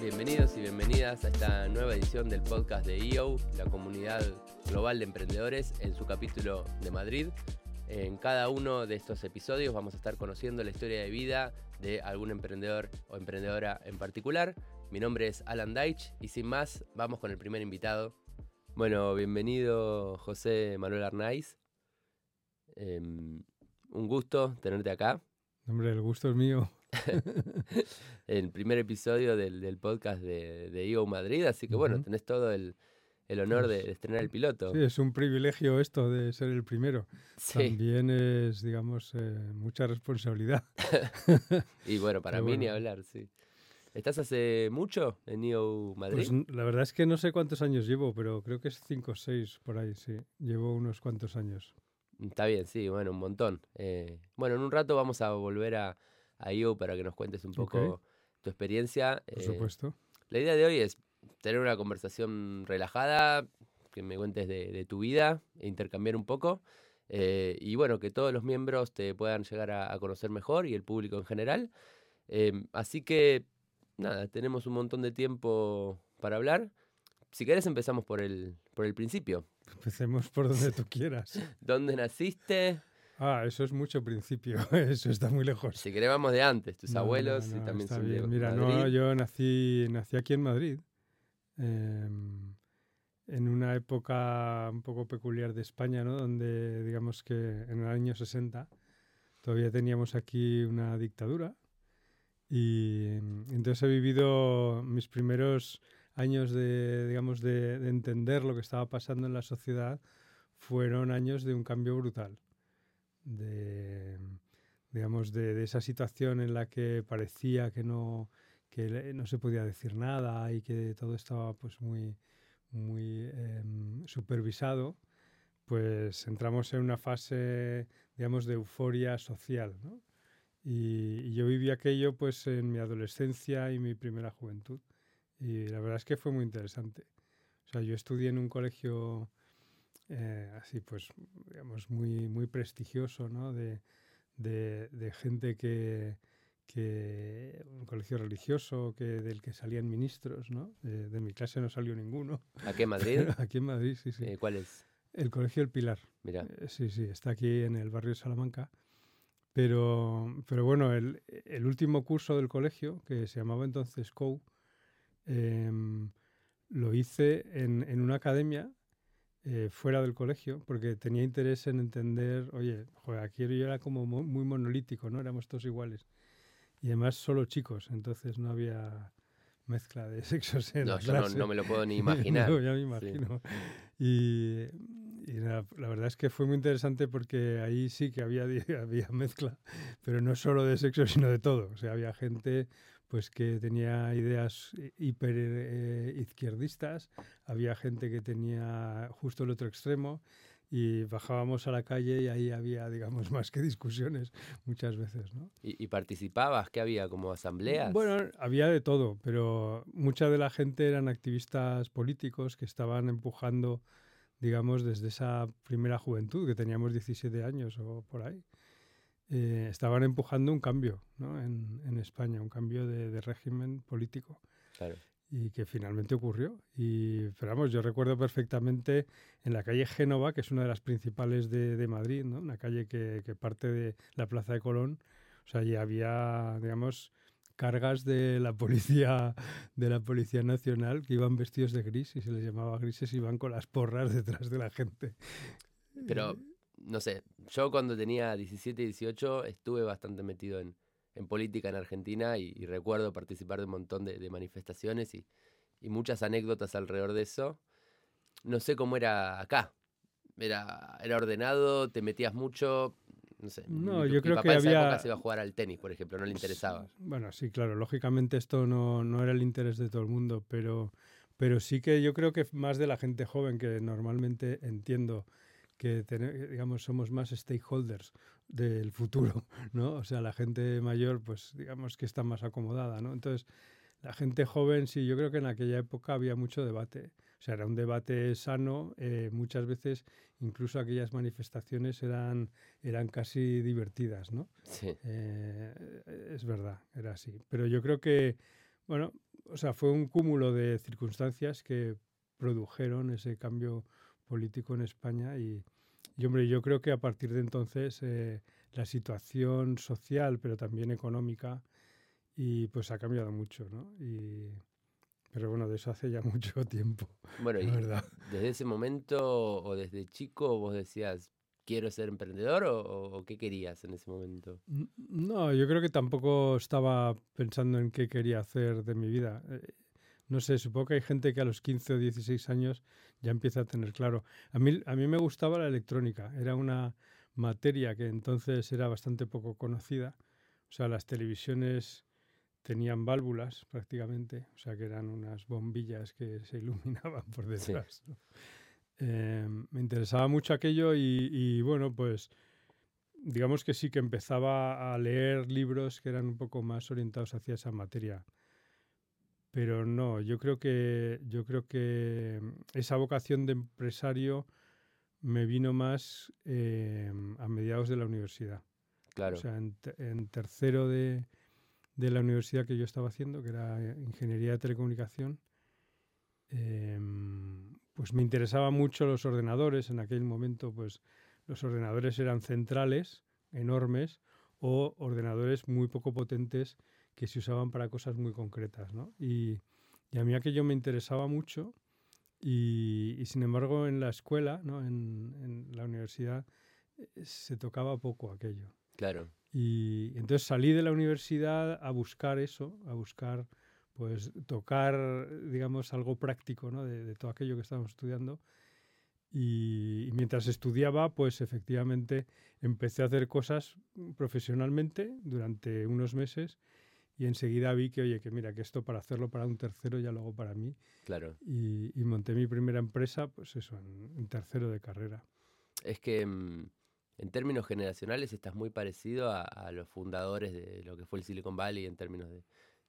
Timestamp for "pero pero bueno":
159.52-160.92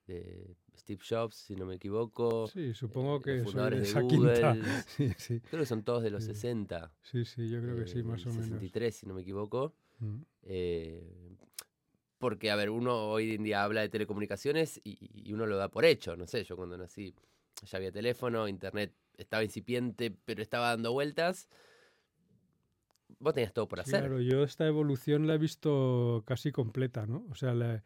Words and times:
de, 0.06 0.56
Steve 0.74 1.02
Jobs, 1.06 1.36
si 1.36 1.54
no 1.54 1.66
me 1.66 1.74
equivoco. 1.74 2.46
Sí, 2.46 2.72
supongo 2.72 3.20
que 3.20 3.36
los 3.36 3.44
fundadores 3.44 3.92
de 3.92 4.00
Google. 4.00 4.34
Creo 4.96 5.60
que 5.60 5.66
son 5.66 5.82
todos 5.82 6.02
de 6.02 6.10
los 6.10 6.24
60. 6.24 6.90
Sí, 7.02 7.26
sí, 7.26 7.50
yo 7.50 7.60
creo 7.60 7.76
que 7.76 7.86
sí, 7.86 8.02
más 8.02 8.24
o 8.24 8.30
menos. 8.30 8.46
63, 8.46 8.96
si 8.96 9.04
no 9.06 9.12
me 9.12 9.20
equivoco. 9.20 9.74
Mm. 9.98 10.22
Eh, 10.44 11.36
porque, 12.22 12.52
a 12.52 12.56
ver, 12.56 12.70
uno 12.70 13.08
hoy 13.08 13.34
en 13.34 13.42
día 13.42 13.64
habla 13.64 13.80
de 13.80 13.88
telecomunicaciones 13.88 14.80
y, 14.84 14.96
y, 15.12 15.32
uno 15.32 15.44
lo 15.44 15.56
da 15.56 15.68
por 15.68 15.84
hecho. 15.84 16.16
No 16.16 16.28
sé, 16.28 16.44
yo 16.44 16.54
cuando 16.54 16.78
nací 16.78 17.16
ya 17.66 17.78
había 17.78 17.90
teléfono, 17.90 18.46
internet 18.46 18.94
estaba 19.18 19.42
incipiente, 19.42 20.14
pero 20.24 20.40
estaba 20.40 20.68
dando 20.68 20.92
vueltas 20.92 21.48
vos 23.18 23.34
tenías 23.34 23.52
todo 23.52 23.66
por 23.66 23.80
hacer. 23.80 24.00
Claro, 24.00 24.20
yo 24.20 24.44
esta 24.44 24.68
evolución 24.68 25.26
la 25.26 25.34
he 25.34 25.38
visto 25.38 26.22
casi 26.24 26.52
completa, 26.52 27.06
¿no? 27.06 27.26
O 27.28 27.34
sea, 27.34 27.82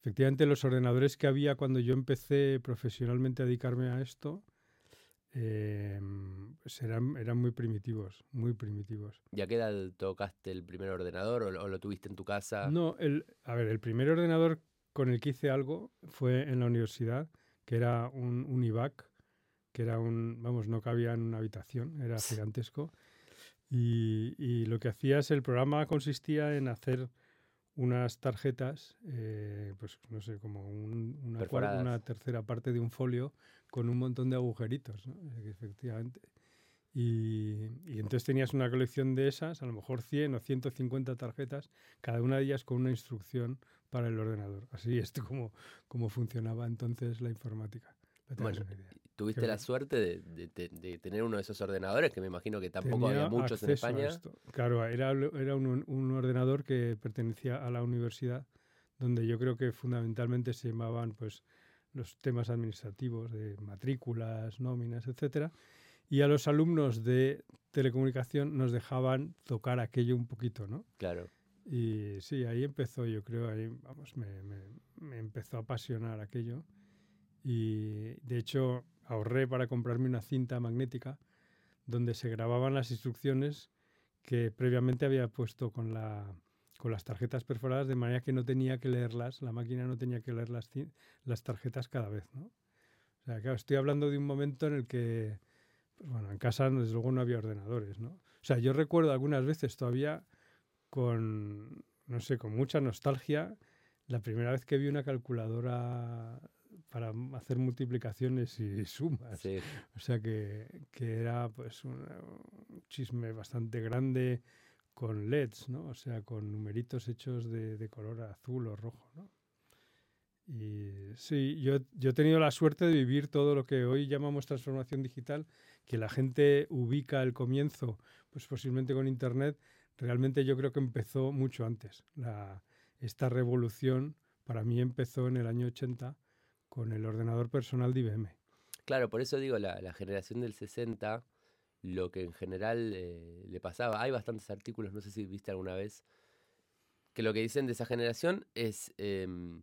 efectivamente 0.00 0.46
los 0.46 0.64
ordenadores 0.64 1.18
que 1.18 1.26
había 1.26 1.54
cuando 1.54 1.78
yo 1.78 1.92
empecé 1.92 2.60
profesionalmente 2.62 3.42
a 3.42 3.46
dedicarme 3.46 3.90
a 3.90 4.00
esto 4.00 4.42
pues 5.34 6.80
eran, 6.82 7.16
eran 7.16 7.38
muy 7.38 7.50
primitivos, 7.50 8.24
muy 8.30 8.52
primitivos. 8.52 9.20
¿Y 9.32 9.40
a 9.40 9.46
qué 9.46 9.56
edad 9.56 9.90
tocaste 9.96 10.52
el 10.52 10.64
primer 10.64 10.90
ordenador 10.90 11.42
o, 11.42 11.68
lo 11.68 11.80
tuviste 11.80 12.08
en 12.08 12.14
tu 12.14 12.24
casa? 12.24 12.70
No, 12.70 12.96
el, 12.98 13.26
a 13.44 13.54
ver, 13.54 13.66
el 13.66 13.80
primer 13.80 14.08
ordenador 14.10 14.60
con 14.92 15.10
el 15.10 15.20
que 15.20 15.30
hice 15.30 15.50
algo 15.50 15.90
fue 16.04 16.42
en 16.42 16.60
la 16.60 16.66
universidad, 16.66 17.28
que 17.64 17.76
era 17.76 18.08
un, 18.08 18.46
un 18.48 18.62
IVAC, 18.62 19.10
que 19.72 19.82
era 19.82 19.98
un, 19.98 20.40
vamos, 20.40 20.68
no 20.68 20.80
cabía 20.80 21.14
en 21.14 21.22
una 21.22 21.38
habitación, 21.38 22.00
era 22.00 22.16
gigantesco. 22.20 22.92
Y, 23.68 24.66
lo 24.66 24.78
que 24.78 24.88
hacías, 24.88 25.32
el 25.32 25.42
programa 25.42 25.86
consistía 25.86 26.56
en 26.56 26.68
hacer 26.68 27.10
unas 27.74 28.20
tarjetas, 28.20 28.96
eh, 29.08 29.74
pues 29.78 29.98
no 30.10 30.20
sé, 30.20 30.38
como 30.38 30.70
una, 30.70 31.44
una, 31.50 31.98
tercera 31.98 32.42
parte 32.42 32.72
de 32.72 32.78
un 32.78 32.92
folio 32.92 33.32
con 33.74 33.88
un 33.88 33.98
montón 33.98 34.30
de 34.30 34.36
agujeritos, 34.36 35.04
¿no? 35.04 35.14
Eh, 35.14 35.50
efectivamente. 35.50 36.20
Y, 36.92 37.54
y, 37.86 37.98
entonces 37.98 38.22
tenías 38.22 38.54
una 38.54 38.70
colección 38.70 39.16
de 39.16 39.26
esas, 39.26 39.64
a 39.64 39.66
lo 39.66 39.72
mejor 39.72 40.00
100 40.00 40.36
o 40.36 40.38
150 40.38 41.16
tarjetas, 41.16 41.72
cada 42.00 42.22
una 42.22 42.36
de 42.36 42.44
ellas 42.44 42.62
con 42.62 42.76
una 42.76 42.90
instrucción 42.90 43.58
para 43.90 44.06
el 44.06 44.16
ordenador. 44.16 44.68
Así 44.70 44.96
es 44.96 45.10
como, 45.28 45.52
como 45.88 46.08
funcionaba 46.08 46.68
entonces 46.68 47.20
la 47.20 47.30
informática. 47.30 47.96
Bueno, 48.38 48.64
tuviste 49.16 49.44
la 49.44 49.58
suerte 49.58 50.22
de, 50.22 50.98
tener 51.00 51.24
uno 51.24 51.38
de 51.38 51.42
esos 51.42 51.60
ordenadores, 51.60 52.12
que 52.12 52.20
me 52.20 52.28
imagino 52.28 52.60
que 52.60 52.70
tampoco 52.70 53.08
había 53.08 53.28
muchos 53.28 53.60
en 53.64 53.70
España. 53.70 54.08
Claro, 54.52 54.86
era, 54.86 55.10
era 55.10 55.56
un, 55.56 56.12
ordenador 56.12 56.62
que 56.62 56.96
pertenecía 56.96 57.66
a 57.66 57.70
la 57.72 57.82
universidad, 57.82 58.46
donde 59.00 59.26
yo 59.26 59.36
creo 59.36 59.56
que 59.56 59.72
fundamentalmente 59.72 60.52
se 60.52 60.68
llamaban 60.68 61.14
pues, 61.14 61.42
los 61.94 62.18
temas 62.18 62.50
administrativos 62.50 63.30
de 63.32 63.56
matrículas, 63.58 64.60
nóminas, 64.60 65.06
etcétera. 65.06 65.52
Y 66.10 66.20
a 66.20 66.28
los 66.28 66.46
alumnos 66.46 67.02
de 67.02 67.44
telecomunicación 67.70 68.56
nos 68.58 68.72
dejaban 68.72 69.34
tocar 69.44 69.80
aquello 69.80 70.14
un 70.16 70.26
poquito, 70.26 70.66
¿no? 70.66 70.84
Claro. 70.98 71.30
Y 71.64 72.18
sí, 72.20 72.44
ahí 72.44 72.62
empezó, 72.62 73.06
yo 73.06 73.24
creo, 73.24 73.48
ahí, 73.48 73.68
vamos, 73.82 74.16
me, 74.16 74.26
me 74.96 75.18
empezó 75.18 75.56
a 75.56 75.60
apasionar 75.60 76.20
aquello. 76.20 76.62
Y 77.42 78.14
de 78.22 78.38
hecho 78.38 78.84
ahorré 79.06 79.46
para 79.46 79.66
comprarme 79.66 80.08
una 80.08 80.22
cinta 80.22 80.60
magnética 80.60 81.18
donde 81.86 82.14
se 82.14 82.28
grababan 82.28 82.74
las 82.74 82.90
instrucciones 82.90 83.70
que 84.22 84.50
previamente 84.50 85.04
había 85.04 85.28
puesto 85.28 85.70
con, 85.70 85.92
la, 85.92 86.34
con 86.84 86.92
las 86.92 87.04
tarjetas 87.04 87.44
perforadas 87.44 87.88
de 87.88 87.94
manera 87.94 88.20
que 88.20 88.34
no 88.34 88.44
tenía 88.44 88.76
que 88.78 88.90
leerlas, 88.90 89.40
la 89.40 89.52
máquina 89.52 89.86
no 89.86 89.96
tenía 89.96 90.20
que 90.20 90.34
leer 90.34 90.50
las, 90.50 90.68
las 91.24 91.42
tarjetas 91.42 91.88
cada 91.88 92.10
vez. 92.10 92.28
¿no? 92.34 92.42
O 92.42 93.24
sea, 93.24 93.40
claro, 93.40 93.56
estoy 93.56 93.78
hablando 93.78 94.10
de 94.10 94.18
un 94.18 94.26
momento 94.26 94.66
en 94.66 94.74
el 94.74 94.86
que, 94.86 95.38
pues 95.94 96.10
bueno, 96.10 96.30
en 96.30 96.36
casa 96.36 96.68
desde 96.68 96.92
luego 96.92 97.10
no 97.10 97.22
había 97.22 97.38
ordenadores. 97.38 98.00
¿no? 98.00 98.08
O 98.10 98.42
sea, 98.42 98.58
yo 98.58 98.74
recuerdo 98.74 99.12
algunas 99.12 99.46
veces 99.46 99.78
todavía 99.78 100.26
con, 100.90 101.86
no 102.04 102.20
sé, 102.20 102.36
con 102.36 102.54
mucha 102.54 102.82
nostalgia, 102.82 103.56
la 104.06 104.20
primera 104.20 104.50
vez 104.50 104.66
que 104.66 104.76
vi 104.76 104.88
una 104.88 105.04
calculadora 105.04 106.38
para 106.90 107.14
hacer 107.38 107.56
multiplicaciones 107.56 108.60
y 108.60 108.84
sumas. 108.84 109.42
O 109.96 110.00
sea 110.00 110.20
que, 110.20 110.86
que 110.90 111.14
era 111.14 111.48
pues 111.48 111.82
un, 111.84 112.06
chisme 112.88 113.32
bastante 113.32 113.80
grande 113.80 114.42
con 114.94 115.30
LEDs, 115.30 115.68
¿no? 115.68 115.86
O 115.88 115.94
sea, 115.94 116.22
con 116.22 116.50
numeritos 116.50 117.08
hechos 117.08 117.50
de, 117.50 117.76
de 117.76 117.88
color 117.88 118.22
azul 118.22 118.68
o 118.68 118.76
rojo, 118.76 119.10
¿no? 119.14 119.30
Y 120.46 121.14
sí, 121.16 121.60
yo, 121.60 121.78
yo, 121.92 122.10
he 122.10 122.12
tenido 122.12 122.38
la 122.38 122.50
suerte 122.50 122.84
de 122.84 122.92
vivir 122.92 123.28
todo 123.28 123.54
lo 123.54 123.64
que 123.64 123.86
hoy 123.86 124.06
llamamos 124.06 124.46
transformación 124.46 125.02
digital, 125.02 125.46
que 125.86 125.96
la 125.96 126.08
gente 126.08 126.66
ubica 126.68 127.22
el 127.22 127.32
comienzo, 127.32 127.98
pues 128.30 128.46
posiblemente 128.46 128.92
con 128.92 129.08
Internet, 129.08 129.58
realmente 129.96 130.44
yo 130.44 130.56
creo 130.56 130.70
que 130.70 130.80
empezó 130.80 131.32
mucho 131.32 131.64
antes. 131.64 132.04
La, 132.14 132.62
esta 133.00 133.30
revolución 133.30 134.16
para 134.44 134.64
mí 134.64 134.80
empezó 134.80 135.28
en 135.28 135.38
el 135.38 135.46
año 135.46 135.66
80 135.68 136.16
con 136.68 136.92
el 136.92 137.06
ordenador 137.06 137.48
personal 137.48 137.94
de 137.94 138.00
IBM. 138.00 138.28
Claro, 138.84 139.08
por 139.08 139.22
eso 139.22 139.38
digo, 139.38 139.58
la, 139.58 139.92
generación 139.94 140.40
del 140.40 140.52
60, 140.52 141.24
lo 141.84 142.10
que 142.10 142.22
en 142.22 142.32
general 142.32 142.92
eh, 142.94 143.44
le 143.48 143.60
pasaba, 143.60 144.00
hay 144.00 144.10
bastantes 144.10 144.48
artículos, 144.50 144.94
no 144.94 145.02
sé 145.02 145.10
si 145.10 145.26
viste 145.26 145.50
alguna 145.50 145.74
vez, 145.74 146.02
que 147.12 147.22
lo 147.22 147.34
que 147.34 147.40
dicen 147.40 147.66
de 147.66 147.72
esa 147.72 147.84
generación 147.84 148.46
es, 148.54 148.92
em, 148.96 149.62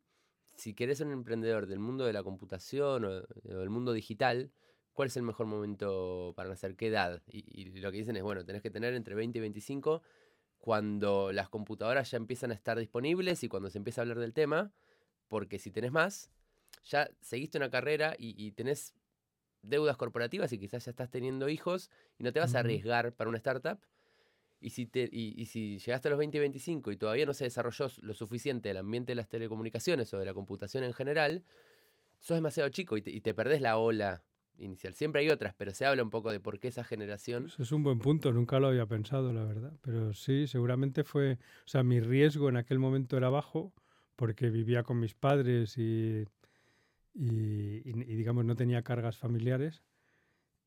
si 0.56 0.76
querés 0.76 1.00
ser 1.00 1.08
un 1.08 1.14
emprendedor 1.14 1.66
del 1.66 1.80
mundo 1.80 2.06
de 2.06 2.14
la 2.14 2.24
computación 2.24 3.06
o, 3.06 3.22
del 3.44 3.70
mundo 3.72 3.92
digital, 3.92 4.52
¿cuál 4.94 5.08
es 5.08 5.18
el 5.18 5.24
mejor 5.24 5.48
momento 5.48 6.34
para 6.36 6.48
nacer? 6.48 6.76
¿Qué 6.76 6.88
edad? 6.88 7.24
Y, 7.28 7.44
y, 7.50 7.66
lo 7.80 7.92
que 7.92 7.98
dicen 7.98 8.16
es, 8.16 8.24
bueno, 8.24 8.46
tenés 8.46 8.62
que 8.62 8.70
tener 8.70 8.94
entre 8.94 9.16
20 9.16 9.40
y 9.40 9.42
25 9.42 10.04
cuando 10.60 11.32
las 11.32 11.50
computadoras 11.50 12.12
ya 12.12 12.18
empiezan 12.18 12.52
a 12.52 12.54
estar 12.54 12.78
disponibles 12.78 13.44
y 13.44 13.50
cuando 13.50 13.72
se 13.72 13.80
empieza 13.80 14.02
a 14.02 14.04
hablar 14.04 14.20
del 14.20 14.34
tema, 14.34 14.72
porque 15.28 15.58
si 15.58 15.72
tenés 15.72 15.92
más, 15.92 16.30
ya 16.84 17.10
seguiste 17.20 17.58
una 17.58 17.72
carrera 17.72 18.16
y, 18.18 18.52
tenés 18.52 18.94
deudas 19.62 19.98
corporativas 19.98 20.52
y 20.54 20.58
quizás 20.58 20.86
ya 20.86 20.92
estás 20.92 21.10
teniendo 21.10 21.50
hijos 21.50 21.90
y 22.18 22.24
no 22.24 22.32
te 22.34 22.40
vas 22.40 22.56
a 22.56 22.60
arriesgar 22.60 23.14
para 23.14 23.30
una 23.30 23.38
startup. 23.38 23.80
Y 24.60 24.70
si, 24.70 24.86
te, 24.86 25.10
y, 25.12 25.46
si 25.48 25.80
llegaste 25.80 26.08
a 26.08 26.12
los 26.12 26.20
20 26.20 26.38
y 26.38 26.40
25 26.40 26.92
y 26.92 26.98
todavía 26.98 27.26
no 27.26 27.34
se 27.34 27.46
desarrolló 27.46 27.88
lo 28.02 28.14
suficiente 28.14 28.70
el 28.70 28.78
ambiente 28.78 29.12
de 29.12 29.16
las 29.16 29.28
telecomunicaciones 29.28 30.14
o 30.14 30.20
de 30.20 30.26
la 30.26 30.36
computación 30.36 30.84
en 30.84 30.94
general, 30.94 31.44
sos 32.20 32.36
demasiado 32.36 32.70
chico 32.70 32.96
y 32.96 33.02
te, 33.02 33.10
y 33.10 33.22
te 33.22 33.34
perdés 33.34 33.62
la 33.62 33.78
ola 33.78 34.24
inicial. 34.60 34.94
Siempre 34.94 35.22
hay 35.22 35.30
otras, 35.30 35.56
pero 35.58 35.74
se 35.74 35.86
habla 35.86 36.04
un 36.04 36.12
poco 36.12 36.32
de 36.32 36.40
por 36.40 36.60
qué 36.60 36.68
esa 36.68 36.84
generación. 36.84 37.48
Eso 37.48 37.64
es 37.64 37.72
un 37.72 37.84
buen 37.84 37.98
punto, 37.98 38.32
nunca 38.32 38.60
lo 38.60 38.68
había 38.68 38.86
pensado, 38.86 39.34
la 39.34 39.44
verdad. 39.44 39.74
Pero 39.82 40.14
sí, 40.14 40.46
seguramente 40.46 41.04
fue. 41.04 41.40
O 41.66 41.68
sea, 41.68 41.82
mi 41.82 42.00
riesgo 42.00 42.50
en 42.50 42.58
aquel 42.58 42.78
momento 42.78 43.18
era 43.18 43.30
bajo, 43.30 43.74
porque 44.16 44.50
vivía 44.50 44.84
con 44.84 45.00
mis 45.00 45.16
padres 45.16 45.78
y, 45.78 46.26
y, 47.14 47.92
digamos, 48.16 48.46
no 48.46 48.56
tenía 48.56 48.84
cargas 48.84 49.18
familiares. 49.18 49.84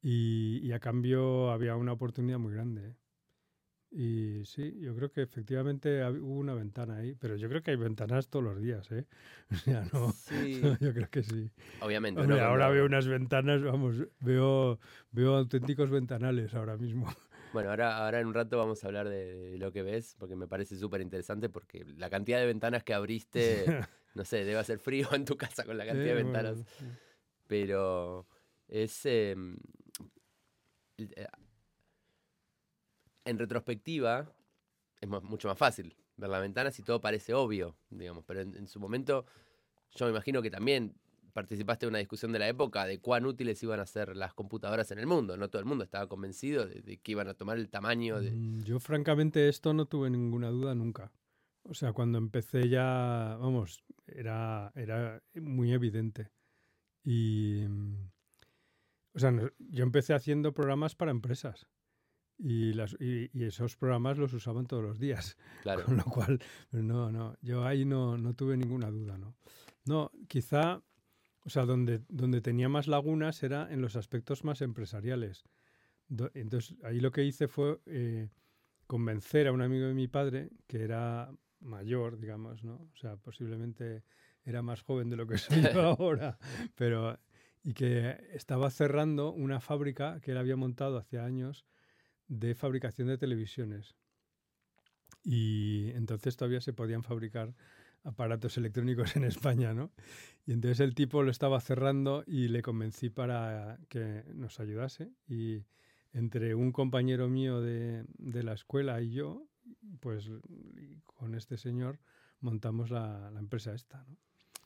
Y, 0.03 0.61
y, 0.63 0.73
a 0.73 0.81
cambio 0.81 1.51
había 1.51 1.77
una 1.77 1.93
oportunidad 1.93 2.39
muy 2.39 2.53
grande. 2.53 2.89
¿eh? 2.89 2.95
Y 3.97 4.45
sí, 4.45 4.77
yo 4.81 4.95
creo 4.97 5.13
que 5.13 5.23
efectivamente 5.23 6.05
hubo 6.19 6.35
una 6.35 6.53
ventana 6.53 6.97
ahí, 6.97 7.15
pero 7.15 7.37
yo 7.37 7.49
creo 7.49 7.63
que 7.63 7.71
hay 7.71 7.77
ventanas 7.77 8.29
todos 8.29 8.45
los 8.45 8.61
días, 8.61 8.91
¿eh? 8.91 9.07
O 9.53 9.55
sea, 9.55 9.87
no, 9.93 10.11
sí. 10.11 10.61
yo 10.81 10.93
creo 10.93 11.09
que 11.09 11.23
sí. 11.23 11.49
Obviamente. 11.81 12.21
ahora 12.41 12.69
veo 12.71 12.87
unas 12.87 13.07
ventanas, 13.07 13.63
vamos, 13.63 13.97
veo, 14.19 14.81
veo 15.13 15.37
auténticos 15.37 15.91
ventanales 15.91 16.55
ahora 16.55 16.77
mismo. 16.77 17.07
Bueno, 17.53 17.71
ahora, 17.71 17.99
ahora 17.99 18.19
en 18.19 18.27
un 18.27 18.35
rato 18.35 18.59
vamos 18.59 18.83
a 18.83 18.89
hablar 18.89 19.09
de, 19.09 19.57
lo 19.59 19.71
que 19.71 19.85
ves, 19.85 20.17
porque 20.19 20.35
me 20.35 20.49
parece 20.49 20.77
súper 20.77 21.01
interesante, 21.01 21.49
porque 21.49 21.85
la 21.97 22.11
cantidad 22.11 22.41
de 22.41 22.47
ventanas 22.47 22.83
que 22.83 22.95
abriste, 22.95 23.87
no 24.15 24.25
sé, 24.25 24.45
debe 24.45 24.59
hacer 24.59 24.79
frío 24.79 25.09
en 25.13 25.25
tu 25.25 25.37
casa 25.37 25.65
con 25.65 25.77
la 25.77 25.87
cantidad 25.87 26.15
de 26.15 26.23
ventanas. 26.23 26.65
Pero 27.47 28.27
es... 28.69 29.05
Em, 29.07 29.57
eh, 30.99 31.27
en 33.27 33.39
retrospectiva 33.39 34.31
es 35.01 35.09
mucho 35.09 35.49
más 35.49 35.59
fácil 35.59 35.97
ver 36.17 36.31
la 36.31 36.39
ventana 36.39 36.71
si 36.71 36.83
todo 36.83 37.01
parece 37.01 37.35
obvio, 37.35 37.77
digamos, 37.91 38.25
pero 38.25 38.41
en, 38.41 38.69
su 38.69 38.79
momento 38.79 39.27
yo 39.95 40.07
me 40.07 40.13
imagino 40.13 40.43
que 40.43 40.51
también 40.51 40.95
participaste 41.33 41.87
en 41.87 41.91
una 41.91 41.99
discusión 41.99 42.33
de 42.33 42.39
la 42.39 42.49
época 42.49 42.87
de 42.87 43.01
cuán 43.01 43.27
útiles 43.27 43.61
iban 43.63 43.81
a 43.81 43.87
ser 43.87 44.17
las 44.17 44.35
computadoras 44.35 44.91
en 44.93 45.01
el 45.01 45.07
mundo. 45.07 45.37
No 45.37 45.49
todo 45.51 45.59
el 45.61 45.67
mundo 45.67 45.83
estaba 45.83 46.07
convencido 46.07 46.67
de, 46.67 46.99
que 46.99 47.13
iban 47.13 47.29
a 47.29 47.35
tomar 47.35 47.59
el 47.59 47.69
tamaño 47.69 48.21
de... 48.21 48.31
Mm, 48.31 48.63
yo 48.63 48.79
francamente 48.79 49.49
esto 49.49 49.75
no 49.75 49.87
tuve 49.87 50.11
ninguna 50.11 50.51
duda 50.51 50.75
nunca. 50.77 51.11
O 51.65 51.75
sea, 51.75 51.93
cuando 51.93 52.19
empecé 52.19 52.69
ya, 52.69 53.37
vamos, 53.41 53.85
era, 54.07 54.73
era 54.75 55.23
muy 55.35 55.73
evidente. 55.73 56.31
Y, 57.03 57.65
o 59.15 59.19
sea, 59.19 59.33
yo 59.59 59.83
empecé 59.83 60.15
haciendo 60.15 60.53
programas 60.53 60.95
para 60.95 61.11
empresas 61.11 61.67
y, 62.39 62.73
las, 62.73 62.97
y, 63.01 63.31
esos 63.45 63.77
programas 63.77 64.19
los 64.19 64.33
usaban 64.33 64.67
todos 64.67 64.83
los 64.83 64.99
días. 64.99 65.37
Claro. 65.63 65.85
Con 65.87 65.97
lo 65.97 66.05
cual, 66.05 66.41
no, 66.73 67.11
no, 67.11 67.37
yo 67.41 67.65
ahí 67.65 67.85
no, 67.85 68.19
no 68.19 68.35
tuve 68.35 68.57
ninguna 68.57 68.91
duda, 68.91 69.17
¿no? 69.19 69.35
No, 69.87 70.11
quizá, 70.29 70.83
o 71.45 71.51
sea, 71.51 71.65
donde, 71.65 72.03
donde 72.09 72.41
tenía 72.41 72.69
más 72.69 72.89
lagunas 72.89 73.43
era 73.43 73.73
en 73.73 73.81
los 73.81 73.97
aspectos 73.97 74.45
más 74.45 74.63
empresariales. 74.63 75.45
entonces, 76.35 76.77
ahí 76.85 77.01
lo 77.01 77.11
que 77.11 77.25
hice 77.25 77.49
fue 77.49 77.81
eh, 77.87 78.31
convencer 78.87 79.47
a 79.47 79.53
un 79.53 79.63
amigo 79.63 79.87
de 79.87 79.95
mi 79.95 80.09
padre, 80.09 80.51
que 80.67 80.83
era 80.83 81.31
mayor, 81.65 82.19
digamos, 82.19 82.63
¿no? 82.63 82.75
O 82.75 82.97
sea, 82.97 83.17
posiblemente 83.17 84.05
era 84.45 84.63
más 84.63 84.83
joven 84.83 85.11
de 85.11 85.17
lo 85.17 85.27
que 85.27 85.39
soy 85.39 85.65
ahora, 85.75 86.39
pero 86.75 87.19
y 87.65 87.73
que 87.73 88.19
estaba 88.33 88.71
cerrando 88.71 89.33
una 89.33 89.59
fábrica 89.59 90.21
que 90.21 90.33
él 90.33 90.37
había 90.37 90.55
montado 90.55 90.99
hace 90.99 91.19
años 91.19 91.65
de 92.29 92.55
fabricación 92.55 93.09
de 93.09 93.17
televisiones. 93.17 93.97
Y 95.25 95.91
entonces 95.93 96.37
todavía 96.37 96.61
se 96.61 96.75
podían 96.75 97.03
fabricar 97.03 97.55
aparatos 98.03 98.59
electrónicos 98.59 99.17
en 99.17 99.25
España, 99.25 99.73
¿no? 99.73 99.91
Y 100.47 100.53
entonces 100.53 100.81
el 100.81 100.95
tipo 100.95 101.23
lo 101.23 101.31
estaba 101.31 101.59
cerrando 101.61 102.23
y 102.27 102.49
le 102.49 102.61
convencí 102.61 103.09
para 103.09 103.79
que 103.89 104.25
nos 104.35 104.61
ayudase. 104.61 105.11
Y 105.27 105.65
entre 106.13 106.55
un 106.55 106.71
compañero 106.71 107.31
mío 107.31 107.63
de, 107.63 108.05
de 108.19 108.43
la 108.43 108.53
escuela 108.53 109.01
y 109.01 109.11
yo, 109.11 109.49
pues 110.01 110.31
con 111.05 111.35
este 111.35 111.57
señor 111.57 111.99
montamos 112.41 112.91
la, 112.91 113.31
la 113.31 113.41
empresa 113.41 113.75
esta, 113.75 114.05
¿no? 114.05 114.17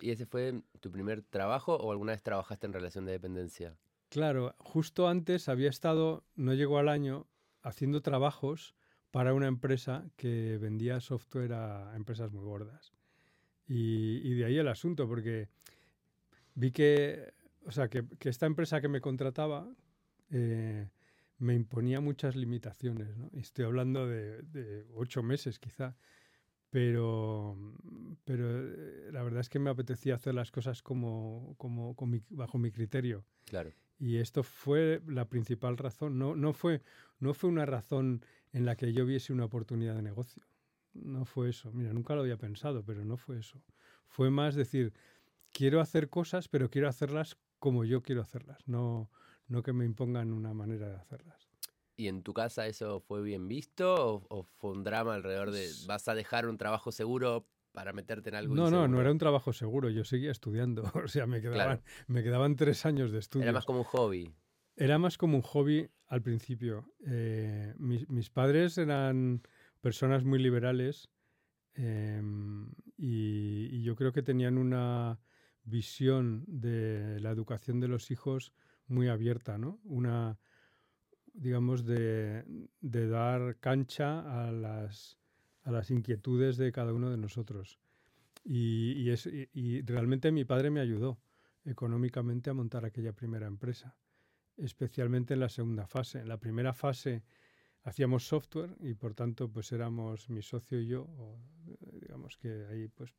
¿Y 0.01 0.11
ese 0.11 0.27
fue 0.27 0.63
tu 0.81 0.91
primer 0.91 1.23
trabajo 1.23 1.75
o 1.75 1.91
alguna 1.91 2.13
vez 2.13 2.23
trabajaste 2.23 2.67
en 2.67 2.73
relación 2.73 3.05
de 3.05 3.13
dependencia? 3.13 3.77
Claro, 4.11 4.55
justo 4.59 5.09
antes 5.09 5.49
había 5.49 5.69
estado, 5.69 6.25
no 6.37 6.55
llegó 6.55 6.79
al 6.79 6.89
año, 6.89 7.27
haciendo 7.63 8.01
trabajos 8.01 8.75
para 9.11 9.35
una 9.35 9.49
empresa 9.49 10.05
que 10.17 10.59
vendía 10.59 11.01
software 11.01 11.53
a 11.53 11.97
empresas 11.97 12.33
muy 12.33 12.45
gordas. 12.45 12.93
Y, 13.67 14.35
de 14.35 14.47
ahí 14.47 14.57
el 14.57 14.69
asunto, 14.69 15.07
porque 15.07 15.49
vi 16.55 16.71
que, 16.71 17.35
o 17.67 17.73
sea, 17.73 17.89
que, 17.89 18.07
esta 18.21 18.47
empresa 18.47 18.81
que 18.81 18.89
me 18.89 19.03
contrataba 19.03 19.69
eh, 20.31 20.89
me 21.39 21.55
imponía 21.55 22.01
muchas 22.01 22.37
limitaciones. 22.37 23.09
estoy 23.33 23.65
hablando 23.65 24.07
de, 24.07 24.87
ocho 24.95 25.23
meses 25.23 25.59
quizá. 25.59 25.97
Pero, 26.71 27.57
pero 28.25 28.63
la 29.11 29.23
verdad 29.23 29.41
es 29.41 29.49
que 29.49 29.59
me 29.59 29.71
apetecía 29.71 30.17
hacer 30.17 30.35
las 30.35 30.51
cosas 30.51 30.83
como, 30.83 31.55
como, 31.57 31.97
bajo 32.29 32.59
mi 32.59 32.71
criterio. 32.71 33.25
Claro. 33.47 33.73
Y 33.99 34.17
esto 34.17 34.43
fue 34.43 35.01
la 35.07 35.25
principal 35.25 35.79
razón. 35.79 36.19
No, 36.19 36.37
no, 36.37 36.53
fue, 36.53 36.83
no 37.21 37.33
fue 37.33 37.49
una 37.49 37.65
razón 37.65 38.23
en 38.53 38.67
la 38.67 38.77
que 38.77 38.93
yo 38.93 39.07
viese 39.07 39.33
una 39.33 39.47
oportunidad 39.47 39.95
de 39.95 40.03
negocio. 40.03 40.43
No 40.93 41.25
fue 41.25 41.49
eso. 41.49 41.73
Mira, 41.73 41.95
nunca 41.95 42.15
lo 42.15 42.21
había 42.21 42.37
pensado, 42.37 42.85
pero 42.85 43.03
no 43.03 43.17
fue 43.17 43.39
eso. 43.39 43.63
Fue 44.07 44.31
más 44.31 44.55
decir, 44.55 44.93
quiero 45.53 45.81
hacer 45.81 46.11
cosas, 46.11 46.49
pero 46.49 46.69
quiero 46.69 46.89
hacerlas 46.89 47.39
como 47.59 47.85
yo 47.85 48.03
quiero 48.03 48.23
hacerlas, 48.23 48.67
no, 48.67 49.11
no 49.49 49.63
que 49.63 49.73
me 49.73 49.85
impongan 49.85 50.33
una 50.33 50.55
manera 50.55 50.89
de 50.89 50.97
hacerlas. 50.97 51.49
¿Y 51.97 52.07
en 52.07 52.23
tu 52.23 52.33
casa 52.33 52.67
eso 52.67 53.01
fue 53.01 53.23
bien 53.23 53.49
visto 53.49 53.95
o, 53.95 54.27
o, 54.29 54.45
fue 54.45 54.71
un 54.71 54.85
drama 54.85 55.15
alrededor 55.15 55.51
de 55.51 55.69
vas 55.87 56.07
a 56.07 56.15
dejar 56.15 56.47
un 56.47 56.57
trabajo 56.57 56.93
seguro 56.93 57.49
para 57.73 57.93
meterte 57.93 58.31
en 58.31 58.35
algo. 58.35 58.55
No, 58.55 58.71
no, 58.71 58.89
no 58.89 59.01
era 59.01 59.13
un 59.13 59.19
trabajo 59.19 59.53
seguro, 59.53 59.89
yo 59.89 60.05
seguía 60.05 60.31
estudiando, 60.31 60.83
o 61.05 61.09
sea, 61.09 61.27
me 61.27 61.41
quedaban, 61.41 61.81
me 62.07 62.23
quedaban 62.23 62.57
tres 62.57 62.85
años 62.87 63.13
de 63.13 63.21
estudio. 63.21 63.45
Era 63.45 63.53
más 63.53 63.65
como 63.65 63.81
un 63.81 63.85
hobby. 63.85 64.35
Era 64.77 64.99
más 64.99 65.19
como 65.19 65.37
un 65.37 65.43
hobby 65.43 65.89
al 66.07 66.23
principio. 66.23 66.93
Eh, 67.07 67.75
mis, 67.79 68.31
padres 68.31 68.79
eran 68.79 69.43
personas 69.81 70.25
muy 70.25 70.39
liberales 70.39 71.09
em, 71.75 72.73
y, 72.97 73.83
yo 73.83 73.95
creo 73.97 74.13
que 74.13 74.23
tenían 74.23 74.59
una 74.59 75.21
visión 75.63 76.45
de 76.49 77.21
la 77.21 77.31
educación 77.31 77.79
de 77.79 77.89
los 77.89 78.11
hijos 78.11 78.53
muy 78.89 79.09
abierta, 79.09 79.59
¿no? 79.59 79.81
Una, 79.85 80.39
digamos, 81.33 81.85
de, 81.85 82.45
dar 82.81 83.59
cancha 83.59 84.47
a 84.47 84.53
las 84.53 85.19
a 85.65 85.71
las 85.71 85.91
inquietudes 85.91 86.57
de 86.57 86.73
cada 86.73 86.95
uno 86.95 87.11
de 87.11 87.19
nosotros. 87.19 87.79
Y, 88.43 89.11
es, 89.11 89.27
y, 89.27 89.83
realmente 89.83 90.33
mi 90.33 90.47
padre 90.47 90.71
me 90.71 90.81
ayudó 90.81 91.21
económicamente 91.65 92.49
a 92.49 92.55
montar 92.55 92.87
aquella 92.87 93.13
primera 93.13 93.47
empresa, 93.47 93.95
especialmente 94.57 95.35
en 95.35 95.41
la 95.41 95.51
segunda 95.51 95.87
fase. 95.87 96.21
En 96.21 96.29
la 96.29 96.39
primera 96.39 96.73
fase 96.73 97.23
hacíamos 97.83 98.27
software 98.27 98.77
y 98.81 98.95
por 98.95 99.15
tanto 99.15 99.51
pues 99.51 99.71
éramos 99.73 100.31
mi 100.31 100.41
socio 100.41 100.81
y 100.81 100.87
yo, 100.87 101.07
digamos 102.01 102.39
que 102.39 102.65
ahí 102.71 102.89
pues 102.89 103.15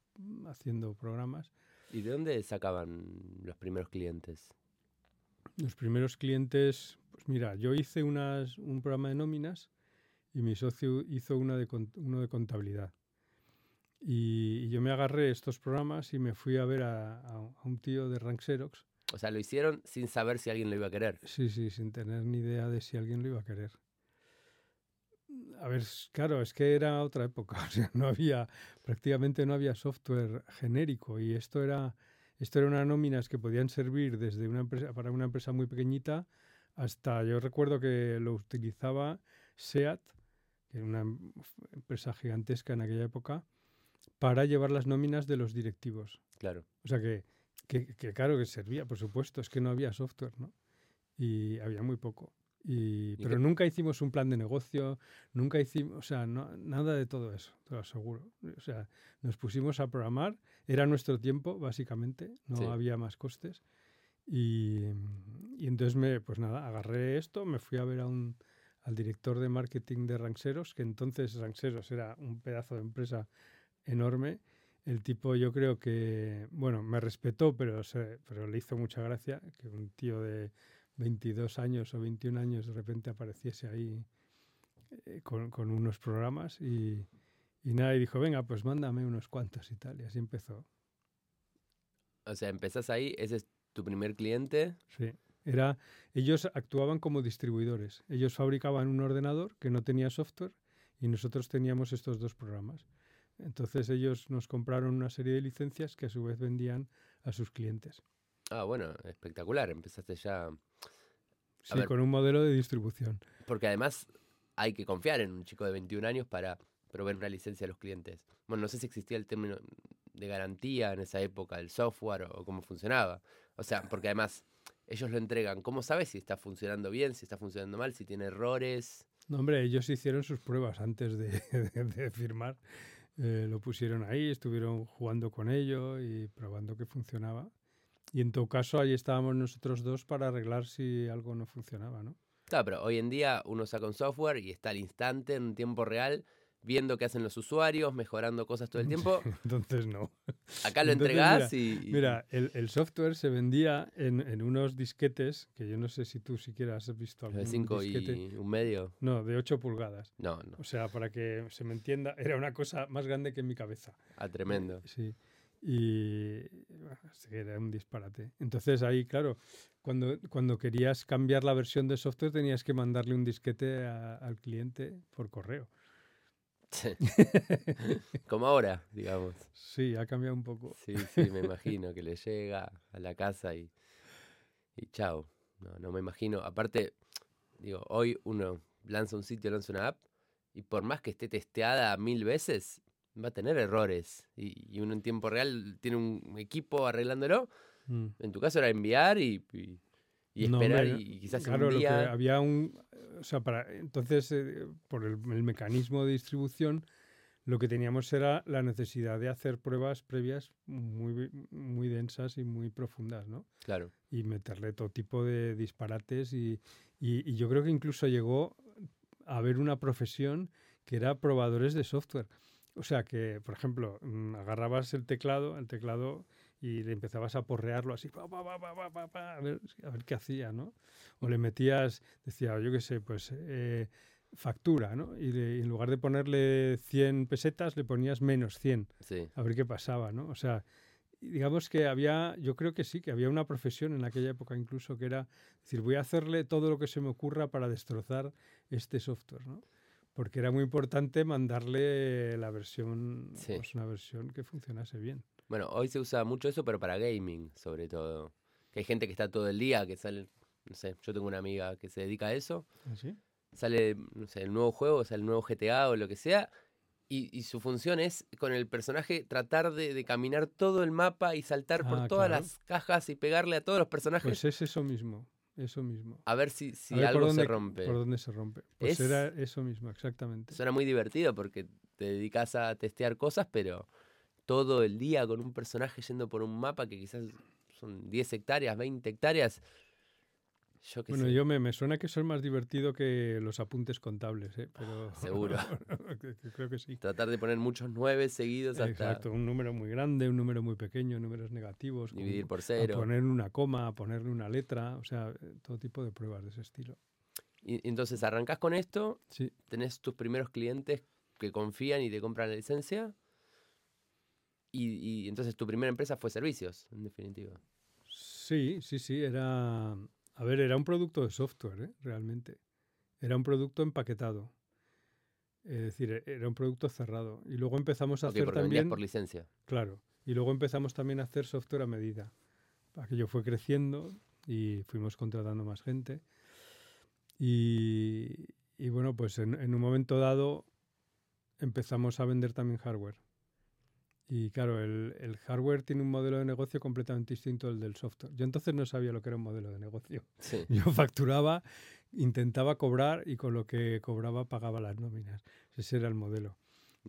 haciendo 0.47 0.95
programas. 0.95 1.51
¿Y 1.91 2.01
de 2.01 2.11
dónde 2.11 2.41
sacaban 2.41 3.05
los 3.43 3.55
primeros 3.57 3.89
clientes? 3.89 4.49
Los 5.57 5.75
primeros 5.75 6.17
clientes, 6.17 6.97
pues 7.11 7.27
mira, 7.27 7.55
yo 7.55 7.73
hice 7.73 8.03
unas, 8.03 8.57
un 8.57 8.81
programa 8.81 9.09
de 9.09 9.15
nóminas 9.15 9.69
y 10.33 10.41
mi 10.41 10.55
socio 10.55 11.01
hizo 11.01 11.37
una 11.37 11.57
de, 11.57 11.67
uno 11.95 12.21
de 12.21 12.27
contabilidad. 12.29 12.93
Y, 14.01 14.59
y 14.65 14.69
yo 14.69 14.79
me 14.81 14.91
agarré 14.91 15.29
estos 15.29 15.59
programas 15.59 16.13
y 16.13 16.19
me 16.19 16.33
fui 16.33 16.55
a 16.57 16.65
ver 16.65 16.83
a, 16.83 17.19
a 17.21 17.39
un- 17.39 17.55
a 17.57 17.67
un 17.67 17.79
tío 17.79 18.07
de 18.09 18.17
Rank 18.19 18.39
Xerox. 18.41 18.85
O 19.13 19.17
sea, 19.17 19.31
lo 19.31 19.39
hicieron 19.39 19.81
sin 19.83 20.07
saber 20.07 20.39
si 20.39 20.49
alguien 20.49 20.69
lo 20.69 20.75
iba 20.75 20.87
a 20.87 20.91
querer. 20.91 21.19
Sí, 21.25 21.49
sí, 21.49 21.69
sin 21.69 21.91
tener 21.91 22.23
ni 22.23 22.37
idea 22.39 22.69
de 22.69 22.79
si 22.79 22.95
alguien 22.95 23.21
lo 23.21 23.29
iba 23.29 23.39
a 23.41 23.43
querer. 23.43 23.71
A 25.61 25.67
ver, 25.67 25.83
claro, 26.13 26.41
es 26.41 26.53
que 26.53 26.75
era 26.75 27.03
otra 27.03 27.25
época, 27.25 27.57
o 27.67 27.69
sea, 27.69 27.89
no 27.93 28.07
había, 28.07 28.47
prácticamente 28.81 29.45
no 29.45 29.53
había 29.53 29.75
software 29.75 30.43
genérico 30.47 31.19
y 31.19 31.33
esto 31.33 31.63
era, 31.63 31.95
esto 32.39 32.59
eran 32.59 32.73
unas 32.73 32.87
nóminas 32.87 33.29
que 33.29 33.37
podían 33.37 33.69
servir 33.69 34.17
desde 34.17 34.47
una 34.47 34.61
empresa, 34.61 34.93
para 34.93 35.11
una 35.11 35.25
empresa 35.25 35.51
muy 35.51 35.67
pequeñita 35.67 36.27
hasta, 36.75 37.23
yo 37.23 37.39
recuerdo 37.39 37.79
que 37.79 38.19
lo 38.21 38.33
utilizaba 38.33 39.19
SEAT, 39.57 39.99
que 40.69 40.77
era 40.77 40.87
una 40.87 41.01
em- 41.01 41.33
empresa 41.73 42.13
gigantesca 42.13 42.73
en 42.73 42.81
aquella 42.81 43.03
época, 43.03 43.43
para 44.17 44.45
llevar 44.45 44.71
las 44.71 44.87
nóminas 44.87 45.27
de 45.27 45.37
los 45.37 45.53
directivos. 45.53 46.21
Claro. 46.37 46.63
O 46.85 46.87
sea 46.87 47.01
que, 47.01 47.25
que, 47.67 47.95
que 47.95 48.13
claro 48.13 48.37
que 48.37 48.45
servía, 48.45 48.85
por 48.85 48.97
supuesto, 48.97 49.41
es 49.41 49.49
que 49.49 49.59
no 49.59 49.69
había 49.69 49.91
software, 49.91 50.33
¿no? 50.39 50.53
Y 51.17 51.59
había 51.59 51.83
muy 51.83 51.97
poco. 51.97 52.31
Y, 52.71 53.15
pero 53.17 53.39
nunca 53.39 53.65
hicimos 53.65 53.99
un 54.03 54.11
plan 54.11 54.29
de 54.29 54.37
negocio, 54.37 54.99
nunca 55.33 55.59
hicimos, 55.59 55.97
o 55.97 56.01
sea, 56.03 56.27
no, 56.27 56.55
nada 56.55 56.93
de 56.93 57.07
todo 57.07 57.33
eso, 57.33 57.55
te 57.63 57.73
lo 57.73 57.79
aseguro. 57.79 58.31
O 58.55 58.59
sea, 58.61 58.87
nos 59.23 59.37
pusimos 59.37 59.79
a 59.79 59.87
programar, 59.87 60.37
era 60.67 60.85
nuestro 60.85 61.19
tiempo, 61.19 61.57
básicamente, 61.57 62.35
no 62.45 62.57
Sí. 62.59 62.65
había 62.65 62.95
más 62.95 63.17
costes. 63.17 63.63
Y, 64.27 64.81
y 65.57 65.65
entonces 65.67 65.95
me, 65.95 66.21
pues 66.21 66.37
nada, 66.37 66.67
agarré 66.67 67.17
esto, 67.17 67.43
me 67.43 67.57
fui 67.57 67.79
a 67.79 67.85
ver 67.85 68.01
a 68.01 68.05
un, 68.07 68.35
al 68.83 68.93
director 68.93 69.39
de 69.39 69.49
marketing 69.49 70.05
de 70.05 70.19
Ranxeros, 70.19 70.75
que 70.75 70.83
entonces 70.83 71.33
Ranxeros 71.35 71.89
era 71.91 72.15
un 72.19 72.39
pedazo 72.39 72.75
de 72.75 72.81
empresa 72.81 73.27
enorme. 73.85 74.41
El 74.85 75.03
tipo 75.03 75.35
yo 75.35 75.51
creo 75.51 75.79
que, 75.79 76.47
bueno, 76.51 76.83
me 76.83 76.99
respetó, 76.99 77.55
pero, 77.55 77.83
se- 77.83 78.19
pero 78.25 78.47
le 78.47 78.57
hizo 78.57 78.77
mucha 78.77 79.01
gracia 79.01 79.41
que 79.57 79.69
un 79.69 79.89
tío 79.89 80.21
de 80.21 80.51
22 80.99 81.59
años 81.59 81.93
o 81.93 81.99
21 81.99 82.39
años 82.39 82.67
de 82.67 82.73
repente 82.73 83.09
apareciese 83.09 83.67
ahí 83.67 84.05
eh, 85.05 85.21
con, 85.23 85.49
con 85.49 85.71
unos 85.71 85.97
programas 85.97 86.59
y, 86.61 87.07
y 87.63 87.73
nada, 87.73 87.95
y 87.95 87.99
dijo, 87.99 88.19
venga, 88.19 88.43
pues 88.43 88.65
mándame 88.65 89.05
unos 89.05 89.27
cuantos 89.27 89.71
y 89.71 89.75
tal. 89.75 89.99
Y 89.99 90.03
así 90.03 90.19
empezó. 90.19 90.65
O 92.25 92.35
sea, 92.35 92.49
empezás 92.49 92.89
ahí, 92.89 93.15
ese 93.17 93.37
es 93.37 93.47
tu 93.73 93.83
primer 93.83 94.15
cliente. 94.15 94.75
Sí. 94.97 95.11
Era, 95.45 95.77
ellos 96.13 96.49
actuaban 96.53 96.99
como 96.99 97.21
distribuidores. 97.21 98.03
Ellos 98.09 98.35
fabricaban 98.35 98.87
un 98.87 98.99
ordenador 98.99 99.55
que 99.57 99.69
no 99.69 99.83
tenía 99.83 100.09
software 100.09 100.53
y 100.99 101.07
nosotros 101.07 101.47
teníamos 101.47 101.93
estos 101.93 102.19
dos 102.19 102.35
programas. 102.35 102.85
Entonces 103.37 103.89
ellos 103.89 104.29
nos 104.29 104.47
compraron 104.47 104.95
una 104.95 105.09
serie 105.09 105.33
de 105.33 105.41
licencias 105.41 105.95
que 105.95 106.07
a 106.07 106.09
su 106.09 106.23
vez 106.23 106.37
vendían 106.39 106.89
a 107.23 107.31
sus 107.31 107.51
clientes. 107.51 108.03
Ah, 108.49 108.63
bueno, 108.63 108.93
espectacular. 109.03 109.69
Empezaste 109.69 110.15
ya. 110.15 110.49
Sí, 111.63 111.77
ver. 111.77 111.87
con 111.87 111.99
un 111.99 112.09
modelo 112.09 112.43
de 112.43 112.53
distribución. 112.53 113.19
Porque 113.45 113.67
además 113.67 114.07
hay 114.55 114.73
que 114.73 114.85
confiar 114.85 115.21
en 115.21 115.31
un 115.31 115.45
chico 115.45 115.65
de 115.65 115.71
21 115.71 116.05
años 116.07 116.25
para 116.27 116.57
proveer 116.91 117.17
una 117.17 117.29
licencia 117.29 117.65
a 117.65 117.67
los 117.67 117.77
clientes. 117.77 118.19
Bueno, 118.47 118.61
no 118.61 118.67
sé 118.67 118.79
si 118.79 118.85
existía 118.87 119.17
el 119.17 119.25
término 119.27 119.57
de 120.13 120.27
garantía 120.27 120.93
en 120.93 120.99
esa 121.01 121.21
época 121.21 121.57
del 121.57 121.69
software 121.69 122.23
o, 122.23 122.41
o 122.41 122.45
cómo 122.45 122.61
funcionaba. 122.61 123.21
O 123.55 123.63
sea, 123.63 123.83
porque 123.87 124.07
además 124.07 124.43
ellos 124.87 125.11
lo 125.11 125.17
entregan. 125.17 125.61
¿Cómo 125.61 125.83
sabes 125.83 126.09
si 126.09 126.17
está 126.17 126.35
funcionando 126.37 126.89
bien, 126.89 127.13
si 127.13 127.25
está 127.25 127.37
funcionando 127.37 127.77
mal, 127.77 127.93
si 127.93 128.05
tiene 128.05 128.25
errores? 128.25 129.05
No, 129.27 129.37
hombre, 129.39 129.61
ellos 129.61 129.87
hicieron 129.89 130.23
sus 130.23 130.39
pruebas 130.39 130.79
antes 130.79 131.17
de, 131.17 131.29
de- 131.51 131.83
de 131.95 132.09
firmar. 132.11 132.57
Eh, 133.17 133.47
lo 133.49 133.59
pusieron 133.59 134.03
ahí, 134.03 134.31
estuvieron 134.31 134.85
jugando 134.85 135.29
con 135.29 135.49
ello 135.51 135.99
y 135.99 136.27
probando 136.29 136.75
que 136.75 136.85
funcionaba. 136.85 137.49
Y 138.13 138.21
en 138.21 138.31
todo 138.31 138.47
caso, 138.47 138.79
ahí 138.79 138.93
estábamos 138.93 139.35
nosotros 139.35 139.83
dos 139.83 140.05
para 140.05 140.27
arreglar 140.29 140.65
si 140.65 141.07
algo 141.07 141.35
no 141.35 141.45
funcionaba, 141.45 142.03
¿no? 142.03 142.15
Claro, 142.45 142.65
pero 142.65 142.83
hoy 142.83 142.97
en 142.97 143.09
día 143.09 143.41
uno 143.45 143.65
saca 143.65 143.85
un 143.85 143.93
software 143.93 144.37
y 144.37 144.49
está 144.51 144.71
al 144.71 144.77
instante, 144.77 145.35
en 145.35 145.53
tiempo 145.53 145.85
real, 145.85 146.25
viendo 146.63 146.97
qué 146.97 147.05
hacen 147.05 147.21
los 147.23 147.37
usuarios, 147.37 147.93
mejorando 147.93 148.47
cosas 148.47 148.69
todo 148.71 148.81
el 148.81 148.87
tiempo. 149.13 149.21
Entonces 149.45 149.85
no. 149.85 150.11
Acá 150.65 150.83
lo 150.83 150.91
Entonces, 150.91 151.15
entregás 151.15 151.53
y, 151.53 151.73
y- 151.73 151.91
Mira, 151.91 152.25
el, 152.31 152.49
el 152.55 152.69
software 152.69 153.15
se 153.15 153.29
vendía 153.29 153.91
en, 153.95 154.19
en 154.21 154.41
unos 154.41 154.75
disquetes, 154.75 155.47
que 155.55 155.67
yo 155.67 155.77
no 155.77 155.87
sé 155.89 156.05
si 156.05 156.19
tú 156.19 156.37
siquiera 156.39 156.75
has 156.75 156.97
visto 156.97 157.27
algún 157.27 157.41
de 157.41 157.45
5 157.45 157.81
disquete. 157.81 158.17
y 158.17 158.35
un 158.35 158.49
medio. 158.49 158.93
No, 158.99 159.23
de 159.23 159.37
8 159.37 159.59
pulgadas. 159.59 160.15
No, 160.17 160.41
no. 160.41 160.57
O 160.57 160.63
sea, 160.63 160.87
para 160.87 161.11
que 161.11 161.45
se 161.51 161.63
me 161.63 161.73
entienda, 161.73 162.15
era 162.17 162.35
una 162.35 162.51
cosa 162.55 162.87
más 162.87 163.05
grande 163.05 163.31
que 163.31 163.43
mi 163.43 163.53
cabeza. 163.53 163.93
Ah, 164.17 164.27
tremendo. 164.27 164.81
Sí. 164.85 165.13
Y 165.61 166.47
bueno, 166.69 166.97
era 167.31 167.57
un 167.57 167.69
disparate. 167.69 168.31
Entonces 168.39 168.81
ahí, 168.81 169.05
claro, 169.05 169.37
cuando, 169.81 170.17
cuando 170.29 170.57
querías 170.57 171.05
cambiar 171.05 171.43
la 171.43 171.53
versión 171.53 171.87
de 171.87 171.97
software 171.97 172.31
tenías 172.31 172.63
que 172.63 172.73
mandarle 172.73 173.15
un 173.15 173.23
disquete 173.25 173.85
a- 173.85 174.15
al 174.15 174.37
cliente 174.37 174.99
por 175.15 175.29
correo. 175.29 175.69
Como 178.27 178.45
ahora, 178.45 178.83
digamos. 178.91 179.35
Sí, 179.53 179.95
ha 179.95 180.05
cambiado 180.05 180.35
un 180.35 180.43
poco. 180.43 180.75
Sí, 180.85 180.95
sí, 181.13 181.29
me 181.31 181.39
imagino 181.39 181.93
que 181.93 182.03
le 182.03 182.15
llega 182.15 182.71
a 182.91 182.99
la 182.99 183.15
casa 183.15 183.55
y, 183.55 183.71
y 184.75 184.87
chao. 184.87 185.27
No, 185.59 185.77
no 185.79 185.91
me 185.91 185.99
imagino. 185.99 186.39
Aparte, 186.39 186.93
digo, 187.57 187.83
hoy 187.89 188.17
uno 188.23 188.61
lanza 188.83 189.15
un 189.17 189.23
sitio, 189.23 189.51
lanza 189.51 189.73
una 189.73 189.87
app 189.89 189.97
y 190.53 190.61
por 190.61 190.83
más 190.83 191.01
que 191.01 191.11
esté 191.11 191.27
testeada 191.27 191.95
mil 191.97 192.23
veces, 192.23 192.81
va 193.23 193.29
a 193.29 193.31
tener 193.33 193.57
errores. 193.57 194.23
Y, 194.35 194.53
y 194.75 194.79
uno 194.81 194.93
en 194.93 195.01
tiempo 195.01 195.29
real 195.29 195.77
tiene 195.81 195.97
un 195.97 196.35
equipo 196.37 196.87
arreglándolo. 196.87 197.49
Mm. 197.87 198.07
En 198.19 198.31
tu 198.31 198.39
caso 198.39 198.59
era 198.59 198.69
enviar 198.69 199.17
y, 199.17 199.43
y, 199.53 199.79
y 200.33 200.47
No, 200.47 200.61
esperar 200.61 200.85
hombre, 200.85 201.01
y, 201.01 201.13
y 201.15 201.19
quizás 201.19 201.43
Claro, 201.43 201.67
un 201.67 201.73
lo 201.73 201.79
que 201.79 201.85
día... 201.85 202.11
había 202.11 202.39
un. 202.39 202.79
O 203.19 203.23
sea, 203.23 203.39
para. 203.41 203.71
Entonces, 203.75 204.31
eh, 204.31 204.67
por 204.87 205.03
el, 205.05 205.13
el 205.31 205.43
mecanismo 205.43 206.05
de 206.05 206.13
distribución, 206.13 206.85
lo 207.45 207.57
que 207.57 207.67
teníamos 207.67 208.13
era 208.13 208.43
la 208.45 208.61
necesidad 208.61 209.19
de 209.19 209.27
hacer 209.29 209.57
pruebas 209.57 210.03
previas 210.03 210.51
muy, 210.67 211.29
muy 211.49 211.87
densas 211.89 212.37
y 212.37 212.43
muy 212.45 212.69
profundas, 212.69 213.27
¿no? 213.27 213.45
Claro, 213.65 213.91
y 214.11 214.23
meterle 214.23 214.71
todo 214.73 214.89
tipo 214.89 215.23
de 215.25 215.55
disparates 215.55 216.31
y- 216.33 216.59
y 216.99 217.33
yo 217.35 217.49
creo 217.49 217.63
que 217.63 217.69
incluso 217.71 218.07
llegó 218.07 218.55
a 219.25 219.37
haber 219.37 219.57
una 219.57 219.79
profesión 219.79 220.51
que 220.85 220.97
era 220.97 221.19
probadores 221.19 221.73
de 221.73 221.83
software. 221.83 222.27
O 222.79 222.83
sea 222.83 223.03
que, 223.03 223.41
por 223.43 223.53
ejemplo, 223.55 223.99
mm, 224.01 224.35
agarrabas 224.35 224.93
el 224.93 225.05
teclado, 225.05 225.57
el 225.57 225.67
teclado 225.67 226.25
y 226.61 226.83
le 226.83 226.93
empezabas 226.93 227.35
a 227.35 227.41
porrearlo 227.41 227.93
así, 227.93 228.07
pa, 228.09 228.25
pa, 228.29 228.43
pa, 228.45 229.35
a, 229.35 229.41
ver, 229.41 229.59
a 229.83 229.89
ver 229.89 230.05
qué 230.05 230.13
hacía, 230.15 230.53
¿no? 230.53 230.73
O 231.19 231.27
le 231.27 231.37
metías, 231.37 232.01
decía, 232.23 232.57
yo 232.59 232.71
qué 232.71 232.79
sé, 232.79 233.01
pues 233.01 233.33
eh, 233.35 233.89
factura, 234.33 234.95
¿no? 234.95 235.17
Y, 235.17 235.31
le- 235.33 235.57
y 235.57 235.61
en 235.61 235.67
lugar 235.67 235.89
de 235.89 235.97
ponerle 235.97 236.77
100 236.77 237.27
pesetas, 237.27 237.75
le 237.75 237.83
ponías 237.83 238.21
menos 238.21 238.59
100 238.59 238.87
sí. 239.01 239.29
a 239.35 239.41
ver 239.41 239.55
qué 239.55 239.65
pasaba, 239.65 240.13
¿no? 240.13 240.27
O 240.29 240.35
sea, 240.35 240.63
digamos 241.19 241.67
que 241.69 241.85
había, 241.87 242.35
yo 242.39 242.55
creo 242.55 242.73
que 242.73 242.85
sí, 242.85 243.01
que 243.01 243.11
había 243.11 243.29
una 243.29 243.45
profesión 243.45 243.93
en 243.93 244.05
aquella 244.05 244.29
época 244.29 244.55
incluso 244.55 244.97
que 244.97 245.05
era 245.05 245.27
decir, 245.63 245.81
voy 245.81 245.95
a 245.95 245.99
hacerle 246.01 246.45
todo 246.45 246.69
lo 246.69 246.79
que 246.79 246.87
se 246.87 247.01
me 247.01 247.09
ocurra 247.09 247.49
para 247.49 247.67
destrozar 247.67 248.33
este 248.69 249.01
software, 249.01 249.45
¿no? 249.45 249.63
Porque 250.19 250.39
era 250.39 250.51
muy 250.51 250.63
importante 250.65 251.23
mandarle 251.23 252.37
la 252.37 252.51
versión, 252.51 253.31
Sí. 253.35 253.53
pues 253.55 253.73
una 253.73 253.85
versión 253.85 254.29
que 254.31 254.43
funcionase 254.43 254.97
bien. 254.97 255.23
Bueno, 255.47 255.69
hoy 255.69 255.87
se 255.87 255.97
usa 255.97 256.25
mucho 256.25 256.49
eso, 256.49 256.65
pero 256.65 256.77
para 256.77 256.97
gaming, 256.97 257.53
sobre 257.55 257.87
todo. 257.87 258.33
Que 258.69 258.79
hay 258.79 258.83
gente 258.83 259.05
que 259.07 259.13
está 259.13 259.29
todo 259.31 259.47
el 259.47 259.57
día, 259.57 259.87
que 259.87 259.95
sale, 259.95 260.27
no 260.65 260.75
sé, 260.75 260.97
yo 261.03 261.13
tengo 261.13 261.25
una 261.25 261.37
amiga 261.37 261.77
que 261.77 261.87
se 261.87 262.01
dedica 262.01 262.27
a 262.27 262.33
eso, 262.33 262.65
¿Así? 262.91 263.15
sale, 263.53 263.95
no 264.13 264.27
sé, 264.27 264.41
el 264.41 264.51
nuevo 264.51 264.73
juego, 264.73 265.05
sea, 265.05 265.15
el 265.15 265.25
nuevo 265.25 265.41
GTA 265.41 265.87
o 265.87 265.95
lo 265.95 266.09
que 266.09 266.17
sea, 266.17 266.51
y, 267.07 267.29
y 267.31 267.43
su 267.43 267.61
función 267.61 268.01
es 268.01 268.25
con 268.39 268.51
el 268.51 268.67
personaje 268.67 269.23
tratar 269.23 269.71
de, 269.71 269.93
de 269.93 270.03
caminar 270.03 270.47
todo 270.47 270.83
el 270.83 270.91
mapa 270.91 271.37
y 271.37 271.43
saltar 271.43 271.87
por 271.87 271.99
Ah, 271.99 272.07
todas 272.09 272.27
claro. 272.27 272.43
las 272.43 272.59
cajas 272.65 273.07
y 273.07 273.15
pegarle 273.15 273.55
a 273.55 273.63
todos 273.63 273.79
los 273.79 273.87
personajes 273.87 274.27
Pues 274.29 274.43
es 274.43 274.61
eso 274.61 274.83
mismo, 274.83 275.25
eso 275.59 275.83
mismo. 275.83 276.19
a 276.25 276.35
ver 276.35 276.49
si, 276.49 276.71
si 276.73 276.93
A 276.93 276.97
ver 276.97 277.05
por 277.07 277.15
algo 277.15 277.27
dónde- 277.27 277.41
se 277.43 277.47
rompe. 277.47 277.85
Por 277.85 277.95
dónde 277.95 278.17
se 278.17 278.31
rompe. 278.31 278.61
Pues 278.77 278.99
Es- 278.99 278.99
era 279.09 279.27
eso 279.41 279.63
mismo, 279.63 279.89
exactamente. 279.89 280.53
Suena 280.55 280.71
muy 280.71 280.85
divertido 280.85 281.33
porque 281.35 281.67
te 281.95 282.05
dedicas 282.05 282.55
a 282.55 282.75
testear 282.75 283.17
cosas, 283.17 283.47
pero 283.51 283.87
todo 284.45 284.83
el 284.83 284.97
día 284.97 285.27
con 285.27 285.39
un 285.41 285.53
personaje 285.53 286.01
yendo 286.01 286.27
por 286.29 286.41
un 286.41 286.59
mapa 286.59 286.87
que 286.87 286.97
quizás 286.97 287.23
son 287.79 288.09
10 288.09 288.31
hectáreas, 288.33 288.77
20 288.77 289.09
hectáreas. 289.09 289.61
Yo 290.83 291.03
qué 291.03 291.11
Bueno, 291.11 291.25
sé. 291.25 291.33
yo 291.33 291.45
me, 291.45 291.59
me 291.59 291.73
suena 291.73 291.97
que 291.97 292.07
eso 292.07 292.19
es 292.19 292.25
más 292.25 292.41
divertido 292.41 292.93
que 292.93 293.39
los 293.41 293.59
apuntes 293.59 293.99
contables, 293.99 294.57
¿eh? 294.57 294.69
pero 294.77 295.11
Seguro. 295.21 295.57
que- 296.21 296.35
que 296.35 296.51
creo 296.51 296.69
que 296.69 296.77
sí. 296.79 296.95
Tratar 296.97 297.29
de 297.29 297.37
poner 297.37 297.57
muchos 297.57 297.89
nueve 297.89 298.29
seguidos 298.29 298.79
hasta 298.79 298.89
Exacto, 298.89 299.31
un 299.31 299.45
número 299.45 299.73
muy 299.73 299.89
grande, 299.89 300.29
un 300.29 300.37
número 300.37 300.61
muy 300.61 300.75
pequeño, 300.75 301.19
números 301.19 301.51
negativos, 301.51 302.11
dividir 302.13 302.47
por 302.47 302.61
a 302.61 302.65
cero. 302.65 302.95
poner 302.95 303.23
una 303.23 303.49
coma, 303.49 303.87
a 303.87 303.91
ponerle 303.93 304.29
una 304.29 304.49
letra, 304.49 304.97
o 304.97 305.03
sea, 305.03 305.33
todo 305.65 305.77
tipo 305.77 306.03
de 306.03 306.11
pruebas 306.11 306.43
de 306.43 306.49
ese 306.49 306.61
estilo. 306.61 306.97
Y, 307.63 307.75
y 307.75 307.89
entonces 307.89 308.23
arrancás 308.23 308.57
con 308.59 308.73
esto, 308.73 309.19
Sí, 309.29 309.51
tenés 309.69 309.99
tus 309.99 310.13
primeros 310.15 310.49
clientes 310.49 311.03
que 311.39 311.51
confían 311.51 312.01
y 312.01 312.09
te 312.09 312.21
compran 312.21 312.49
la 312.49 312.55
licencia. 312.55 313.13
Y, 314.71 315.27
entonces 315.27 315.55
tu 315.55 315.65
primera 315.65 315.89
empresa 315.89 316.17
fue 316.17 316.29
servicios, 316.29 316.87
en 316.91 317.03
definitiva. 317.03 317.59
Sí, 318.09 318.79
sí, 318.81 318.99
sí, 318.99 319.21
era... 319.23 319.95
A 320.39 320.45
ver, 320.45 320.61
era 320.61 320.77
un 320.77 320.85
producto 320.85 321.21
de 321.25 321.31
software, 321.31 321.81
¿eh? 321.81 321.93
realmente. 322.01 322.61
Era 323.19 323.35
un 323.35 323.43
producto 323.43 323.83
empaquetado. 323.83 324.53
Es 325.65 325.81
decir, 325.81 326.11
e, 326.13 326.23
era 326.25 326.47
un 326.47 326.55
producto 326.55 326.87
cerrado. 326.87 327.43
Y 327.45 327.57
luego 327.57 327.75
empezamos 327.75 328.23
a 328.23 328.29
hacer 328.29 328.49
también... 328.53 328.87
por 328.87 329.01
licencia. 329.01 329.49
Claro. 329.65 329.99
Y 330.25 330.33
luego 330.33 330.51
empezamos 330.51 330.93
también 330.93 331.19
a 331.19 331.23
hacer 331.23 331.45
software 331.45 331.81
a 331.81 331.87
medida. 331.87 332.31
Aquello 332.95 333.27
fue 333.27 333.43
creciendo 333.43 334.15
y 334.47 334.81
fuimos 334.83 335.17
contratando 335.17 335.65
más 335.65 335.81
gente. 335.81 336.21
Y, 337.37 338.47
bueno, 338.91 339.17
pues 339.17 339.39
en, 339.39 339.75
un 339.75 339.81
momento 339.81 340.19
dado 340.19 340.65
empezamos 341.59 342.21
a 342.21 342.25
vender 342.25 342.53
también 342.53 342.77
hardware. 342.77 343.17
Y 344.31 344.51
claro, 344.51 344.79
el, 344.79 345.37
hardware 345.47 345.81
tiene 345.81 346.03
un 346.03 346.11
modelo 346.11 346.37
de 346.37 346.45
negocio 346.45 346.79
completamente 346.79 347.33
distinto 347.33 347.67
al 347.67 347.79
del 347.79 347.95
software. 347.95 348.31
Yo 348.35 348.45
entonces 348.45 348.75
no 348.75 348.85
sabía 348.85 349.11
lo 349.11 349.23
que 349.23 349.29
era 349.29 349.37
un 349.37 349.41
modelo 349.41 349.71
de 349.71 349.79
negocio. 349.79 350.23
Yo 350.69 350.83
facturaba, 350.93 351.63
intentaba 352.11 352.77
cobrar 352.77 353.23
y 353.25 353.37
con 353.37 353.55
lo 353.55 353.65
que 353.65 353.99
cobraba 354.01 354.45
pagaba 354.45 354.79
las 354.79 354.99
nóminas. 354.99 355.43
Ese 355.75 355.97
era 355.97 356.07
el 356.07 356.13
modelo. 356.13 356.55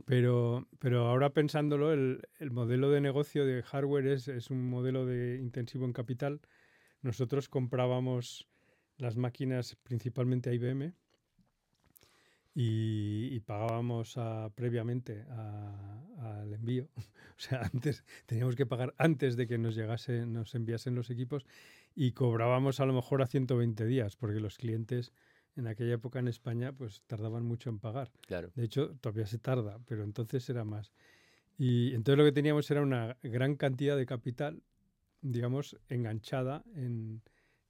Pero, 0.06 0.66
pero 0.78 1.08
ahora 1.08 1.34
pensándolo, 1.34 1.92
el, 1.92 2.22
el 2.38 2.50
modelo 2.52 2.90
de 2.90 3.02
negocio 3.02 3.44
de 3.44 3.62
hardware 3.64 4.06
es, 4.06 4.26
es, 4.28 4.48
un 4.48 4.70
modelo 4.70 5.04
de 5.04 5.36
intensivo 5.36 5.84
en 5.84 5.92
capital. 5.92 6.40
Nosotros 7.02 7.50
comprábamos 7.50 8.48
las 8.96 9.18
máquinas 9.18 9.76
principalmente 9.82 10.48
a 10.48 10.54
IBM 10.54 10.94
y, 12.54 13.40
pagábamos 13.40 14.18
previamente 14.54 15.24
al 16.18 16.52
envío. 16.52 16.88
o 16.96 17.38
sea, 17.38 17.62
antes 17.72 18.04
teníamos 18.26 18.56
que 18.56 18.66
pagar 18.66 18.94
antes 18.98 19.36
de 19.36 19.46
que 19.46 19.58
nos 19.58 19.74
llegase, 19.74 20.26
nos 20.26 20.54
enviasen 20.54 20.94
los 20.94 21.10
equipos 21.10 21.46
y 21.94 22.12
cobrábamos 22.12 22.80
a 22.80 22.86
lo 22.86 22.92
mejor 22.92 23.22
a 23.22 23.26
120 23.26 23.86
días, 23.86 24.16
porque 24.16 24.40
los 24.40 24.58
clientes 24.58 25.12
en 25.56 25.66
aquella 25.66 25.94
época 25.94 26.18
en 26.18 26.28
España 26.28 26.72
pues 26.72 27.02
tardaban 27.06 27.44
mucho 27.44 27.70
en 27.70 27.78
pagar. 27.78 28.10
Claro. 28.26 28.50
De 28.54 28.64
hecho, 28.64 28.96
todavía 29.00 29.26
se 29.26 29.38
tarda, 29.38 29.78
pero 29.86 30.04
entonces 30.04 30.48
era 30.48 30.64
más. 30.64 30.92
Y 31.58 31.94
entonces 31.94 32.18
lo 32.18 32.24
que 32.24 32.32
teníamos 32.32 32.70
era 32.70 32.82
una 32.82 33.16
gran 33.22 33.56
cantidad 33.56 33.96
de 33.96 34.06
capital, 34.06 34.62
digamos, 35.20 35.76
enganchada 35.88 36.64
en, 36.74 37.22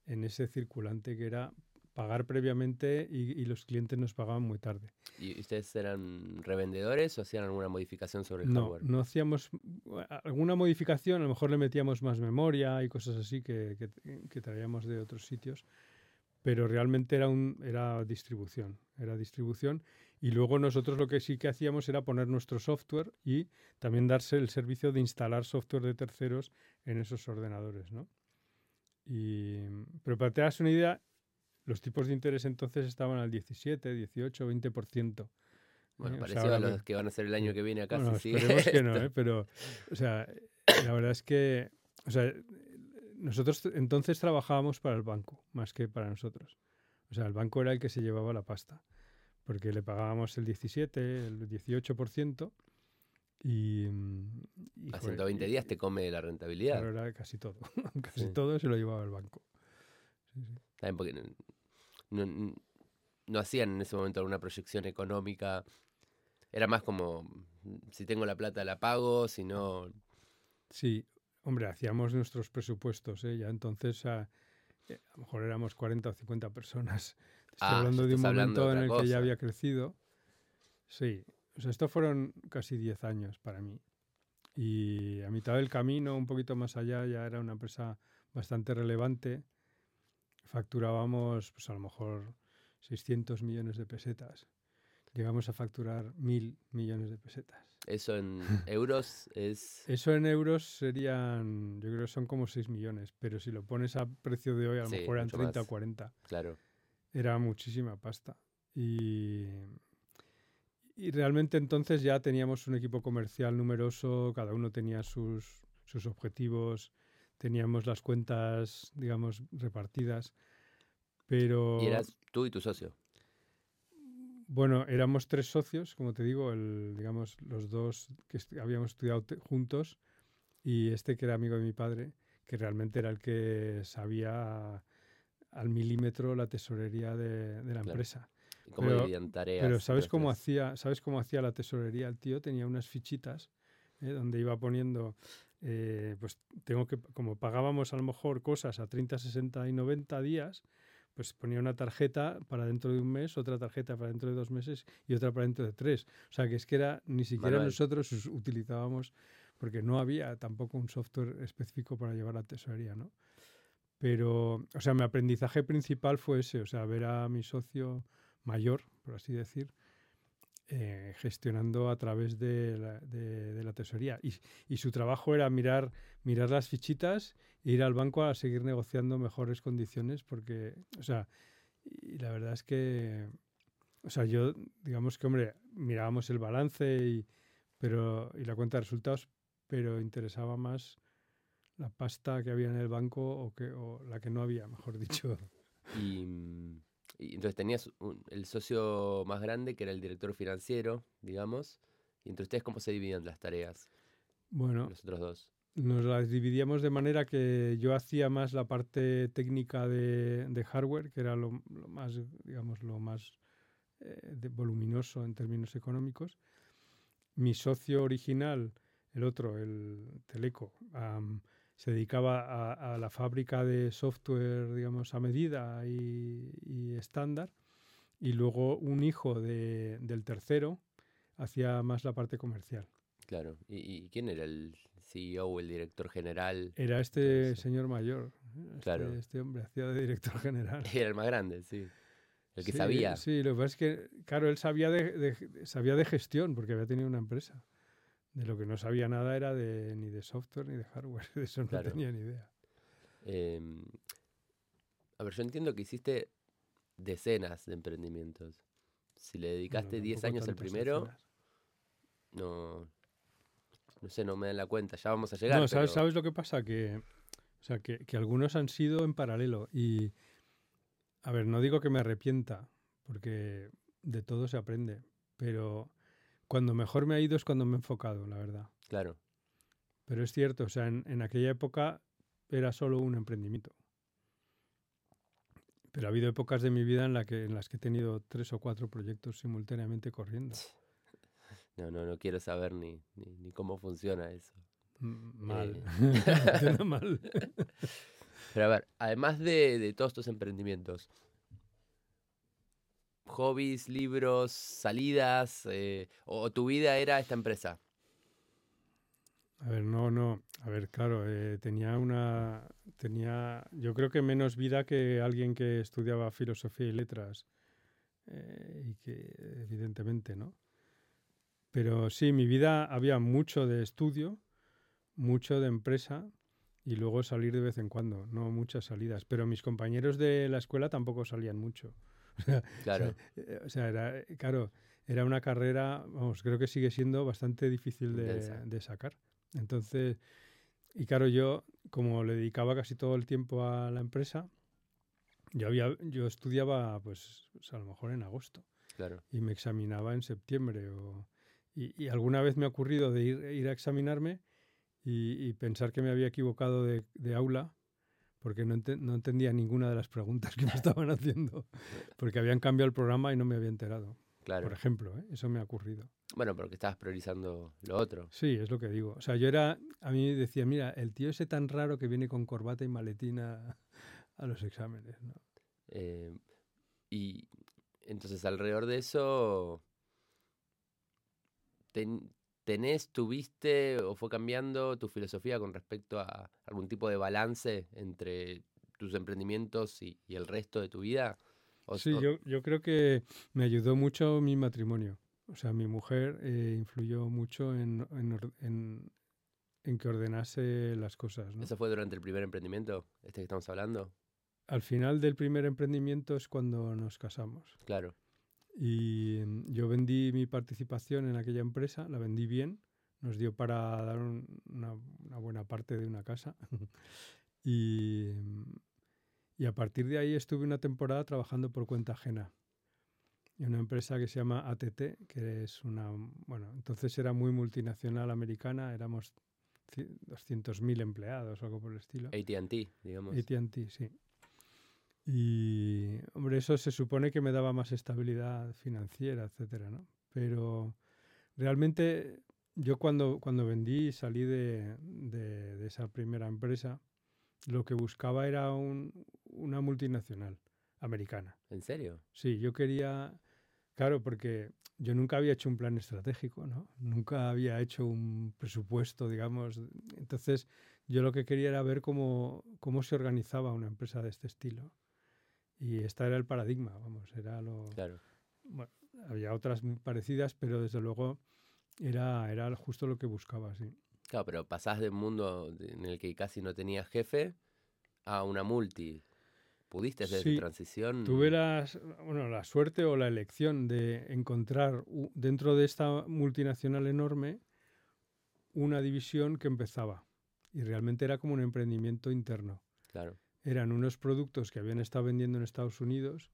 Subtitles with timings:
[0.07, 1.53] en ese circulante que era
[1.95, 4.89] pagar previamente y, los clientes nos pagaban muy tarde.
[5.19, 8.85] ¿Y ustedes eran revendedores o hacían alguna modificación sobre el no, hardware?
[8.85, 9.51] No, hacíamos
[10.25, 13.77] alguna modificación, a lo mejor le metíamos más memoria y cosas así que,
[14.29, 15.65] que, traíamos de otros sitios,
[16.43, 19.83] pero realmente era, un, era distribución, era distribución
[20.21, 23.49] y luego nosotros lo que sí que hacíamos era poner nuestro software y
[23.79, 26.53] también darse el servicio de instalar software de terceros
[26.85, 28.09] en esos ordenadores, ¿no?
[29.07, 29.59] Y,
[30.05, 31.01] pero para que te das una idea,
[31.65, 35.29] los tipos de interés entonces estaban al 17, 18, 20%.
[35.97, 36.19] Bueno, ¿eh?
[36.19, 37.99] parecido a los que van a ser el año que viene acá.
[37.99, 39.11] Bueno, esperemos que no, ¿eh?
[39.11, 39.47] pero,
[39.91, 40.27] o sea,
[40.85, 41.71] la verdad es que,
[42.07, 42.33] o sea,
[43.17, 46.59] nosotros entonces trabajábamos para el banco más que para nosotros.
[47.11, 48.83] O sea, el banco era el que se llevaba la pasta,
[49.45, 52.53] porque le pagábamos el 17, el 18%.
[53.43, 56.79] Y, y a 120 días te come la rentabilidad.
[56.79, 57.59] Pero era casi todo.
[58.03, 59.43] casi todo se lo llevaba el banco.
[60.33, 60.55] Sí, sí.
[60.81, 61.13] También porque
[62.11, 62.55] no,
[63.27, 65.65] no, hacían en ese momento alguna proyección económica.
[66.51, 67.29] Era más como,
[67.91, 69.93] si tengo la plata la pago, si no...
[70.71, 71.07] Sí,
[71.43, 73.39] hombre, hacíamos nuestros presupuestos, ¿eh?
[73.39, 74.31] ya entonces a,
[74.89, 77.17] eh, a, lo mejor éramos 40 o 50 personas.
[77.53, 79.95] Estoy ah, hablando de un momento en el que ya había crecido.
[80.89, 81.25] Sí,
[81.57, 83.81] o sea, esto fueron casi 10 años para mí.
[84.55, 87.99] Y a mitad del camino, un poquito más allá, ya era una empresa
[88.33, 89.45] bastante relevante
[90.51, 92.35] facturábamos pues a lo mejor
[92.81, 94.47] 600 millones de pesetas.
[95.15, 97.61] Llegamos a facturar mil millones de pesetas.
[97.87, 99.89] ¿Eso en euros es...?
[99.89, 103.97] Eso en euros serían, yo creo que son como 6 millones, pero si lo pones
[103.97, 106.13] a precio de hoy a lo mejor eran 30 o 40.
[106.23, 106.59] Claro.
[107.13, 108.37] Era muchísima pasta.
[108.75, 109.47] Y,
[110.97, 116.93] y realmente entonces ya teníamos un equipo comercial numeroso, cada uno tenía sus, sus objetivos
[117.41, 120.35] teníamos las cuentas, digamos, repartidas,
[121.27, 121.81] pero...
[121.83, 122.93] ¿Y eras tú y tu socio?
[124.47, 129.99] Bueno, éramos tres socios, como te digo, el, digamos, los dos que habíamos estudiado juntos
[130.63, 132.13] y este que era amigo de mi padre,
[132.47, 134.83] que realmente era el que sabía
[135.53, 138.29] al milímetro la tesorería de, la empresa.
[138.67, 139.65] ¿Y cómo pero, tareas?
[139.65, 142.07] Pero ¿sabes cómo, hacía, ¿sabes cómo hacía la tesorería?
[142.07, 143.51] El tío tenía unas fichitas
[144.03, 144.11] ¿eh?
[144.11, 145.17] donde iba poniendo
[145.63, 150.21] eh, pues tengo que, como pagábamos a lo mejor cosas a 30, 60 y 90
[150.23, 150.63] días,
[151.15, 154.51] pues ponía una tarjeta para dentro de un mes, otra tarjeta para dentro de dos
[154.51, 156.07] meses y otra para dentro de tres.
[156.31, 159.13] O sea, que es que era, ni siquiera nosotros utilizábamos,
[159.59, 163.13] porque no había tampoco un software específico para llevar la tesorería, ¿no?
[163.99, 168.03] Pero, o sea, mi aprendizaje principal fue ese, o sea, ver a mi socio
[168.45, 169.71] mayor, por así decir,
[170.73, 174.21] eh, gestionando a través de la, tesorería.
[174.69, 175.91] Y, su trabajo era mirar,
[176.23, 181.27] mirar las fichitas e ir al banco a seguir negociando mejores condiciones, porque, o sea,
[181.85, 183.31] y la verdad es que,
[184.03, 184.55] o sea, yo,
[184.85, 187.27] digamos que, hombre, mirábamos el balance y,
[187.79, 189.29] pero, y la cuenta de resultados,
[189.67, 191.01] pero interesaba más
[191.79, 194.99] la pasta que había en el banco o, que, o la que no había, mejor
[194.99, 195.37] dicho.
[195.99, 196.83] Y mm,
[197.21, 197.91] y entonces tenías
[198.31, 201.81] el socio más grande, que era el director financiero, digamos.
[202.25, 203.89] Y entre ustedes, ¿cómo se dividían las tareas?
[204.51, 205.49] Bueno, los otros dos.
[205.75, 211.13] Nos las dividíamos de manera que yo hacía más la parte técnica de, de hardware,
[211.13, 213.33] que era lo, más, digamos, lo más
[214.01, 216.39] eh, voluminoso en términos económicos.
[217.37, 218.73] Mi socio original
[219.13, 220.75] el otro, el Teleco,
[221.81, 222.43] se dedicaba
[222.75, 227.49] a, a la fábrica de software, digamos, a medida y, y estándar.
[228.19, 230.79] Y luego un hijo de- del tercero
[231.39, 232.87] hacía más la parte comercial.
[233.27, 233.57] Claro.
[233.67, 236.75] ¿Y, y quién era el CEO o el director general?
[236.77, 238.31] Era este señor mayor.
[238.75, 239.15] Este, Claro.
[239.17, 240.83] este hombre hacía de director general.
[240.95, 241.87] Era el más grande, sí.
[242.57, 243.17] El que Sí, sabía.
[243.17, 246.75] Sí, lo que pasa es que, claro, él sabía de, de- sabía de gestión porque
[246.75, 247.63] había tenido una empresa.
[248.33, 251.29] De lo que no sabía nada era de ni de software ni de hardware.
[251.35, 251.91] De eso no Claro.
[251.91, 252.49] tenía ni idea.
[253.23, 253.85] Em,
[255.19, 256.31] a ver, yo entiendo que hiciste
[256.97, 258.63] decenas de emprendimientos.
[259.17, 261.27] Si le dedicaste Bueno, 10 tampoco años al primero, decenas.
[262.33, 262.89] no,
[264.01, 264.97] no sé, no me dan la cuenta.
[264.97, 265.61] Ya vamos a llegar.
[265.61, 266.63] No, ¿sabes, pero- ¿sabes lo que pasa?
[266.63, 269.69] Que, o sea, que, que algunos han sido en paralelo.
[269.73, 270.13] Y,
[271.23, 272.69] a ver, no digo que me arrepienta,
[273.07, 273.69] porque
[274.03, 275.03] de todo se aprende.
[275.37, 275.91] Pero
[276.51, 278.67] cuando mejor me ha ido es cuando me he enfocado, la verdad.
[278.89, 279.17] Claro,
[280.05, 282.03] Pero es cierto, o sea, en, en aquella época
[282.49, 283.71] era solo un emprendimiento.
[285.93, 288.19] Pero ha habido épocas de mi vida en, la que, en las que he tenido
[288.27, 290.57] tres o cuatro proyectos simultáneamente corriendo.
[291.77, 294.53] no, no, no quiero saber ni, ni, ni cómo funciona eso.
[294.99, 295.81] Mal.
[296.01, 296.79] Eh.
[296.85, 297.21] Mal.
[298.55, 301.09] Pero a ver, además de, de todos estos emprendimientos,
[303.31, 307.81] hobbies, libros, salidas, eh, o, tu vida era esta empresa.
[309.59, 310.43] A ver, no, no.
[310.63, 312.67] A ver, claro, eh, tenía una.
[312.97, 317.47] Tenía, yo creo que menos vida que alguien que estudiaba filosofía y letras.
[318.27, 320.55] eh, y que, evidentemente, ¿no?
[321.73, 324.39] Pero sí, mi vida había mucho de estudio,
[325.17, 326.31] mucho de empresa
[326.85, 329.25] y luego salir de vez en cuando, no muchas salidas.
[329.25, 331.95] Pero mis compañeros de la escuela tampoco salían mucho.
[332.85, 334.73] Claro, Eh, O sea, era, eh, claro,
[335.07, 339.17] era una carrera, vamos, creo que sigue siendo bastante difícil de, sacar.
[339.55, 340.19] Entonces,
[340.95, 344.49] y claro, yo como le dedicaba casi todo el tiempo a la empresa,
[345.53, 348.65] yo, había, yo estudiaba, pues, pues, a lo mejor en agosto
[348.95, 349.25] claro.
[349.33, 350.89] y me examinaba en septiembre.
[350.91, 351.27] O,
[351.75, 354.41] y, y alguna vez me ha ocurrido de ir, ir a examinarme
[355.03, 357.75] y, y pensar que me había equivocado de, de aula
[358.41, 361.67] porque no, ente- no entendía ninguna de las preguntas que me estaban haciendo,
[362.17, 364.17] porque habían cambiado el programa y no me había enterado.
[364.45, 364.65] Claro.
[364.65, 365.25] Por ejemplo, ¿eh?
[365.31, 366.09] eso me ha ocurrido.
[366.35, 368.29] Bueno, porque estabas priorizando lo otro.
[368.31, 369.15] Sí, es lo que digo.
[369.17, 372.09] O sea, yo era, a mí me decía, mira, el tío ese tan raro que
[372.09, 373.77] viene con corbata y maletina
[374.37, 375.21] a los exámenes.
[375.23, 375.35] ¿no?
[375.89, 376.39] Eh,
[377.11, 377.49] y
[378.07, 379.83] entonces alrededor de eso,
[381.93, 382.33] ten-
[382.71, 388.63] ¿tenés, tuviste o fue cambiando tu filosofía con respecto a algún tipo de balance entre
[388.97, 391.41] tus emprendimientos y, y el resto de tu vida?
[391.87, 395.19] O- Sí, o- yo, yo creo que me ayudó mucho mi matrimonio.
[395.49, 399.13] O sea, mi mujer eh, influyó mucho en, en, en-
[399.83, 401.53] en que ordenase las cosas.
[401.53, 401.65] ¿no?
[401.65, 404.13] ¿Eso fue durante el primer emprendimiento, este que estamos hablando?
[404.69, 407.77] Al final del primer emprendimiento es cuando nos casamos.
[407.85, 408.15] Claro,
[408.75, 412.83] Y mm, yo vendí mi participación en aquella empresa, la vendí bien,
[413.21, 416.57] nos dio para dar un- una, una buena parte de una casa.
[417.65, 418.63] y, mm,
[419.59, 422.55] y a partir de ahí estuve una temporada trabajando por cuenta ajena.
[423.59, 426.11] En una empresa que se llama ATT, que es una,
[426.47, 429.35] bueno, entonces era muy multinacional americana, éramos
[429.93, 432.29] ci- 200.000 empleados o algo por el estilo.
[432.29, 433.37] ATT, digamos.
[433.37, 434.09] AT&T, sí.
[435.33, 440.09] Y, hombre, eso se supone que me daba más estabilidad financiera, etcétera, ¿no?
[440.33, 440.93] Pero
[441.57, 442.43] realmente
[442.75, 447.01] yo cuando, cuando vendí y salí de, de- de esa primera empresa,
[447.69, 449.13] lo que buscaba era un-
[449.53, 450.59] una multinacional
[451.01, 451.57] americana.
[451.71, 452.21] ¿En serio?
[452.33, 453.33] Sí, yo quería,
[453.95, 456.89] claro, porque yo nunca había hecho un plan estratégico, ¿no?
[456.99, 459.79] Nunca había hecho un presupuesto, digamos.
[460.17, 460.69] Entonces,
[461.07, 464.93] yo lo que quería era ver cómo, cómo se organizaba una empresa de este estilo.
[465.81, 467.89] Y este era el paradigma, vamos, era lo...
[467.95, 468.21] Claro.
[468.65, 468.93] Bueno,
[469.29, 471.39] había otras muy parecidas, pero desde luego
[471.99, 473.97] era, era justo lo que buscaba, sí.
[474.29, 477.55] Claro, pero pasás de un mundo en el que casi no tenías jefe
[478.27, 479.25] a una multi.
[479.89, 481.25] ¿Pudiste hacer Sí, esa transición?
[481.25, 481.85] Tuve la,
[482.25, 487.59] bueno, la suerte o la elección de encontrar dentro de esta multinacional enorme
[488.73, 490.25] una división que empezaba.
[490.73, 492.81] Y realmente era como un emprendimiento interno.
[493.09, 496.51] Claro, Eran unos productos que habían estado vendiendo en Estados Unidos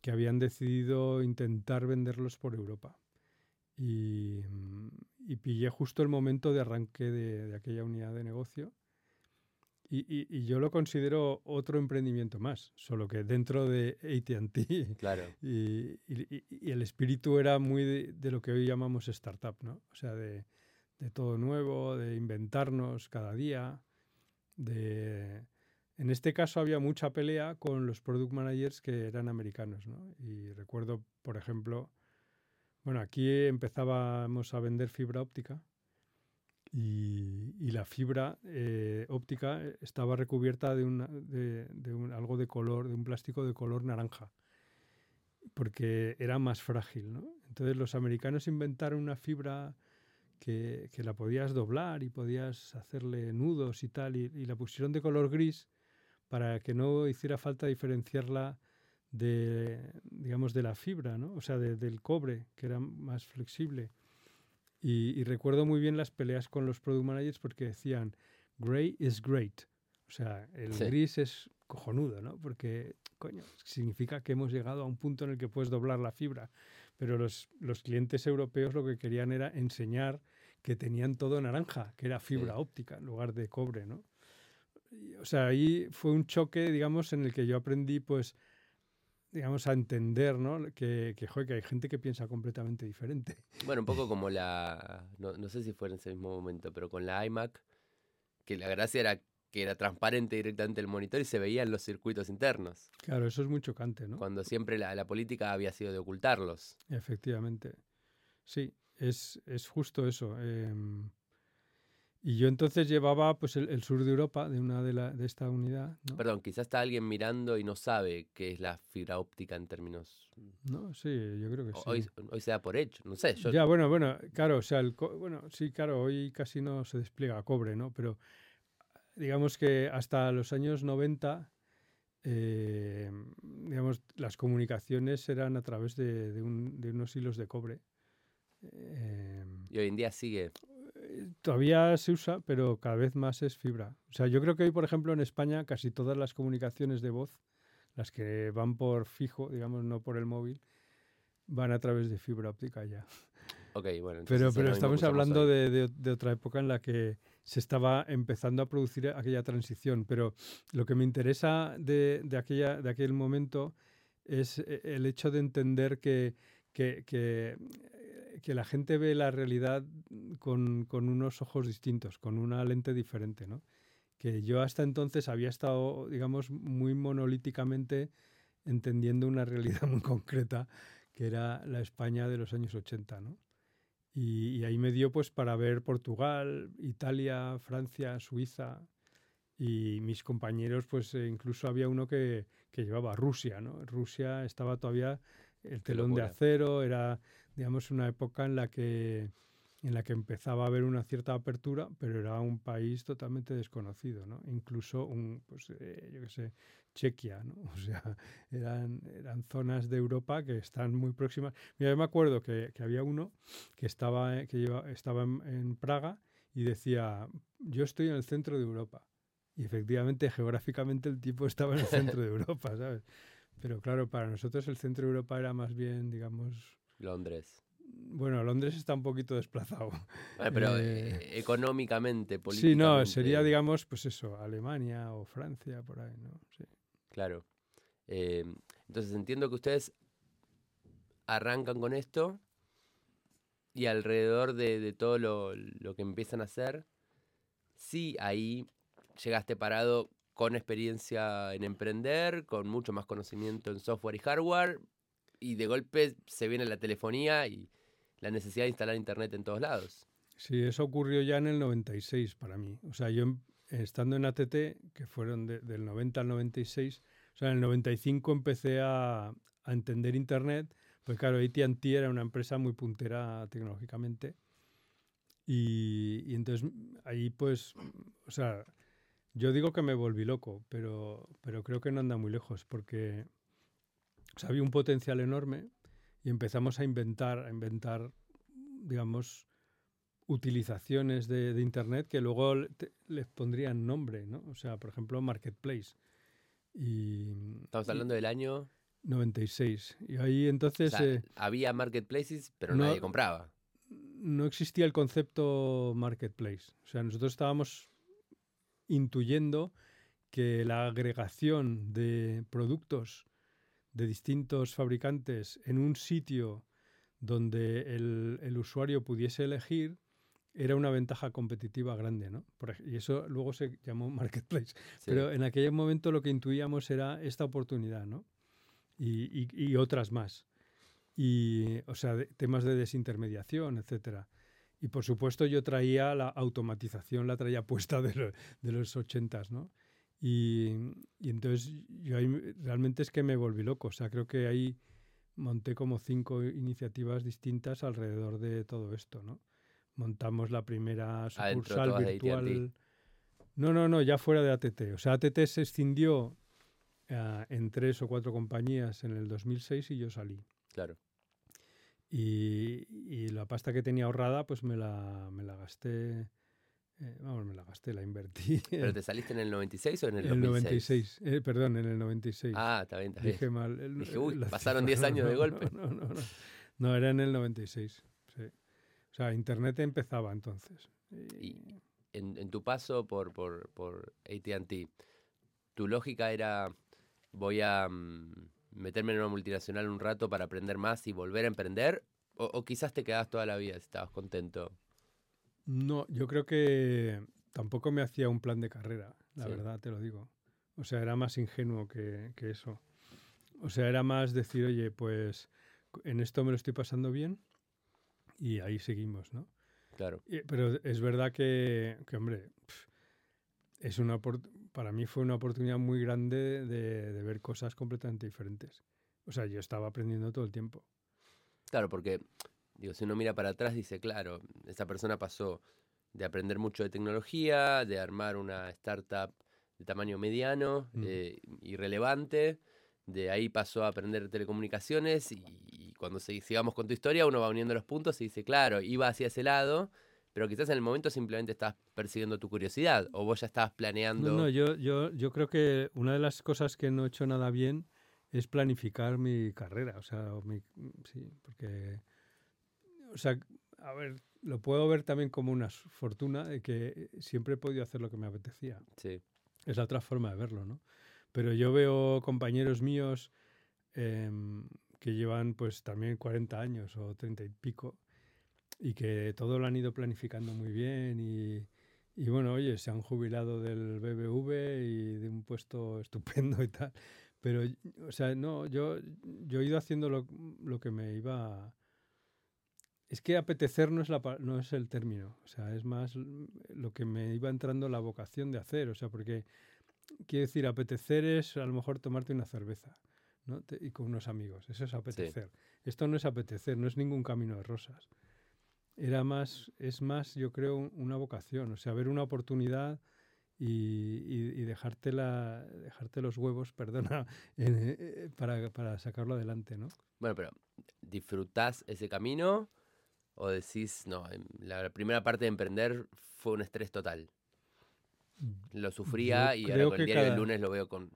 [0.00, 2.98] que habían decidido intentar venderlos por Europa.
[3.76, 4.88] Y, mm,
[5.26, 8.72] y pillé justo el momento de arranque de, de aquella unidad de negocio.
[9.90, 14.96] Y, y- y yo lo considero otro emprendimiento más, solo que dentro de ATT.
[14.98, 15.24] claro.
[15.42, 19.56] Y, y- y- y el espíritu era muy de, de lo que hoy llamamos startup,
[19.62, 19.80] ¿no?
[19.90, 20.44] O sea, de,
[20.98, 23.80] de todo nuevo, de inventarnos cada día,
[24.56, 25.46] de...
[25.98, 30.14] En este caso había mucha pelea con los product managers que eran americanos, ¿no?
[30.20, 31.90] Y recuerdo, por ejemplo,
[32.84, 35.60] bueno, aquí empezábamos a vender fibra óptica
[36.72, 43.04] y, la fibra eh, óptica estaba recubierta de, de, un, algo de color, de un
[43.04, 44.30] plástico de color naranja,
[45.54, 47.12] porque era más frágil.
[47.12, 47.24] ¿no?
[47.48, 49.74] Entonces los americanos inventaron una fibra
[50.38, 55.02] que, que, la podías doblar y podías hacerle nudos y tal, y, la pusieron de
[55.02, 55.68] color gris
[56.28, 58.58] para que no hiciera falta diferenciarla
[59.10, 61.34] de, digamos, de la fibra, ¿no?
[61.34, 63.90] o sea, del cobre, que era más flexible.
[64.80, 68.14] Y, recuerdo muy bien las peleas con los product managers porque decían,
[68.58, 69.62] gray is great.
[70.08, 72.38] O sea, el gris es cojonudo, ¿no?
[72.38, 76.12] Porque, coño, significa que hemos llegado a un punto en el que puedes doblar la
[76.12, 76.50] fibra.
[76.96, 80.20] Pero los, los clientes europeos lo que querían era enseñar
[80.62, 84.04] que tenían todo naranja, que era fibra óptica en lugar de cobre, ¿no?
[85.20, 88.34] O sea, ahí fue un choque, digamos, en el que yo aprendí, pues,
[89.30, 90.72] digamos, a entender, ¿no?
[90.74, 93.38] Que, que, que hay gente que piensa completamente diferente.
[93.66, 96.88] Bueno, un poco como la, no, no, sé si fue en ese mismo momento, pero
[96.88, 97.62] con la iMac,
[98.44, 102.28] que la gracia era que era transparente directamente el monitor y se veían los circuitos
[102.28, 102.90] internos.
[102.98, 104.18] Claro, eso es muy chocante, ¿no?
[104.18, 106.76] Cuando siempre la, la política había sido de ocultarlos.
[106.90, 107.74] Efectivamente.
[108.44, 110.36] Sí, es, es justo eso.
[110.38, 110.74] Eh,
[112.20, 115.48] y yo entonces llevaba pues el, sur de Europa de una de, la, de esta
[115.48, 115.96] unidad.
[116.16, 120.28] Perdón, quizás está alguien mirando y no sabe qué es la fibra óptica en términos.
[120.64, 121.82] No, sí, yo creo que sí.
[121.86, 123.36] Hoy, hoy se da por hecho, no sé.
[123.36, 127.42] Ya, bueno, bueno, claro, o sea, el bueno, sí, claro, hoy casi no se despliega
[127.44, 127.92] cobre, ¿no?
[127.92, 128.18] Pero
[129.14, 131.48] digamos que hasta los años 90,
[132.24, 137.80] eh, digamos, las comunicaciones eran a través de, de, un, de unos hilos de cobre.
[138.72, 140.50] Eh, y hoy en día sigue
[141.42, 143.94] todavía se usa, pero cada vez más es fibra.
[144.10, 147.10] O sea, yo creo que hoy, por ejemplo, en España casi todas las comunicaciones de
[147.10, 147.38] voz,
[147.94, 150.60] las que van por fijo, digamos, no por el móvil,
[151.46, 153.06] van a través de fibra óptica ya.
[153.74, 154.22] Ok, bueno.
[154.26, 158.66] Pero, pero estamos hablando de, de, otra época en la que se estaba empezando a
[158.66, 160.04] producir aquella transición.
[160.04, 160.34] Pero
[160.72, 163.74] lo que me interesa de, de, aquella, de aquel momento
[164.24, 166.34] es eh, el hecho de entender que,
[166.72, 167.56] que, que
[168.48, 169.84] que la gente ve la realidad
[170.38, 173.62] con, con, unos ojos distintos, con una lente diferente, ¿no?
[174.16, 178.10] Que yo hasta entonces había estado, digamos, muy monolíticamente
[178.64, 180.66] entendiendo una realidad muy concreta,
[181.12, 183.36] que era la España de los años 80, ¿no?
[184.14, 188.80] Y, y ahí me dio pues para ver Portugal, Italia, Francia, Suiza,
[189.58, 193.84] y mis compañeros, pues eh, incluso había uno que, que, llevaba Rusia, ¿no?
[193.84, 195.20] Rusia estaba todavía
[195.64, 197.20] el telón de acero, era
[197.58, 199.32] digamos, una época en la que
[199.82, 204.26] en la que empezaba a haber una cierta apertura, pero era un país totalmente desconocido,
[204.26, 204.42] ¿no?
[204.46, 206.52] Incluso un, pues, eh, yo qué sé,
[206.94, 207.54] Chequia, ¿no?
[207.72, 208.02] O sea,
[208.50, 211.54] eran, eran zonas de Europa que están muy próximas.
[211.78, 213.32] Mira, yo me acuerdo que, que había uno
[213.76, 216.18] que estaba, que estaba en, en, Praga
[216.54, 219.04] y decía, yo estoy en el centro de Europa.
[219.56, 223.04] Y efectivamente, geográficamente, el tipo estaba en el centro de Europa, ¿sabes?
[223.60, 227.62] Pero claro, para nosotros el centro de Europa era más bien, digamos, Londres.
[228.10, 229.90] Bueno, Londres está un poquito desplazado.
[230.54, 232.74] pero eh, eh, económicamente, políticamente.
[232.74, 236.40] Sí, no, sería, digamos, pues eso, Alemania o Francia, por ahí, ¿no?
[236.56, 236.64] Sí.
[237.10, 237.44] Claro.
[238.06, 238.44] Eh,
[238.86, 239.92] entonces entiendo que ustedes
[241.26, 242.40] arrancan con esto
[243.74, 246.86] y alrededor de, todo lo, lo, que empiezan a hacer,
[247.76, 248.66] sí, ahí
[249.22, 254.80] llegaste parado con experiencia en emprender, con mucho más conocimiento en software y hardware,
[255.40, 257.68] y de golpe se viene la telefonía y
[258.20, 260.06] la necesidad de instalar internet en todos lados.
[260.36, 262.78] Sí, eso ocurrió ya en el 96 para mí.
[262.88, 264.52] O sea, yo em, estando en ATT,
[264.92, 267.02] que fueron del 90 al 96,
[267.34, 270.74] o sea, en el 95 empecé a, a entender internet,
[271.04, 274.34] pues claro, AT&T era una empresa muy puntera tecnológicamente.
[275.46, 276.70] Y, y, entonces
[277.04, 277.74] ahí pues,
[278.26, 278.66] o sea,
[279.32, 283.26] yo digo que me volví loco, pero, pero creo que no anda muy lejos, porque
[284.44, 285.68] había un potencial enorme
[286.22, 288.12] y empezamos a inventar, a inventar,
[288.82, 289.48] digamos,
[290.26, 292.54] utilizaciones de, Internet que luego
[293.06, 294.44] les pondrían nombre, ¿no?
[294.46, 295.96] O sea, por ejemplo, Marketplace.
[296.74, 298.70] Y, Estamos hablando del año...
[299.04, 299.96] 96.
[300.08, 300.92] Y ahí entonces...
[301.00, 303.50] Eh, había marketplaces, pero nadie compraba.
[303.88, 306.72] No existía el concepto marketplace.
[306.84, 307.88] O sea, nosotros estábamos
[308.88, 309.72] intuyendo
[310.30, 313.27] que la agregación de productos
[313.98, 316.64] de distintos fabricantes en un sitio
[317.18, 319.98] donde el, usuario pudiese elegir
[320.54, 322.46] era una ventaja competitiva grande, ¿no?
[322.80, 324.72] Y eso luego se llamó marketplace.
[324.98, 325.06] Sí.
[325.06, 328.24] Pero en aquel momento lo que intuíamos era esta oportunidad, ¿no?
[328.96, 330.46] Y, y- y otras más.
[331.16, 334.28] Y, o sea, de- temas de desintermediación, etcétera.
[334.80, 338.32] Y por supuesto yo traía la automatización, la traía puesta de, lo-
[338.62, 339.72] de los ochentas, ¿no?
[340.20, 340.72] Y,
[341.18, 343.88] y entonces yo ahí me- realmente es que me volví loco.
[343.88, 344.76] O sea, creo que ahí
[345.36, 349.40] monté como cinco iniciativas distintas alrededor de todo esto, ¿no?
[349.94, 352.72] Montamos la primera Adentro sucursal de virtual.
[353.54, 354.92] No, no, no, ya fuera de ATT.
[354.94, 356.36] O sea, ATT se escindió
[357.10, 360.44] ah, en tres o cuatro compañías en el 2006 y yo salí.
[360.72, 360.96] Claro.
[362.10, 366.28] Y, y la pasta que tenía ahorrada, pues me la, me la gasté.
[367.00, 368.60] Eh, vamos, me la gasté, la invertí.
[368.70, 371.20] ¿Pero te saliste en el 96 o en el en el 2006?
[371.20, 371.20] 96.
[371.24, 372.54] eh, perdón, en el 96.
[372.56, 373.32] Ah, está bien, está bien.
[373.34, 373.78] Dije mal.
[373.80, 374.86] el- Dije, uy, pasaron cifra.
[374.86, 375.70] 10 años de golpe.
[375.72, 376.20] No, no, no.
[376.78, 378.04] No, era en el 96.
[378.36, 378.42] Sí.
[378.42, 380.88] O sea, Internet empezaba entonces.
[381.10, 381.80] Y-
[382.12, 384.88] En, en tu paso por, por, por ATT,
[385.74, 386.74] ¿tu lógica era
[387.32, 388.32] voy a mm,
[388.72, 392.02] meterme en una multinacional un rato para aprender más y volver a emprender?
[392.36, 394.72] ¿O, o quizás te quedabas toda la vida si estabas contento?
[395.68, 399.50] No, yo creo que tampoco me hacía un plan de carrera, la Sí.
[399.50, 400.30] verdad, te lo digo.
[400.76, 402.80] O sea, era más ingenuo que, que eso.
[403.60, 405.50] O sea, era más decir, oye, pues
[406.04, 407.38] en esto me lo estoy pasando bien
[408.38, 409.46] y ahí seguimos, ¿no?
[409.94, 412.48] Claro, Y- Pero es verdad que, que, hombre,
[413.80, 414.18] es una
[414.72, 418.84] para mí fue una oportunidad muy grande de, de ver cosas completamente diferentes.
[419.26, 420.82] O sea, yo estaba aprendiendo todo el tiempo.
[421.70, 422.20] claro, porque
[422.78, 425.60] digo, si uno mira para atrás dice, claro, esa persona pasó
[426.14, 429.34] de aprender mucho de tecnología, de armar una startup
[429.78, 431.02] de tamaño mediano Mm.
[431.06, 432.58] eh, y relevante,
[433.06, 437.40] de ahí pasó a aprender telecomunicaciones y, y cuando se- sigamos con tu historia uno
[437.40, 439.90] va uniendo los puntos y dice, claro, iba hacia ese lado,
[440.32, 444.30] pero quizás en el momento simplemente estabas persiguiendo tu curiosidad o vos ya estabas planeando...
[444.30, 447.26] No, no, yo, yo, yo creo que una de las cosas que no he hecho
[447.26, 447.86] nada bien
[448.30, 449.96] es planificar mi carrera.
[449.98, 450.60] O sea, mi-
[451.04, 452.02] sí, porque.
[453.12, 453.38] O sea,
[453.78, 458.00] a ver, lo puedo ver también como una fortuna de que siempre he podido hacer
[458.00, 458.80] lo que me apetecía.
[458.96, 459.20] Sí,
[459.66, 460.80] Es la otra forma de verlo, ¿no?
[461.32, 463.30] Pero yo veo compañeros míos
[463.94, 467.98] em, que llevan pues también 40 años o 30 y pico
[468.78, 471.66] y que todo lo han ido planificando muy bien y,
[472.16, 474.50] y bueno, oye, se han jubilado del BBV
[474.82, 476.92] y de un puesto estupendo y tal.
[477.40, 477.62] Pero,
[478.06, 478.96] o sea, no, yo,
[479.46, 480.26] yo he ido haciendo lo,
[480.60, 481.72] lo que me iba...
[483.08, 486.92] Es que apetecer no es, la, no es el término, o sea, es más lo
[486.92, 489.44] que me iba entrando la vocación de hacer, o sea, porque
[490.26, 492.98] quiero decir, apetecer es a lo mejor tomarte una cerveza,
[493.46, 493.62] ¿no?
[493.62, 495.50] Te- y con unos amigos, eso es apetecer.
[495.84, 498.08] Esto no es apetecer, no es ningún camino de rosas.
[498.96, 503.00] Era más, es más, yo creo, un- una vocación, o sea, ver una oportunidad
[503.58, 506.72] y, y- y dejarte, la, dejarte los huevos,
[507.16, 509.88] perdona, eh, para, para sacarlo adelante, ¿no?
[510.18, 510.50] bueno, pero
[511.00, 512.68] ¿disfrutás ese camino
[513.38, 516.08] o decís, no, em, la primera parte de emprender
[516.38, 517.30] fue un estrés total?
[518.72, 521.10] Lo sufría y ahora creo con el del lunes lo veo con...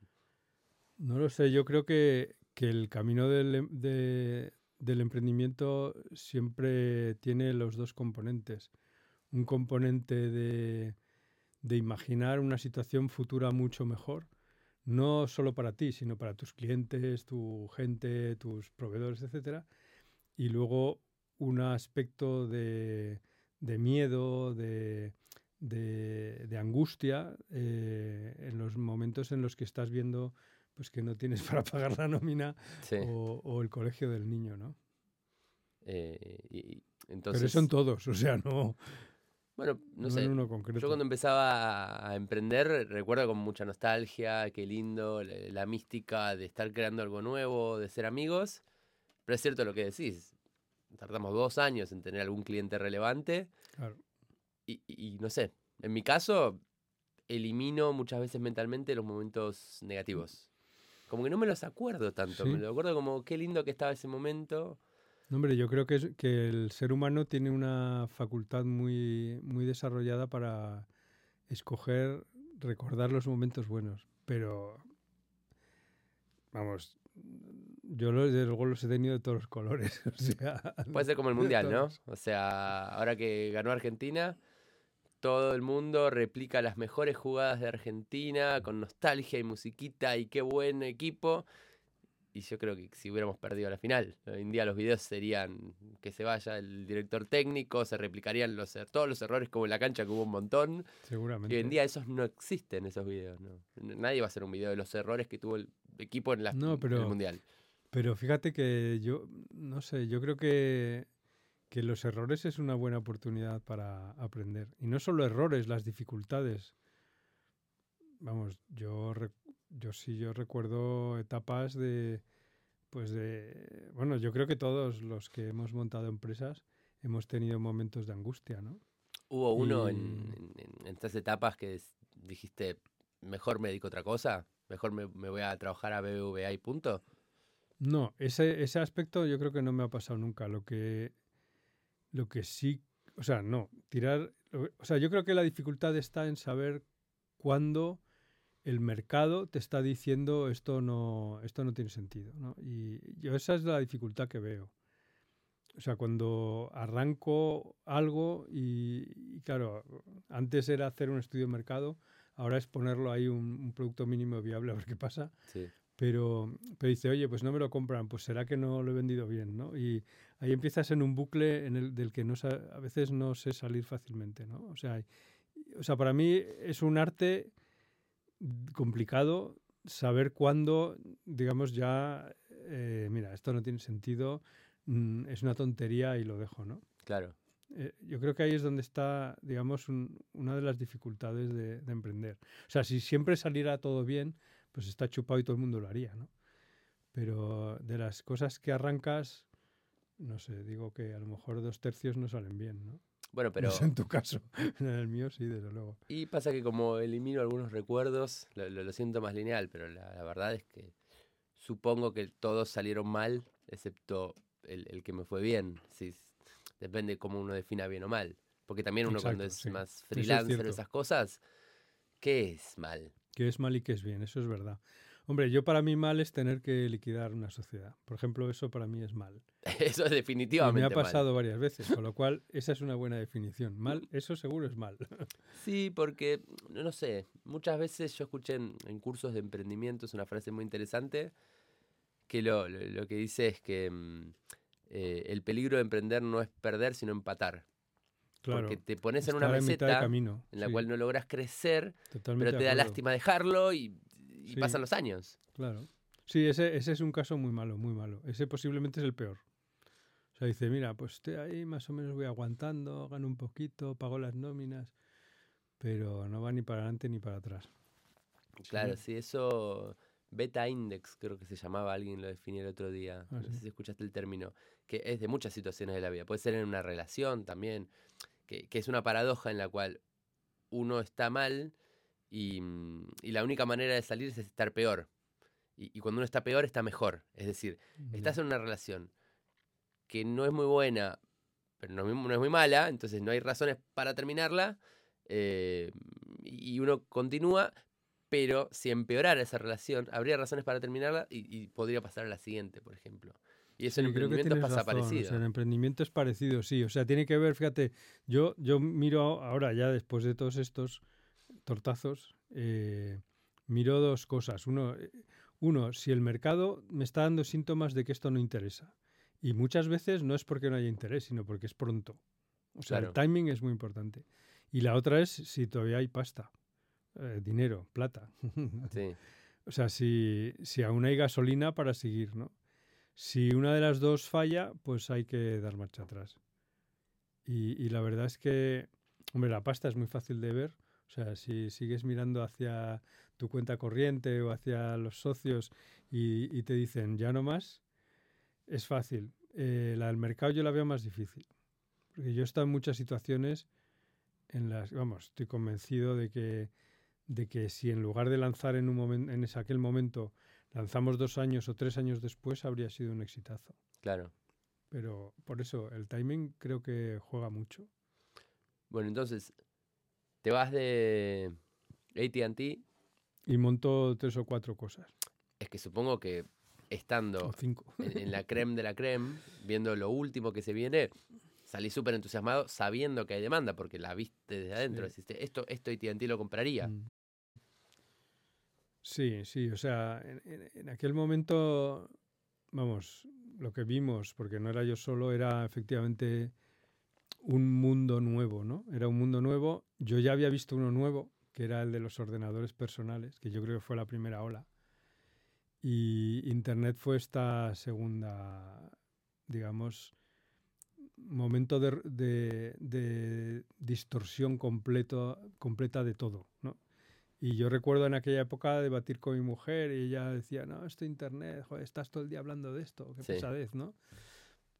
[0.98, 7.14] No lo sé, yo creo que, que el camino del, em- de- del emprendimiento siempre
[7.16, 8.70] tiene los dos componentes.
[9.32, 10.96] Un componente de,
[11.62, 14.28] de imaginar una situación futura mucho mejor,
[14.84, 19.66] no solo para ti, sino para tus clientes, tu gente, tus proveedores, etcétera.
[20.36, 21.02] Y luego
[21.46, 23.20] un aspecto de,
[23.60, 25.12] de miedo, de,
[25.58, 30.32] de, de angustia eh, en los momentos en los que estás viendo
[30.74, 32.96] pues que no tienes para pagar la nómina Sí.
[33.00, 34.76] o, o el colegio del niño, ¿no?
[35.84, 38.76] eh, y, entonces, Pero eso en todos, o sea, no,
[39.56, 40.28] bueno, no, no sé.
[40.28, 40.48] uno.
[40.78, 46.36] Yo cuando empezaba a- a emprender recuerdo con mucha nostalgia, qué lindo, la, la mística
[46.36, 48.62] de estar creando algo nuevo, de ser amigos.
[49.24, 50.36] Pero es cierto lo que decís.
[50.98, 53.96] Tardamos dos años en tener algún cliente relevante Claro.
[54.66, 56.58] y, y- no sé, en mi caso
[57.28, 60.48] elimino muchas veces mentalmente los momentos negativos.
[61.08, 62.58] Como que no me los acuerdo tanto, me Sí.
[62.58, 64.78] lo acuerdo como qué lindo que estaba ese momento.
[65.28, 69.64] No, hombre, yo creo que, es, que el ser humano tiene una facultad muy, muy
[69.64, 70.86] desarrollada para
[71.48, 72.26] escoger,
[72.58, 74.06] recordar los momentos buenos.
[74.26, 74.82] Pero,
[76.52, 76.98] vamos,
[77.82, 80.02] yo lo- desde luego los he tenido de todos los colores.
[80.14, 80.60] O sea,
[80.92, 81.88] Puede ser como el mundial, ¿no?
[82.06, 84.36] O sea, ahora que ganó Argentina,
[85.20, 90.42] todo el mundo replica las mejores jugadas de Argentina con nostalgia y musiquita y qué
[90.42, 91.46] buen equipo.
[92.34, 95.74] y yo creo que si hubiéramos perdido la final, hoy en día los videos serían
[96.00, 99.70] que se vaya el director técnico, se replicarían los, er, todos los errores como en
[99.70, 100.84] la cancha que hubo un montón.
[101.02, 101.54] Seguramente.
[101.54, 103.38] Y hoy en día esos no existen, esos videos.
[103.40, 103.60] ¿no?
[103.82, 105.68] Nadie va a hacer un video de los errores que tuvo el
[105.98, 107.42] equipo en, la, No, en pero- el Mundial.
[107.94, 111.08] Pero fíjate que yo, no sé, yo creo que,
[111.68, 114.68] que los errores es una buena oportunidad para aprender.
[114.78, 116.74] Y no solo errores, las dificultades.
[118.20, 119.12] Vamos, yo,
[119.68, 122.22] yo sí, yo recuerdo etapas de,
[122.90, 126.64] pues de, bueno, yo creo que todos los que hemos montado empresas
[127.02, 128.80] hemos tenido momentos de angustia, ¿no?
[129.28, 131.80] ¿Hubo uno Y- en, en- en estas etapas que
[132.14, 132.78] dijiste,
[133.20, 134.46] mejor me dedico a otra cosa?
[134.68, 137.02] ¿Mejor me, me voy a trabajar a BBVA y punto?
[137.82, 140.46] No, ese, ese aspecto yo creo que no me ha pasado nunca.
[140.46, 141.12] Lo que,
[142.12, 142.80] lo que sí,
[143.16, 144.32] o sea, no, tirar,
[144.78, 146.84] o sea, yo creo que la dificultad está en saber
[147.36, 148.00] cuándo
[148.62, 152.32] el mercado te está diciendo esto no, esto no tiene sentido.
[152.56, 154.70] Y yo esa es la dificultad que veo.
[155.76, 159.82] O sea, cuando arranco algo y, y claro,
[160.28, 161.98] antes era hacer un estudio de mercado,
[162.36, 165.66] ahora es ponerlo ahí un, un producto mínimo viable a ver qué pasa Sí.
[165.96, 168.94] Pero, pero dice, oye, pues no me lo compran, pues será que no lo he
[168.94, 169.76] vendido bien, ¿no?
[169.76, 170.04] Y
[170.40, 173.84] ahí empiezas en un bucle en el, del que no a veces no sé salir
[173.84, 174.64] fácilmente, ¿no?
[174.66, 175.02] O sea,
[175.78, 177.52] o sea, para mí es un arte
[178.72, 184.42] complicado saber cuándo, digamos, ya, eh, mira, esto no tiene sentido,
[184.86, 186.80] mm, es una tontería y lo dejo, ¿no?
[187.04, 187.34] Claro.
[187.74, 191.80] Eh, yo creo que ahí es donde está, digamos, un- una de las dificultades de,
[191.80, 192.38] de emprender.
[192.68, 194.36] O sea, si siempre saliera todo bien,
[194.72, 196.28] pues está chupado y todo el mundo lo haría, ¿no?
[197.12, 199.44] Pero de las cosas que arrancas,
[200.18, 203.00] no sé, digo que a lo mejor dos tercios no salen bien, ¿no?
[203.32, 203.68] Bueno, pero...
[203.68, 204.40] No sé en tu caso.
[204.80, 205.96] En el mío sí, desde luego.
[206.08, 210.14] Y pasa que como elimino algunos recuerdos, lo, lo- lo siento más lineal, pero la,
[210.14, 210.92] la verdad es que
[211.58, 215.78] supongo que todos salieron mal, excepto el, el que me fue bien.
[215.90, 216.14] Si,
[216.80, 218.36] depende cómo uno defina bien o mal.
[218.66, 219.70] Porque también uno cuando es sí.
[219.70, 220.70] más es freelancer, cierto.
[220.70, 221.40] esas cosas,
[222.20, 223.12] ¿qué es mal?
[223.34, 224.78] Que es mal y que es bien, eso es verdad.
[225.26, 227.94] Hombre, yo para mí mal es tener que liquidar una sociedad.
[228.04, 229.40] Por ejemplo, eso para mí es mal.
[229.78, 231.04] Eso es Y definitivamente me ha mal.
[231.04, 233.78] pasado varias veces, con lo cual esa es una buena definición.
[233.78, 234.96] Mal, eso seguro es mal.
[235.64, 240.26] Sí, porque, no sé, muchas veces yo escuché en, en cursos de emprendimiento, es una
[240.26, 241.30] frase muy interesante,
[242.26, 244.34] que lo, lo- lo que dice es que mm,
[244.90, 247.64] eh, el peligro de emprender no es perder, sino empatar.
[248.42, 248.62] Claro.
[248.62, 252.58] Porque te pones en una meseta en la sí, cual no logras crecer, totalmente pero
[252.58, 253.96] te da lástima dejarlo y,
[254.44, 254.60] y Sí.
[254.60, 255.38] pasan los años.
[255.54, 255.88] Claro.
[256.26, 258.20] Sí, ese, ese es un caso muy malo, muy malo.
[258.24, 259.38] Ese posiblemente es el peor.
[260.32, 263.94] O sea, dice, mira, pues estoy ahí más o menos voy aguantando, gano un poquito,
[263.94, 264.88] pago las nóminas,
[265.78, 267.68] pero no va ni para adelante ni para atrás.
[268.68, 269.96] Claro, sí, eso.
[270.30, 273.26] Beta index, creo que se llamaba, alguien lo definió el otro día.
[273.30, 274.54] Ah, no sé si escuchaste el término.
[274.86, 276.24] Que es de muchas situaciones de la vida.
[276.24, 277.88] Puede ser en una relación también.
[278.52, 280.02] Que, que es una paradoja en la cual
[280.68, 281.72] uno está mal
[282.28, 285.08] y, mm, y la única manera de salir es estar peor.
[285.74, 287.24] Y, y cuando uno está peor, está mejor.
[287.32, 287.78] Es decir,
[288.12, 289.10] estás en una relación
[290.06, 291.18] que no es muy buena,
[291.78, 294.78] pero no, es muy- no es muy mala, entonces no hay razones para terminarla,
[295.24, 295.92] eh,
[296.44, 297.72] y uno continúa,
[298.28, 302.36] pero si empeorara esa relación, habría razones para terminarla y, y podría pasar a la
[302.36, 303.34] siguiente, por ejemplo.
[303.86, 305.36] Y creo que emprendimiento pasa razón, o sea, parecido.
[305.36, 306.84] en emprendimiento es parecido, sí.
[306.84, 307.92] O sea, tiene que ver, fíjate,
[308.26, 311.02] yo, yo miro ahora ya después de todos estos
[311.64, 313.20] tortazos, eh,
[313.66, 314.66] miro dos cosas.
[314.66, 315.10] Uno, eh,
[315.60, 318.94] uno, si el mercado me está dando síntomas de que esto no interesa.
[319.40, 322.20] Y muchas veces no es porque no haya interés, sino porque es pronto.
[322.74, 324.24] O sea, el timing es muy importante.
[324.70, 326.50] Y la otra es si todavía hay pasta,
[327.16, 328.30] eh, dinero, plata.
[328.90, 329.14] Sí,
[329.64, 332.52] O sea, si, si aún hay gasolina para seguir, ¿no?
[333.14, 336.38] Si una de las dos falla, pues hay que dar marcha atrás.
[337.44, 338.88] Y, la verdad es que,
[339.32, 340.74] hombre, la pasta es muy fácil de ver.
[341.08, 343.02] O sea, si sigues mirando hacia
[343.36, 345.70] tu cuenta corriente o hacia los socios
[346.10, 347.82] y, te dicen ya no más,
[348.66, 349.32] es fácil.
[349.54, 351.46] Eh, la del mercado yo la veo más difícil.
[352.12, 353.66] Porque yo he estado en muchas situaciones
[354.48, 356.70] en las, vamos, estoy convencido de que
[357.26, 360.32] de que si en lugar de lanzar en un momento, en ese, aquel momento,
[360.72, 363.74] lanzamos dos años o tres años después, habría sido un exitazo.
[364.00, 364.32] claro.
[364.88, 367.88] Pero por eso, el timing creo que juega mucho.
[368.90, 369.54] Bueno, entonces,
[370.42, 371.50] te vas de
[372.14, 372.60] ATT,
[373.46, 375.06] Y monto tres o cuatro cosas,
[375.58, 376.44] es que supongo que
[376.90, 377.86] estando cinco.
[377.98, 381.08] en, en la creme de la creme, viendo lo último que se viene,
[381.64, 385.04] salí súper entusiasmado sabiendo que hay demanda, porque la viste desde adentro.
[385.06, 385.08] Sí.
[385.08, 386.88] Deciste, esto, esto AT&T lo compraría.
[386.88, 387.08] Mm.
[389.02, 390.40] Sí, sí, o sea, en,
[390.74, 392.08] en- aquel momento
[392.72, 393.28] vamos,
[393.58, 396.52] lo que vimos, porque no era yo solo, era efectivamente
[397.40, 398.84] un mundo nuevo, ¿no?
[398.92, 399.86] Era un mundo nuevo.
[399.98, 403.62] Yo ya había visto uno nuevo, que era el de los ordenadores personales, que yo
[403.62, 404.66] creo que fue la primera ola.
[405.82, 408.90] Y Internet fue esta segunda,
[409.46, 410.14] digamos,
[411.16, 412.00] momento de,
[412.78, 416.78] de, distorsión completo, completa de todo, ¿no?
[417.42, 421.04] Y yo recuerdo en aquella época debatir con mi mujer y ella decía, no, esto
[421.04, 423.96] internet, joder, estás todo el día hablando de esto, qué pesadez, ¿no?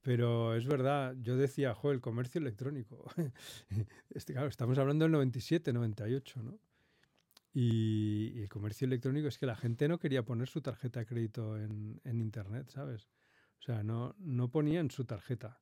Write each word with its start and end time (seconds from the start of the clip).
Pero 0.00 0.54
es 0.54 0.64
verdad, 0.68 1.16
yo 1.18 1.36
decía, 1.36 1.74
joder, 1.74 1.96
el 1.96 2.00
comercio 2.00 2.40
electrónico. 2.40 3.04
este, 4.10 4.32
claro, 4.32 4.46
estamos 4.46 4.78
hablando 4.78 5.04
del 5.04 5.10
97, 5.10 5.72
98, 5.72 6.40
¿no? 6.44 6.60
Y, 7.52 8.40
el 8.40 8.48
comercio 8.48 8.86
electrónico 8.86 9.26
es 9.26 9.38
que 9.38 9.46
la 9.46 9.56
gente 9.56 9.88
no 9.88 9.98
quería 9.98 10.24
poner 10.24 10.46
su 10.46 10.60
tarjeta 10.62 11.00
de 11.00 11.06
crédito 11.06 11.58
en, 11.58 12.00
en 12.04 12.20
Internet, 12.20 12.70
¿sabes? 12.70 13.10
O 13.58 13.62
sea, 13.62 13.82
no, 13.82 14.14
no 14.18 14.52
ponían 14.52 14.88
su 14.92 15.04
tarjeta. 15.04 15.60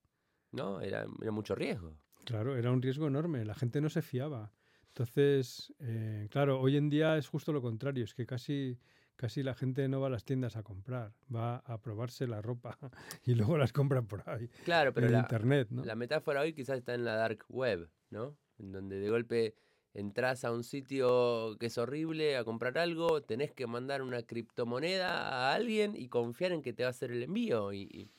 No, 0.53 0.83
era, 0.83 1.07
era 1.23 1.33
mucho 1.33 1.55
riesgo. 1.55 1.97
Claro, 2.27 2.59
era 2.59 2.71
un 2.71 2.83
riesgo 2.83 3.07
enorme. 3.07 3.47
La 3.47 3.55
gente 3.55 3.81
no 3.81 3.89
se 3.89 4.03
fiaba. 4.03 4.53
Entonces, 4.95 5.73
eh, 5.79 6.29
claro, 6.31 6.61
hoy 6.61 6.77
en 6.77 6.91
día 6.91 7.17
es 7.17 7.29
justo 7.29 7.53
lo 7.53 7.63
contrario, 7.63 8.05
es 8.05 8.13
que 8.13 8.27
casi, 8.27 8.77
casi 9.15 9.43
la 9.43 9.55
gente 9.55 9.89
no 9.89 10.01
va 10.01 10.09
a 10.09 10.11
las 10.11 10.25
tiendas 10.25 10.57
a 10.57 10.63
comprar, 10.63 11.13
va 11.35 11.59
a 11.59 11.81
probarse 11.81 12.27
la 12.27 12.43
ropa 12.43 12.77
y 13.25 13.35
luego 13.35 13.57
las 13.57 13.73
compra 13.73 14.03
por 14.03 14.29
ahí. 14.29 14.49
Claro, 14.65 14.93
pero 14.93 15.07
en 15.07 15.13
la, 15.13 15.21
internet, 15.21 15.69
¿no? 15.71 15.85
La 15.85 15.95
metáfora 15.95 16.41
hoy 16.41 16.53
quizás 16.53 16.79
está 16.79 16.95
en 16.95 17.05
la 17.05 17.15
dark 17.15 17.45
web, 17.49 17.89
¿no? 18.11 18.37
En 18.59 18.73
donde 18.73 18.99
de 18.99 19.09
golpe 19.09 19.55
entras 19.95 20.45
a 20.45 20.53
un 20.53 20.65
sitio 20.65 21.57
que 21.59 21.67
es 21.67 21.79
horrible 21.79 22.37
a 22.37 22.45
comprar 22.45 22.77
algo, 22.77 23.23
tenés 23.23 23.53
que 23.53 23.67
mandar 23.67 24.03
una 24.03 24.25
criptomoneda 24.25 25.29
a 25.29 25.55
alguien 25.55 25.95
y 25.97 26.09
confiar 26.09 26.53
en 26.53 26.63
que 26.63 26.73
te 26.73 26.83
va 26.83 26.89
a 26.89 26.91
hacer 26.91 27.13
el 27.13 27.23
envío. 27.23 27.73
y 27.73 28.11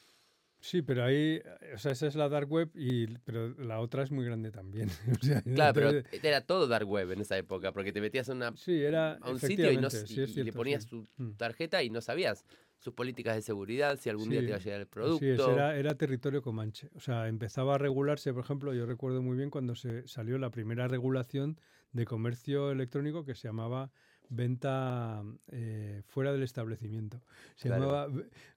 Sí, 0.61 0.83
pero 0.83 1.03
ahí, 1.03 1.41
o 1.73 1.77
sea, 1.79 1.91
esa 1.91 2.05
es 2.05 2.13
la 2.13 2.29
dark 2.29 2.49
web, 2.49 2.69
y, 2.75 3.07
pero 3.25 3.49
la 3.57 3.79
otra 3.79 4.03
es 4.03 4.11
muy 4.11 4.23
grande 4.23 4.51
también. 4.51 4.89
claro, 5.55 5.73
pero 5.73 5.91
era 6.21 6.41
todo 6.41 6.67
dark 6.67 6.87
web 6.87 7.11
en 7.11 7.21
esa 7.21 7.35
época, 7.35 7.71
porque 7.71 7.91
te 7.91 7.99
metías 7.99 8.29
a, 8.29 8.33
una, 8.33 8.55
sí, 8.55 8.79
era, 8.79 9.13
a 9.15 9.31
un 9.31 9.39
sitio 9.39 9.71
y, 9.71 9.77
no, 9.77 9.89
le 9.89 10.53
ponías 10.53 10.85
tu 10.85 11.07
mm. 11.17 11.31
tarjeta 11.31 11.81
y 11.81 11.89
no 11.89 11.99
sabías 11.99 12.45
sus 12.77 12.93
políticas 12.93 13.35
de 13.35 13.41
seguridad, 13.41 13.97
si 13.99 14.09
algún 14.09 14.29
día 14.29 14.39
te 14.39 14.47
iba 14.47 14.55
a 14.55 14.59
llegar 14.59 14.81
el 14.81 14.87
producto. 14.87 15.19
Sí, 15.19 15.51
era, 15.51 15.75
era 15.75 15.95
territorio 15.95 16.43
comanche. 16.43 16.89
O 16.95 16.99
sea, 16.99 17.27
empezaba 17.27 17.75
a 17.75 17.77
regularse, 17.79 18.31
por 18.31 18.43
ejemplo, 18.43 18.73
yo 18.73 18.85
recuerdo 18.85 19.23
muy 19.23 19.37
bien 19.37 19.49
cuando 19.49 19.73
se 19.75 20.07
salió 20.07 20.37
la 20.37 20.51
primera 20.51 20.87
regulación 20.87 21.59
de 21.91 22.05
comercio 22.05 22.71
electrónico 22.71 23.25
que 23.25 23.33
se 23.33 23.47
llamaba 23.47 23.91
venta 24.31 25.23
eh, 25.51 26.01
fuera 26.07 26.31
del 26.31 26.43
establecimiento. 26.43 27.21
Se 27.55 27.69
llamaba 27.69 28.07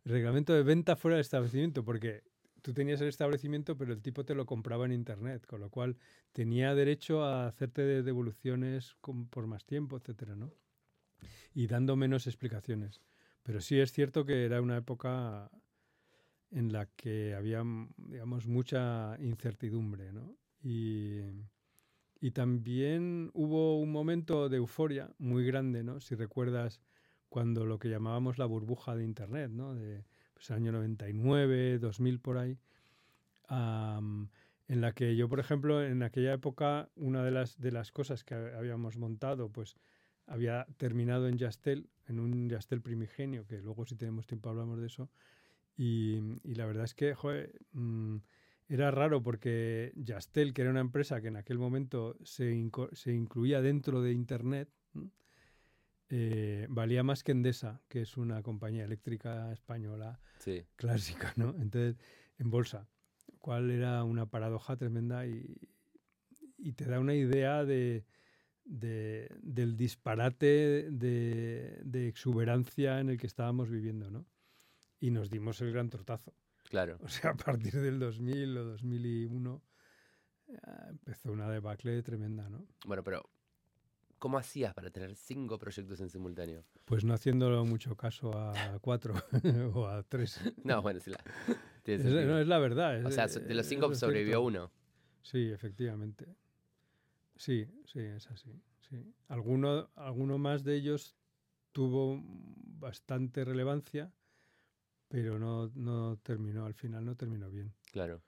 reglamento 0.04 0.54
de 0.54 0.62
venta 0.62 0.96
fuera 0.96 1.16
del 1.16 1.22
establecimiento 1.22 1.84
porque 1.84 2.22
tú 2.62 2.72
tenías 2.72 3.00
el 3.00 3.08
establecimiento 3.08 3.76
pero 3.76 3.92
el 3.92 4.00
tipo 4.00 4.24
te 4.24 4.34
lo 4.34 4.46
compraba 4.46 4.86
en 4.86 4.92
internet, 4.92 5.46
con 5.46 5.60
lo 5.60 5.70
cual 5.70 5.96
tenía 6.32 6.74
derecho 6.74 7.24
a 7.24 7.48
hacerte 7.48 8.02
devoluciones 8.02 8.96
por 9.30 9.46
más 9.46 9.66
tiempo, 9.66 9.96
etcétera, 9.96 10.36
¿no? 10.36 10.52
Y 11.52 11.66
dando 11.66 11.96
menos 11.96 12.26
explicaciones. 12.26 13.00
Pero 13.42 13.60
sí 13.60 13.78
es 13.78 13.92
cierto 13.92 14.24
que 14.24 14.44
era 14.44 14.62
una 14.62 14.76
época 14.76 15.50
en 16.50 16.72
la 16.72 16.86
que 16.86 17.34
había, 17.34 17.62
digamos, 17.96 18.46
mucha 18.46 19.16
incertidumbre, 19.18 20.12
¿no? 20.12 20.36
Y, 20.62 21.20
y 22.20 22.30
también 22.30 23.30
hubo 23.34 23.78
un 23.78 23.92
momento 23.92 24.48
de 24.48 24.56
euforia 24.56 25.10
muy 25.18 25.44
grande, 25.44 25.82
¿no? 25.82 26.00
Si 26.00 26.14
recuerdas 26.14 26.80
cuando 27.28 27.66
lo 27.66 27.78
que 27.78 27.88
llamábamos 27.88 28.38
la 28.38 28.46
burbuja 28.46 28.94
de 28.94 29.04
Internet, 29.04 29.50
¿no? 29.50 29.74
De 29.74 30.04
pues, 30.34 30.50
año 30.50 30.72
99, 30.72 31.78
2000 31.78 32.20
por 32.20 32.38
ahí, 32.38 32.58
en 33.48 34.80
la 34.80 34.92
que 34.92 35.16
yo, 35.16 35.28
por 35.28 35.40
ejemplo, 35.40 35.82
en 35.82 36.02
aquella 36.02 36.32
época, 36.32 36.88
una 36.96 37.22
de 37.24 37.30
las, 37.30 37.60
de 37.60 37.72
las 37.72 37.92
cosas 37.92 38.24
que 38.24 38.34
habíamos 38.34 38.96
montado, 38.96 39.50
pues 39.50 39.76
había 40.26 40.66
terminado 40.76 41.28
en 41.28 41.36
Yastel, 41.36 41.90
en 42.06 42.20
un 42.20 42.48
Yastel 42.48 42.80
primigenio, 42.80 43.46
que 43.46 43.60
luego 43.60 43.84
si 43.84 43.96
tenemos 43.96 44.26
tiempo 44.26 44.48
hablamos 44.48 44.80
de 44.80 44.86
eso, 44.86 45.10
y, 45.76 46.38
y 46.44 46.54
la 46.54 46.66
verdad 46.66 46.84
es 46.84 46.94
que, 46.94 47.14
joder, 47.14 47.60
mm, 47.72 48.16
era 48.68 48.90
raro 48.90 49.22
porque 49.22 49.92
Yastel, 49.96 50.54
que 50.54 50.62
era 50.62 50.70
una 50.70 50.80
empresa 50.80 51.20
que 51.20 51.28
en 51.28 51.36
aquel 51.36 51.58
momento 51.58 52.16
se, 52.24 52.70
se 52.92 53.12
incluía 53.12 53.60
dentro 53.60 54.02
de 54.02 54.12
Internet, 54.12 54.70
eh, 56.08 56.66
valía 56.68 57.02
más 57.02 57.24
que 57.24 57.32
Endesa, 57.32 57.80
que 57.88 58.02
es 58.02 58.16
una 58.16 58.42
compañía 58.42 58.84
eléctrica 58.84 59.52
española 59.52 60.20
clásica, 60.76 61.32
¿no? 61.36 61.54
Entonces, 61.58 61.96
en 62.38 62.50
bolsa, 62.50 62.88
cual 63.38 63.70
era 63.70 64.04
una 64.04 64.26
paradoja 64.26 64.76
tremenda 64.76 65.26
y, 65.26 65.58
y 66.58 66.72
te 66.72 66.84
da 66.84 67.00
una 67.00 67.14
idea 67.14 67.64
de, 67.64 68.04
de, 68.64 69.28
del 69.42 69.76
disparate 69.76 70.90
de, 70.90 71.80
de, 71.84 72.08
exuberancia 72.08 73.00
en 73.00 73.10
el 73.10 73.18
que 73.18 73.26
estábamos 73.26 73.70
viviendo, 73.70 74.10
¿no? 74.10 74.26
Y 75.00 75.10
nos 75.10 75.30
dimos 75.30 75.60
el 75.60 75.72
gran 75.72 75.90
tortazo. 75.90 76.34
Claro. 76.70 76.98
O 77.02 77.08
sea, 77.08 77.30
a 77.30 77.34
partir 77.36 77.74
del 77.74 77.98
2000 77.98 78.56
o 78.58 78.64
2001 78.64 79.62
empezó 80.88 81.32
una 81.32 81.50
debacle 81.50 82.02
tremenda, 82.02 82.48
¿no? 82.48 82.66
Bueno, 82.86 83.02
pero 83.02 83.28
¿cómo 84.18 84.38
hacías 84.38 84.74
para 84.74 84.90
tener 84.90 85.14
cinco 85.16 85.58
proyectos 85.58 86.00
en 86.00 86.10
simultáneo? 86.10 86.64
Pues 86.84 87.04
no 87.04 87.14
haciéndolo 87.14 87.64
mucho 87.64 87.96
caso 87.96 88.32
a 88.36 88.78
cuatro 88.80 89.14
o 89.74 89.86
a 89.86 90.02
tres. 90.02 90.40
No, 90.64 90.82
bueno, 90.82 91.00
sí, 91.00 91.10
la, 91.10 91.18
es, 91.84 92.04
no, 92.04 92.38
es 92.38 92.46
la 92.46 92.58
verdad. 92.58 93.04
o 93.04 93.10
sea, 93.10 93.26
de 93.26 93.54
los 93.54 93.66
cinco 93.66 93.94
sobrevivió 93.94 94.42
uno. 94.42 94.70
Sí, 95.22 95.50
efectivamente. 95.50 96.26
Sí, 97.36 97.66
sí, 97.84 98.00
es 98.00 98.30
así. 98.30 98.50
Sí. 98.88 99.12
Alguno, 99.28 99.90
alguno 99.96 100.38
más 100.38 100.62
de 100.62 100.76
ellos 100.76 101.16
tuvo 101.72 102.22
bastante 102.24 103.44
relevancia 103.44 104.12
pero 105.14 105.38
no, 105.38 105.70
no 105.76 106.16
terminó, 106.24 106.66
al 106.66 106.74
final 106.74 107.04
no 107.04 107.14
terminó 107.14 107.48
bien. 107.48 107.72
Claro. 107.92 108.20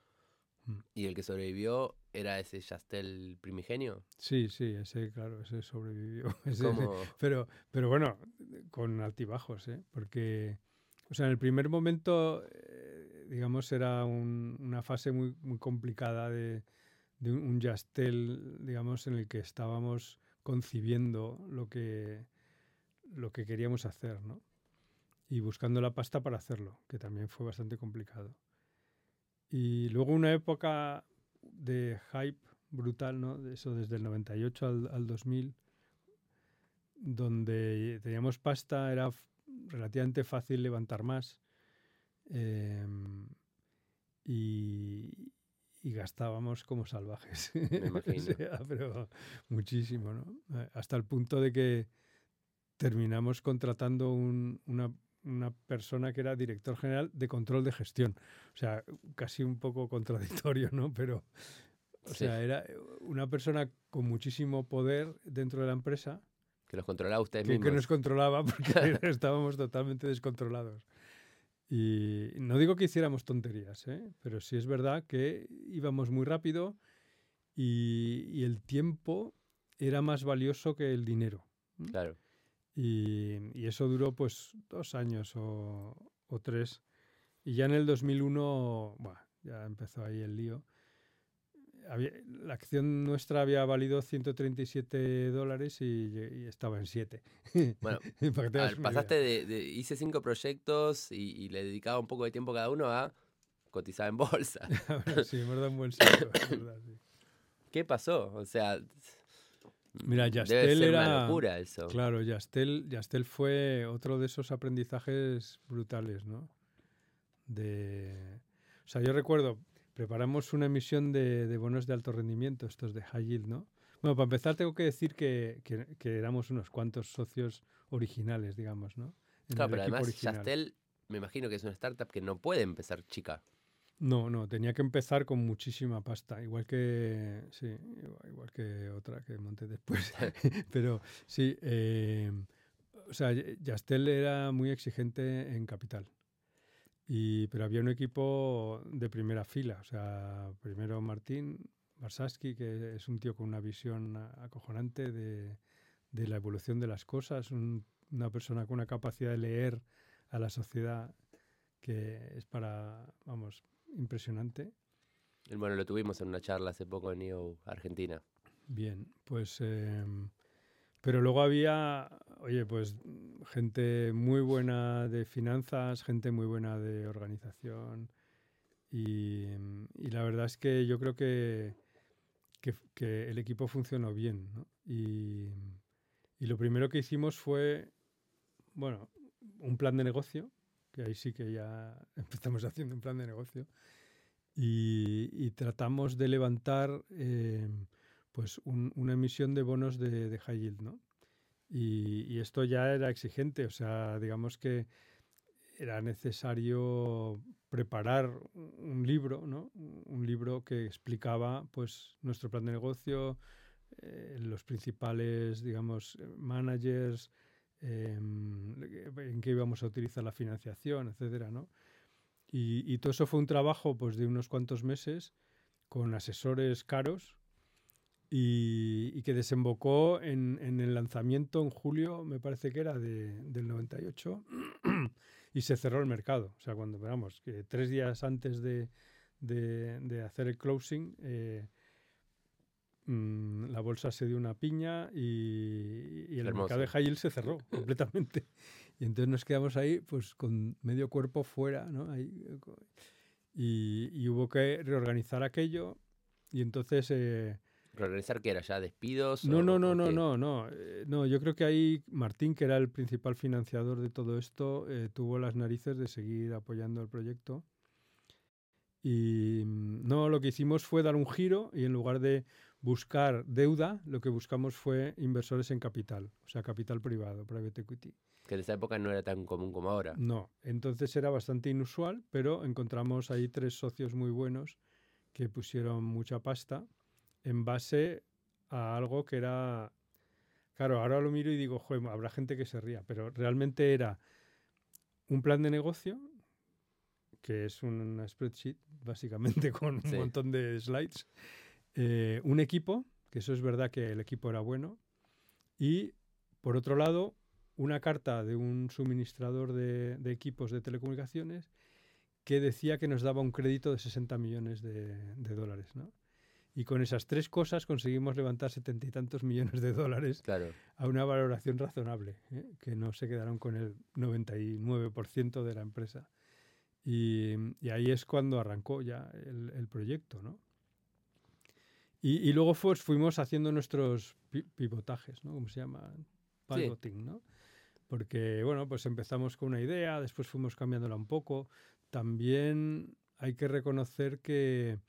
Mm. 0.63 0.79
¿Y 0.93 1.05
el 1.07 1.15
que 1.15 1.21
sobrevivió 1.21 1.97
era 2.13 2.39
ese 2.39 2.61
Yastel 2.61 3.37
primigenio? 3.41 4.05
Sí, 4.17 4.47
sí, 4.47 4.67
ese, 4.67 5.11
claro, 5.11 5.41
ese 5.41 5.61
sobrevivió. 5.61 6.33
pero, 7.19 7.49
pero 7.71 7.89
bueno, 7.89 8.17
con 8.71 9.01
altibajos, 9.01 9.67
¿eh? 9.67 9.83
Porque, 9.91 10.59
o 11.09 11.13
sea, 11.13 11.25
en 11.25 11.33
el 11.33 11.37
primer 11.37 11.67
momento, 11.67 12.45
eh, 12.49 13.25
digamos, 13.29 13.69
era 13.73 14.05
una 14.05 14.81
fase 14.81 15.11
muy, 15.11 15.35
muy 15.41 15.57
complicada 15.57 16.29
de, 16.29 16.63
de 17.19 17.33
un 17.33 17.59
Yastel, 17.59 18.59
digamos, 18.61 19.07
en 19.07 19.15
el 19.15 19.27
que 19.27 19.39
estábamos 19.39 20.21
concibiendo 20.41 21.45
lo 21.49 21.67
que, 21.67 22.25
lo 23.13 23.33
que 23.33 23.45
queríamos 23.45 23.85
hacer, 23.85 24.21
¿no? 24.21 24.41
Y 25.29 25.39
buscando 25.41 25.81
la 25.81 25.93
pasta 25.93 26.21
para 26.21 26.37
hacerlo, 26.37 26.79
que 26.87 26.99
también 26.99 27.27
fue 27.27 27.45
bastante 27.45 27.77
complicado. 27.77 28.35
Y 29.49 29.89
luego 29.89 30.13
una 30.13 30.33
época 30.33 31.05
de 31.41 31.99
hype 32.11 32.39
brutal, 32.69 33.19
¿no? 33.19 33.37
De 33.37 33.53
eso 33.53 33.73
desde 33.73 33.97
el 33.97 34.03
98 34.03 34.65
al, 34.65 34.87
al 34.91 35.07
2000, 35.07 35.55
donde 36.95 37.99
teníamos 38.03 38.39
pasta, 38.39 38.91
era 38.91 39.13
relativamente 39.67 40.23
fácil 40.23 40.63
levantar 40.63 41.03
más 41.03 41.37
em, 42.25 43.27
y, 44.23 45.11
y, 45.83 45.93
gastábamos 45.93 46.63
como 46.63 46.85
salvajes. 46.85 47.51
Me 47.53 47.77
imagino. 47.87 48.35
pero 48.67 49.09
muchísimo, 49.49 50.13
¿no? 50.13 50.25
Hasta 50.73 50.97
el 50.97 51.05
punto 51.05 51.39
de 51.39 51.51
que 51.51 51.87
terminamos 52.77 53.41
contratando 53.41 54.11
un, 54.11 54.61
una, 54.65 54.93
una 55.27 55.51
persona 55.51 56.13
que 56.13 56.21
era 56.21 56.35
director 56.35 56.75
general 56.75 57.09
de 57.13 57.27
control 57.27 57.63
de 57.63 57.71
gestión. 57.71 58.15
O 58.55 58.57
sea, 58.57 58.83
casi 59.15 59.43
un 59.43 59.59
poco 59.59 59.87
contradictorio, 59.87 60.69
¿no? 60.71 60.93
Pero, 60.93 61.23
o 62.03 62.13
sea, 62.13 62.41
era 62.41 62.65
una 63.01 63.27
persona 63.29 63.69
con 63.89 64.07
muchísimo 64.07 64.67
poder 64.67 65.15
dentro 65.23 65.61
de 65.61 65.67
la 65.67 65.73
empresa. 65.73 66.21
Que 66.67 66.77
los 66.77 66.85
controlaba 66.85 67.21
usted 67.21 67.45
mismo. 67.45 67.63
Que 67.63 67.71
nos 67.71 67.87
controlaba 67.87 68.43
porque 68.43 68.99
estábamos 69.03 69.57
totalmente 69.57 70.07
descontrolados. 70.07 70.83
Y 71.69 72.29
no 72.37 72.57
digo 72.57 72.77
que 72.77 72.85
hiciéramos 72.85 73.25
tonterías, 73.25 73.87
¿eh? 73.87 74.01
pero 74.21 74.39
sí 74.39 74.55
es 74.55 74.65
verdad 74.65 75.03
que 75.05 75.47
íbamos 75.49 76.09
muy 76.09 76.25
rápido 76.25 76.77
y, 77.55 78.29
y 78.31 78.45
el 78.45 78.61
tiempo 78.61 79.33
era 79.77 80.01
más 80.01 80.23
valioso 80.23 80.75
que 80.75 80.93
el 80.93 81.03
dinero. 81.03 81.45
Claro. 81.91 82.17
Y, 82.77 83.65
eso 83.65 83.87
duró 83.87 84.11
pues 84.13 84.51
dos 84.69 84.93
años 84.93 85.33
o, 85.35 85.95
tres. 86.43 86.83
Y 87.43 87.55
ya 87.55 87.65
en 87.65 87.71
el 87.71 87.87
2001, 87.87 88.95
buah, 88.99 89.17
ya 89.41 89.65
empezó 89.65 90.05
ahí 90.05 90.21
el 90.21 90.37
lío. 90.37 90.63
Había- 91.89 92.11
la 92.27 92.53
acción 92.53 93.03
nuestra 93.03 93.41
había 93.41 93.65
valido 93.65 94.01
137 94.01 95.31
dólares 95.31 95.81
y, 95.81 95.85
y 95.85 96.45
estaba 96.45 96.77
en 96.77 96.85
7. 96.85 97.23
Bueno, 97.81 97.99
ver, 98.51 98.79
pasaste 98.79 99.15
de, 99.15 99.45
de- 99.45 99.63
hice 99.63 99.95
cinco 99.95 100.21
proyectos 100.21 101.11
y, 101.11 101.31
y 101.31 101.49
le 101.49 101.63
dedicaba 101.63 101.99
un 101.99 102.07
poco 102.07 102.25
de 102.25 102.31
tiempo 102.31 102.53
cada 102.53 102.69
uno 102.69 102.91
a 102.91 103.15
cotizar 103.71 104.07
en 104.09 104.17
bolsa. 104.17 104.67
Bueno, 105.05 105.23
sí, 105.23 105.39
hemos 105.39 105.55
dado 105.55 105.71
un 105.71 105.77
buen 105.77 105.91
verdad, 106.49 106.79
sí. 106.85 106.97
¿Qué 107.71 107.83
pasó? 107.85 108.31
O 108.33 108.45
sea, 108.45 108.79
Mira, 110.05 110.25
debe 110.25 110.35
Yastel 110.35 110.77
ser 110.77 110.89
era- 110.89 110.99
una 111.07 111.27
locura 111.27 111.59
eso. 111.59 111.87
Claro, 111.87 112.21
Yastel, 112.21 112.85
Yastel 112.87 113.25
fue 113.25 113.85
otro 113.85 114.19
de 114.19 114.25
esos 114.27 114.51
aprendizajes 114.51 115.59
brutales, 115.67 116.25
¿no? 116.25 116.49
De, 117.45 118.41
o 118.85 118.87
sea, 118.87 119.01
yo 119.01 119.13
recuerdo, 119.13 119.57
preparamos 119.93 120.53
una 120.53 120.65
emisión 120.65 121.11
de, 121.11 121.47
de 121.47 121.57
bonos 121.57 121.87
de 121.87 121.93
alto 121.93 122.11
rendimiento, 122.11 122.65
estos 122.65 122.93
de 122.93 123.01
high 123.01 123.25
yield, 123.25 123.47
¿no? 123.47 123.67
Bueno, 124.01 124.15
para 124.15 124.25
empezar 124.25 124.55
tengo 124.55 124.75
que 124.75 124.83
decir 124.83 125.15
que, 125.15 125.61
que- 125.63 125.87
que 125.97 126.17
éramos 126.17 126.49
unos 126.49 126.69
cuantos 126.69 127.07
socios 127.11 127.63
originales, 127.89 128.55
digamos, 128.55 128.97
¿no? 128.97 129.13
En 129.49 129.55
Claro, 129.55 129.71
pero 129.71 129.81
además. 129.83 130.21
Yastel, 130.21 130.75
me 131.07 131.17
imagino 131.17 131.49
que 131.49 131.55
es 131.55 131.63
una 131.63 131.71
startup 131.71 132.09
que 132.11 132.21
no 132.21 132.37
puede 132.37 132.61
empezar 132.61 133.03
chica. 133.05 133.41
No, 133.99 134.29
no, 134.29 134.47
tenía 134.47 134.73
que 134.73 134.83
empezar 134.83 135.25
con 135.25 135.39
muchísima 135.45 136.03
pasta, 136.03 136.41
igual 136.43 136.67
que, 136.67 137.47
sí, 137.51 137.65
igual, 137.65 138.29
igual 138.29 138.51
que 138.51 138.89
otra 138.91 139.23
que 139.23 139.37
monté 139.39 139.65
después. 139.67 140.13
Pero 140.71 141.01
sí, 141.25 141.57
eh, 141.61 142.31
o 143.09 143.13
sea, 143.13 143.31
Yastel 143.33 144.07
era 144.07 144.51
muy 144.51 144.69
exigente 144.69 145.55
en 145.55 145.65
capital. 145.65 146.07
Y, 147.07 147.47
pero 147.47 147.63
había 147.65 147.79
un 147.81 147.87
equipo 147.89 148.81
de 148.85 149.09
primera 149.09 149.45
fila, 149.45 149.77
o 149.81 149.83
sea, 149.85 150.51
primero 150.61 150.99
Martín 151.01 151.69
Barsaski, 151.99 152.53
que 152.55 152.95
es 152.95 153.07
un 153.07 153.19
tío 153.19 153.33
con 153.35 153.47
una 153.47 153.61
visión 153.61 154.17
acojonante 154.17 155.11
de, 155.11 155.57
de 156.11 156.27
la 156.27 156.35
evolución 156.37 156.79
de 156.79 156.87
las 156.87 157.05
cosas, 157.05 157.51
un- 157.51 157.85
una 158.11 158.29
persona 158.29 158.65
con 158.65 158.75
una 158.75 158.85
capacidad 158.87 159.31
de 159.31 159.37
leer 159.37 159.81
a 160.29 160.39
la 160.39 160.49
sociedad 160.49 161.13
que 161.81 162.33
es 162.37 162.45
para, 162.45 163.05
vamos, 163.25 163.65
impresionante. 163.95 164.73
Bueno, 165.55 165.75
lo 165.75 165.85
tuvimos 165.85 166.19
en 166.21 166.27
una 166.27 166.41
charla 166.41 166.71
hace 166.71 166.85
poco 166.85 167.11
en 167.11 167.21
EO 167.21 167.57
Argentina. 167.65 168.21
Bien, 168.67 169.07
pues... 169.23 169.61
em, 169.61 170.29
pero 171.07 171.21
luego 171.21 171.41
había, 171.41 172.09
oye, 172.39 172.65
pues 172.65 172.97
gente 173.45 174.11
muy 174.13 174.41
buena 174.41 175.07
de 175.07 175.23
finanzas, 175.23 176.03
gente 176.03 176.31
muy 176.31 176.45
buena 176.45 176.79
de 176.79 177.07
organización. 177.07 178.09
Y, 178.91 179.45
y 179.95 180.09
la 180.11 180.23
verdad 180.23 180.45
es 180.45 180.57
que 180.57 180.85
yo 180.85 180.99
creo 180.99 181.15
que, 181.15 181.75
que, 182.93 183.29
el 183.29 183.37
equipo 183.37 183.69
funcionó 183.69 184.13
bien. 184.13 184.49
¿no? 184.53 184.67
Y, 184.85 185.53
y 186.39 186.45
lo 186.47 186.57
primero 186.57 186.89
que 186.89 186.97
hicimos 186.97 187.37
fue, 187.37 187.89
bueno, 188.73 189.09
un 189.59 189.77
plan 189.77 189.95
de 189.95 190.03
negocio, 190.03 190.51
que 190.97 191.03
ahí 191.03 191.15
sí 191.15 191.33
que 191.33 191.53
ya 191.53 191.97
empezamos 192.17 192.65
haciendo 192.65 192.95
un 192.95 193.01
plan 193.01 193.19
de 193.19 193.27
negocio. 193.27 193.67
Y, 194.55 195.29
y 195.33 195.51
tratamos 195.51 196.17
de 196.17 196.27
levantar 196.27 197.05
eh, 197.11 197.69
pues 198.31 198.59
un- 198.65 198.91
una 198.95 199.13
emisión 199.13 199.53
de 199.55 199.61
bonos 199.63 199.99
de, 199.99 200.29
de 200.29 200.39
high 200.39 200.59
yield, 200.59 200.81
¿no? 200.81 200.99
Y, 201.69 202.23
y 202.33 202.39
esto 202.39 202.63
ya 202.65 202.93
era 202.93 203.09
exigente, 203.09 203.65
o 203.65 203.71
sea, 203.71 204.19
digamos 204.19 204.57
que 204.57 204.87
era 205.79 206.01
necesario 206.01 207.41
preparar 207.69 208.31
un 208.53 209.05
libro, 209.05 209.45
¿no? 209.47 209.71
Un 209.75 210.25
libro 210.25 210.63
que 210.63 210.85
explicaba, 210.85 211.67
pues, 211.71 212.17
nuestro 212.21 212.49
plan 212.49 212.65
de 212.65 212.71
negocio, 212.73 213.37
eh, 213.97 214.37
los 214.41 214.63
principales, 214.63 215.61
digamos, 215.63 216.17
managers, 216.37 217.31
em, 217.81 218.75
en 218.83 219.41
qué 219.41 219.51
íbamos 219.51 219.83
a 219.83 219.87
utilizar 219.87 220.23
la 220.23 220.31
financiación, 220.31 221.09
etcétera, 221.09 221.51
¿no? 221.51 221.69
Y, 222.51 222.91
y 222.91 222.97
todo 222.99 223.11
eso 223.11 223.27
fue 223.27 223.39
un 223.39 223.47
trabajo, 223.47 223.97
pues, 223.97 224.17
de 224.17 224.25
unos 224.27 224.47
cuantos 224.49 224.83
meses 224.83 225.33
con 225.89 226.13
asesores 226.13 226.83
caros 226.83 227.37
y, 228.29 229.11
y 229.15 229.23
que 229.23 229.33
desembocó 229.33 230.21
en, 230.21 230.59
en 230.61 230.79
el 230.81 230.93
lanzamiento 230.93 231.61
en 231.61 231.69
julio, 231.69 232.23
me 232.25 232.39
parece 232.39 232.71
que 232.71 232.79
era 232.81 232.97
de- 232.99 233.41
del 233.49 233.67
98, 233.67 234.43
y 235.53 235.61
se 235.61 235.77
cerró 235.77 235.99
el 236.01 236.05
mercado. 236.07 236.53
O 236.57 236.61
sea, 236.61 236.75
cuando 236.75 236.99
veamos 236.99 237.41
que 237.41 237.63
tres 237.63 237.89
días 237.89 238.23
antes 238.23 238.61
de, 238.61 238.89
de- 239.39 239.99
de 240.01 240.23
hacer 240.23 240.47
el 240.47 240.57
closing, 240.57 241.15
eh, 241.23 241.67
mm, 243.07 243.71
la 243.71 243.81
bolsa 243.81 244.11
se 244.11 244.27
dio 244.27 244.37
una 244.37 244.53
piña 244.53 245.09
y, 245.13 246.25
y 246.29 246.39
el 246.39 246.47
Hermoso. 246.47 246.61
mercado 246.61 246.81
de 246.81 246.87
high 246.87 247.03
yield 247.05 247.17
se 247.17 247.29
cerró 247.31 247.57
completamente. 247.69 248.45
Y 248.99 249.05
entonces 249.05 249.29
nos 249.29 249.45
quedamos 249.45 249.77
ahí, 249.77 249.99
pues 250.01 250.35
con 250.35 250.77
medio 250.81 251.09
cuerpo 251.09 251.43
fuera, 251.43 251.85
¿no? 251.85 252.11
Ahí, 252.11 252.31
y, 253.53 254.09
y 254.13 254.29
hubo 254.29 254.47
que 254.49 254.81
reorganizar 254.83 255.43
aquello. 255.43 255.97
Y 256.51 256.61
entonces 256.61 257.07
eh, 257.11 257.59
¿Reorganizar 257.93 258.41
qué 258.41 258.51
era? 258.51 258.61
¿Ya 258.61 258.79
despidos? 258.79 259.43
no, 259.45 259.57
o- 259.59 259.63
no, 259.63 259.79
no, 259.79 259.95
no, 259.95 260.11
no, 260.11 260.37
no. 260.37 260.67
eh, 260.71 261.03
no, 261.07 261.25
yo 261.25 261.39
creo 261.39 261.55
que 261.55 261.63
ahí 261.65 262.03
Martín, 262.07 262.55
que 262.55 262.65
era 262.65 262.77
el 262.77 262.89
principal 262.89 263.35
financiador 263.35 263.99
de 264.01 264.09
todo 264.09 264.37
esto, 264.37 264.89
eh, 264.89 265.09
tuvo 265.09 265.39
las 265.39 265.55
narices 265.55 265.97
de 265.97 266.07
seguir 266.07 266.53
apoyando 266.53 267.01
el 267.01 267.09
proyecto. 267.09 267.63
Y 269.03 269.63
mm, 269.65 270.07
no, 270.07 270.29
lo 270.29 270.39
que 270.41 270.49
hicimos 270.49 270.85
fue 270.85 271.03
dar 271.03 271.15
un 271.15 271.27
giro 271.27 271.69
y 271.73 271.85
en 271.85 271.93
lugar 271.93 272.19
de 272.19 272.45
buscar 272.81 273.45
deuda, 273.45 274.01
lo 274.05 274.21
que 274.21 274.29
buscamos 274.29 274.75
fue 274.75 275.13
inversores 275.17 275.71
en 275.71 275.79
capital, 275.79 276.31
o 276.45 276.49
sea, 276.49 276.63
capital 276.63 277.01
privado, 277.01 277.45
private 277.45 277.81
equity. 277.81 278.15
Que 278.45 278.55
en 278.55 278.61
esa 278.61 278.73
época 278.73 278.97
no 278.97 279.11
era 279.11 279.23
tan 279.23 279.45
común 279.45 279.71
como 279.73 279.89
ahora. 279.89 280.13
No, 280.17 280.51
entonces 280.61 281.15
era 281.15 281.29
bastante 281.29 281.69
inusual, 281.69 282.23
pero 282.29 282.63
encontramos 282.63 283.29
ahí 283.29 283.49
tres 283.49 283.77
socios 283.77 284.15
muy 284.15 284.31
buenos 284.31 284.79
que 285.33 285.49
pusieron 285.49 286.03
mucha 286.03 286.39
pasta 286.39 286.87
en 287.43 287.65
base 287.65 288.23
a 288.69 288.95
algo 288.97 289.25
que 289.25 289.37
era... 289.37 289.93
Claro, 290.73 290.99
ahora 291.01 291.19
lo 291.19 291.31
miro 291.31 291.51
y 291.51 291.57
digo, 291.57 291.79
joder, 291.79 292.07
habrá 292.07 292.29
gente 292.29 292.55
que 292.55 292.65
se 292.65 292.79
ría, 292.79 293.03
pero 293.05 293.31
realmente 293.31 293.93
era 293.93 294.19
un 295.27 295.41
plan 295.41 295.61
de 295.63 295.71
negocio, 295.71 296.19
que 297.41 297.65
es 297.65 297.83
una 297.83 298.27
spreadsheet, 298.27 298.77
básicamente 299.03 299.71
con 299.71 299.95
un 299.95 300.01
Sí. 300.01 300.15
montón 300.15 300.51
de 300.51 300.79
slides, 300.79 301.27
eh, 301.95 302.41
un 302.43 302.59
equipo, 302.59 303.05
que 303.29 303.39
eso 303.39 303.53
es 303.53 303.61
verdad 303.61 303.91
que 303.91 304.11
el 304.11 304.19
equipo 304.19 304.49
era 304.49 304.59
bueno, 304.59 304.99
y 305.77 306.13
por 306.61 306.75
otro 306.77 306.95
lado, 306.95 307.35
una 307.75 307.99
carta 307.99 308.43
de 308.43 308.55
un 308.55 308.89
suministrador 308.89 309.73
de, 309.73 310.17
de 310.17 310.31
equipos 310.31 310.71
de 310.71 310.81
telecomunicaciones 310.81 311.71
que 312.43 312.59
decía 312.59 312.97
que 312.97 313.07
nos 313.07 313.21
daba 313.21 313.41
un 313.41 313.51
crédito 313.51 313.91
de 313.91 313.99
60 313.99 314.37
millones 314.37 314.81
de, 314.81 315.15
de 315.35 315.55
dólares. 315.55 315.95
¿no? 315.95 316.11
Y 316.73 316.85
con 316.85 317.01
esas 317.01 317.27
tres 317.27 317.49
cosas 317.49 317.85
conseguimos 317.85 318.35
levantar 318.35 318.71
setenta 318.71 319.05
y 319.05 319.11
tantos 319.11 319.43
millones 319.43 319.81
de 319.81 319.93
dólares 319.93 320.41
Claro. 320.41 320.69
a 320.95 321.07
una 321.07 321.25
valoración 321.25 321.77
razonable, 321.77 322.37
¿eh? 322.51 322.71
que 322.79 322.95
no 322.95 323.13
se 323.13 323.27
quedaron 323.27 323.59
con 323.59 323.75
el 323.75 323.95
99% 324.15 325.63
de 325.63 325.75
la 325.75 325.81
empresa. 325.81 326.29
Y, 327.03 327.53
y 327.79 327.89
ahí 327.89 328.11
es 328.11 328.25
cuando 328.25 328.59
arrancó 328.59 329.01
ya 329.01 329.29
el, 329.45 329.71
el 329.75 329.87
proyecto, 329.87 330.41
¿no? 330.41 330.59
Y, 332.27 332.49
y 332.49 332.51
luego 332.51 332.73
pues, 332.73 333.01
fuimos 333.01 333.39
haciendo 333.39 333.71
nuestros 333.71 334.35
pi- 334.49 334.63
pivotajes, 334.75 335.45
¿no? 335.45 335.53
¿Cómo 335.53 335.69
se 335.69 335.79
llama? 335.79 336.13
Sí. 336.67 336.81
Pivoting, 336.81 337.25
¿no? 337.25 337.41
Porque, 338.05 338.63
bueno, 338.65 338.85
pues 338.85 339.05
empezamos 339.05 339.55
con 339.55 339.69
una 339.69 339.79
idea, 339.79 340.19
después 340.19 340.45
fuimos 340.45 340.75
cambiándola 340.75 341.15
un 341.15 341.25
poco. 341.25 341.69
También 342.09 343.15
hay 343.37 343.53
que 343.53 343.69
reconocer 343.69 344.39
que, 344.39 344.99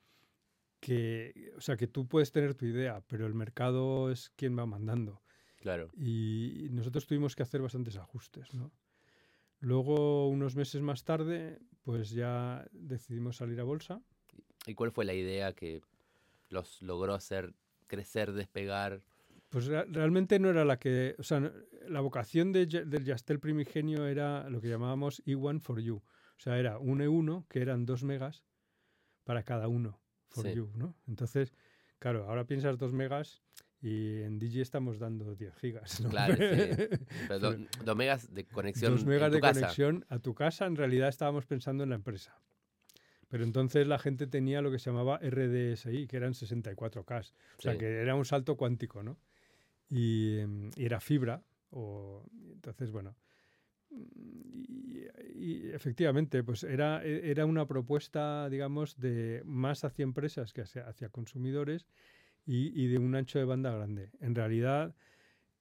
que, 0.79 1.53
o 1.57 1.61
sea, 1.61 1.77
que 1.77 1.89
tú 1.89 2.07
puedes 2.07 2.31
tener 2.31 2.55
tu 2.55 2.67
idea, 2.67 3.03
pero 3.09 3.27
el 3.27 3.35
mercado 3.35 4.13
es 4.13 4.31
quien 4.31 4.57
va 4.57 4.67
mandando. 4.67 5.21
Claro. 5.57 5.91
Y 5.97 6.69
nosotros 6.71 7.09
tuvimos 7.09 7.35
que 7.35 7.43
hacer 7.43 7.61
bastantes 7.61 7.97
ajustes, 7.97 8.55
¿no? 8.55 8.71
Luego, 9.59 10.29
unos 10.29 10.55
meses 10.55 10.83
más 10.83 11.03
tarde, 11.03 11.59
pues 11.83 12.11
ya 12.11 12.65
decidimos 12.71 13.39
salir 13.39 13.59
a 13.59 13.65
bolsa. 13.65 14.01
¿Y 14.67 14.75
cuál 14.75 14.93
fue 14.93 15.05
la 15.05 15.15
idea 15.15 15.53
que 15.53 15.83
los 16.51 16.81
logró 16.83 17.15
hacer 17.15 17.55
crecer, 17.87 18.33
despegar? 18.33 19.03
Pues 19.49 19.67
re- 19.67 19.85
realmente 19.87 20.39
no 20.39 20.51
era 20.51 20.65
la 20.65 20.79
que, 20.79 21.15
o 21.19 21.23
sea, 21.23 21.53
la 21.89 22.01
vocación 22.01 22.53
de, 22.53 22.67
del 22.67 23.05
Yastel 23.05 23.41
primigenio 23.41 24.07
era 24.07 24.49
lo 24.51 24.61
que 24.61 24.69
llamábamos 24.69 25.23
E1 25.25 25.61
for 25.61 25.81
you. 25.81 25.97
O 25.97 26.41
sea, 26.41 26.59
era 26.59 26.79
un 26.79 27.01
E1 27.01 27.47
que 27.49 27.61
eran 27.63 27.87
2 27.87 28.05
megas 28.05 28.45
para 29.25 29.43
cada 29.43 29.69
uno 29.69 30.01
for 30.29 30.45
Sí. 30.47 30.55
you, 30.55 30.71
¿no? 30.75 30.95
Entonces, 31.07 31.53
claro, 31.99 32.29
ahora 32.29 32.45
piensas 32.47 32.77
2 32.79 32.93
megas 32.93 33.43
Y 33.81 34.23
en 34.23 34.41
Digi 34.41 34.61
estamos 34.61 34.99
dando 34.99 35.37
10 35.37 35.55
gigas. 35.55 36.01
¿no? 36.01 36.09
Claro, 36.11 36.35
sí. 36.35 36.41
Pero 37.29 37.39
do- 37.39 37.57
dos 37.85 37.97
megas 37.97 38.35
de 38.35 38.45
conexión. 38.45 38.91
Dos 38.93 39.05
megas 39.07 39.27
en 39.27 39.31
tu 39.31 39.35
de 39.37 39.41
casa. 39.41 39.61
conexión 39.61 40.05
a 40.09 40.19
tu 40.19 40.35
casa, 40.35 40.67
en 40.67 40.75
realidad 40.77 41.09
estábamos 41.09 41.47
pensando 41.47 41.85
en 41.85 41.91
la 41.91 41.95
empresa. 41.97 42.37
Pero 43.29 43.45
entonces 43.45 43.87
la 43.87 43.99
gente 43.99 44.27
tenía 44.27 44.63
lo 44.63 44.71
que 44.71 44.79
se 44.79 44.91
llamaba 44.91 45.19
RDSI, 45.23 46.07
que 46.07 46.17
eran 46.17 46.33
64K. 46.33 47.33
O 47.59 47.61
sea, 47.63 47.77
que 47.77 47.99
era 48.01 48.15
un 48.15 48.25
salto 48.25 48.57
cuántico, 48.57 49.03
¿no? 49.03 49.19
Y, 49.91 50.39
em, 50.39 50.71
y 50.77 50.85
era 50.87 51.01
fibra. 51.01 51.43
O, 51.71 52.25
entonces, 52.53 52.91
bueno. 52.91 53.15
Y, 53.91 55.07
y 55.35 55.71
efectivamente, 55.73 56.43
pues 56.43 56.65
era, 56.65 57.05
e- 57.05 57.31
era 57.31 57.47
una 57.47 57.67
propuesta, 57.67 58.49
digamos, 58.49 58.99
de 58.99 59.43
más 59.45 59.85
hacia 59.85 60.03
empresas 60.03 60.53
que 60.53 60.63
hacia, 60.63 60.89
hacia 60.89 61.09
consumidores 61.11 61.87
y, 62.47 62.69
y 62.83 62.89
de 62.89 62.99
un 62.99 63.15
ancho 63.15 63.39
de 63.39 63.45
banda 63.45 63.71
grande. 63.75 64.11
En 64.21 64.35
realidad, 64.35 64.95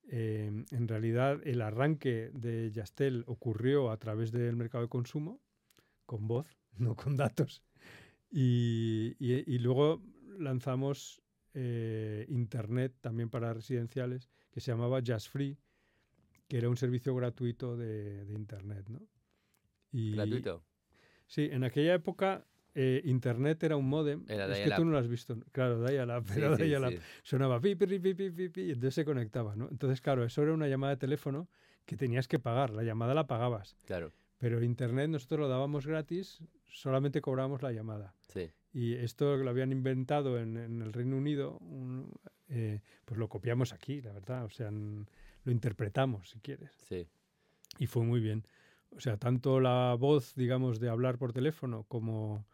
eh, 0.09 0.63
en 0.71 0.87
realidad, 0.87 1.41
el 1.43 1.61
arranque 1.61 2.31
de 2.33 2.71
Yastel 2.71 3.23
ocurrió 3.27 3.91
a 3.91 3.97
través 3.97 4.31
del 4.31 4.55
mercado 4.55 4.83
de 4.85 4.89
consumo, 4.89 5.41
con 6.05 6.27
voz, 6.27 6.57
no 6.93 6.95
con 6.95 7.15
datos. 7.17 7.63
Y, 8.29 9.15
y- 9.19 9.43
y 9.55 9.59
luego 9.59 10.01
lanzamos 10.39 11.21
eh, 11.53 12.25
Internet 12.29 12.93
también 13.01 13.29
para 13.29 13.53
residenciales, 13.53 14.29
que 14.51 14.59
se 14.59 14.71
llamaba 14.71 14.99
Just 15.05 15.29
Free, 15.29 15.57
que 16.47 16.57
era 16.57 16.69
un 16.69 16.77
servicio 16.77 17.15
gratuito 17.15 17.77
de, 17.77 18.25
de 18.25 18.33
Internet. 18.33 18.87
¿no? 18.89 19.01
Y- 19.91 20.13
Gratuito. 20.15 20.63
Sí, 21.25 21.49
en 21.51 21.63
aquella 21.63 21.93
época 21.95 22.45
eh, 22.73 23.01
Internet 23.05 23.63
era 23.63 23.75
un 23.75 23.89
modem. 23.89 24.23
Era 24.27 24.45
es 24.45 24.59
que 24.69 24.75
tú 24.75 24.85
no 24.85 24.91
lo 24.91 24.97
has 24.99 25.07
visto. 25.07 25.37
Claro, 25.51 25.83
dial-up, 25.83 26.25
Sí, 26.27 26.39
era 26.39 26.55
sí, 26.89 26.97
sonaba 27.23 27.59
pi, 27.59 27.75
pi, 27.75 27.87
pi, 27.99 28.13
pi, 28.13 28.29
pi, 28.49 28.61
y 28.61 28.67
entonces 28.71 28.93
se 28.93 29.03
conectaba, 29.03 29.55
¿no? 29.55 29.67
Entonces, 29.71 29.99
claro, 29.99 30.23
eso 30.23 30.43
era 30.43 30.53
una 30.53 30.67
llamada 30.67 30.91
de 30.93 30.97
teléfono 30.97 31.49
que 31.85 31.97
tenías 31.97 32.27
que 32.27 32.37
pagar, 32.39 32.69
la 32.69 32.83
llamada 32.83 33.13
la 33.13 33.27
pagabas, 33.27 33.77
Claro, 33.85 34.11
pero 34.37 34.61
internet 34.63 35.09
nosotros 35.09 35.39
lo 35.41 35.47
dábamos 35.47 35.87
gratis, 35.87 36.43
solamente 36.67 37.21
cobrábamos 37.21 37.61
la 37.61 37.71
llamada. 37.71 38.13
sí. 38.21 38.51
Y 38.73 38.95
esto 38.95 39.37
lo 39.37 39.49
habían 39.49 39.71
inventado 39.71 40.39
en, 40.39 40.57
en 40.57 40.81
el 40.81 40.93
Reino 40.93 41.17
Unido, 41.17 41.57
un- 41.59 42.11
eh, 42.49 42.81
pues 43.05 43.17
lo 43.19 43.29
copiamos 43.29 43.73
aquí, 43.73 44.01
la 44.01 44.13
verdad, 44.13 44.45
o 44.45 44.49
sea, 44.49 44.67
n- 44.67 45.05
lo 45.43 45.51
interpretamos, 45.51 46.29
si 46.29 46.39
quieres, 46.39 46.71
Sí, 46.87 47.07
y 47.79 47.87
fue 47.87 48.03
muy 48.03 48.19
bien. 48.19 48.47
O 48.95 48.99
sea, 48.99 49.17
tanto 49.17 49.59
la 49.59 49.95
voz, 49.99 50.35
digamos, 50.35 50.79
de 50.79 50.89
hablar 50.89 51.17
por 51.17 51.33
teléfono 51.33 51.83
como, 51.85 52.47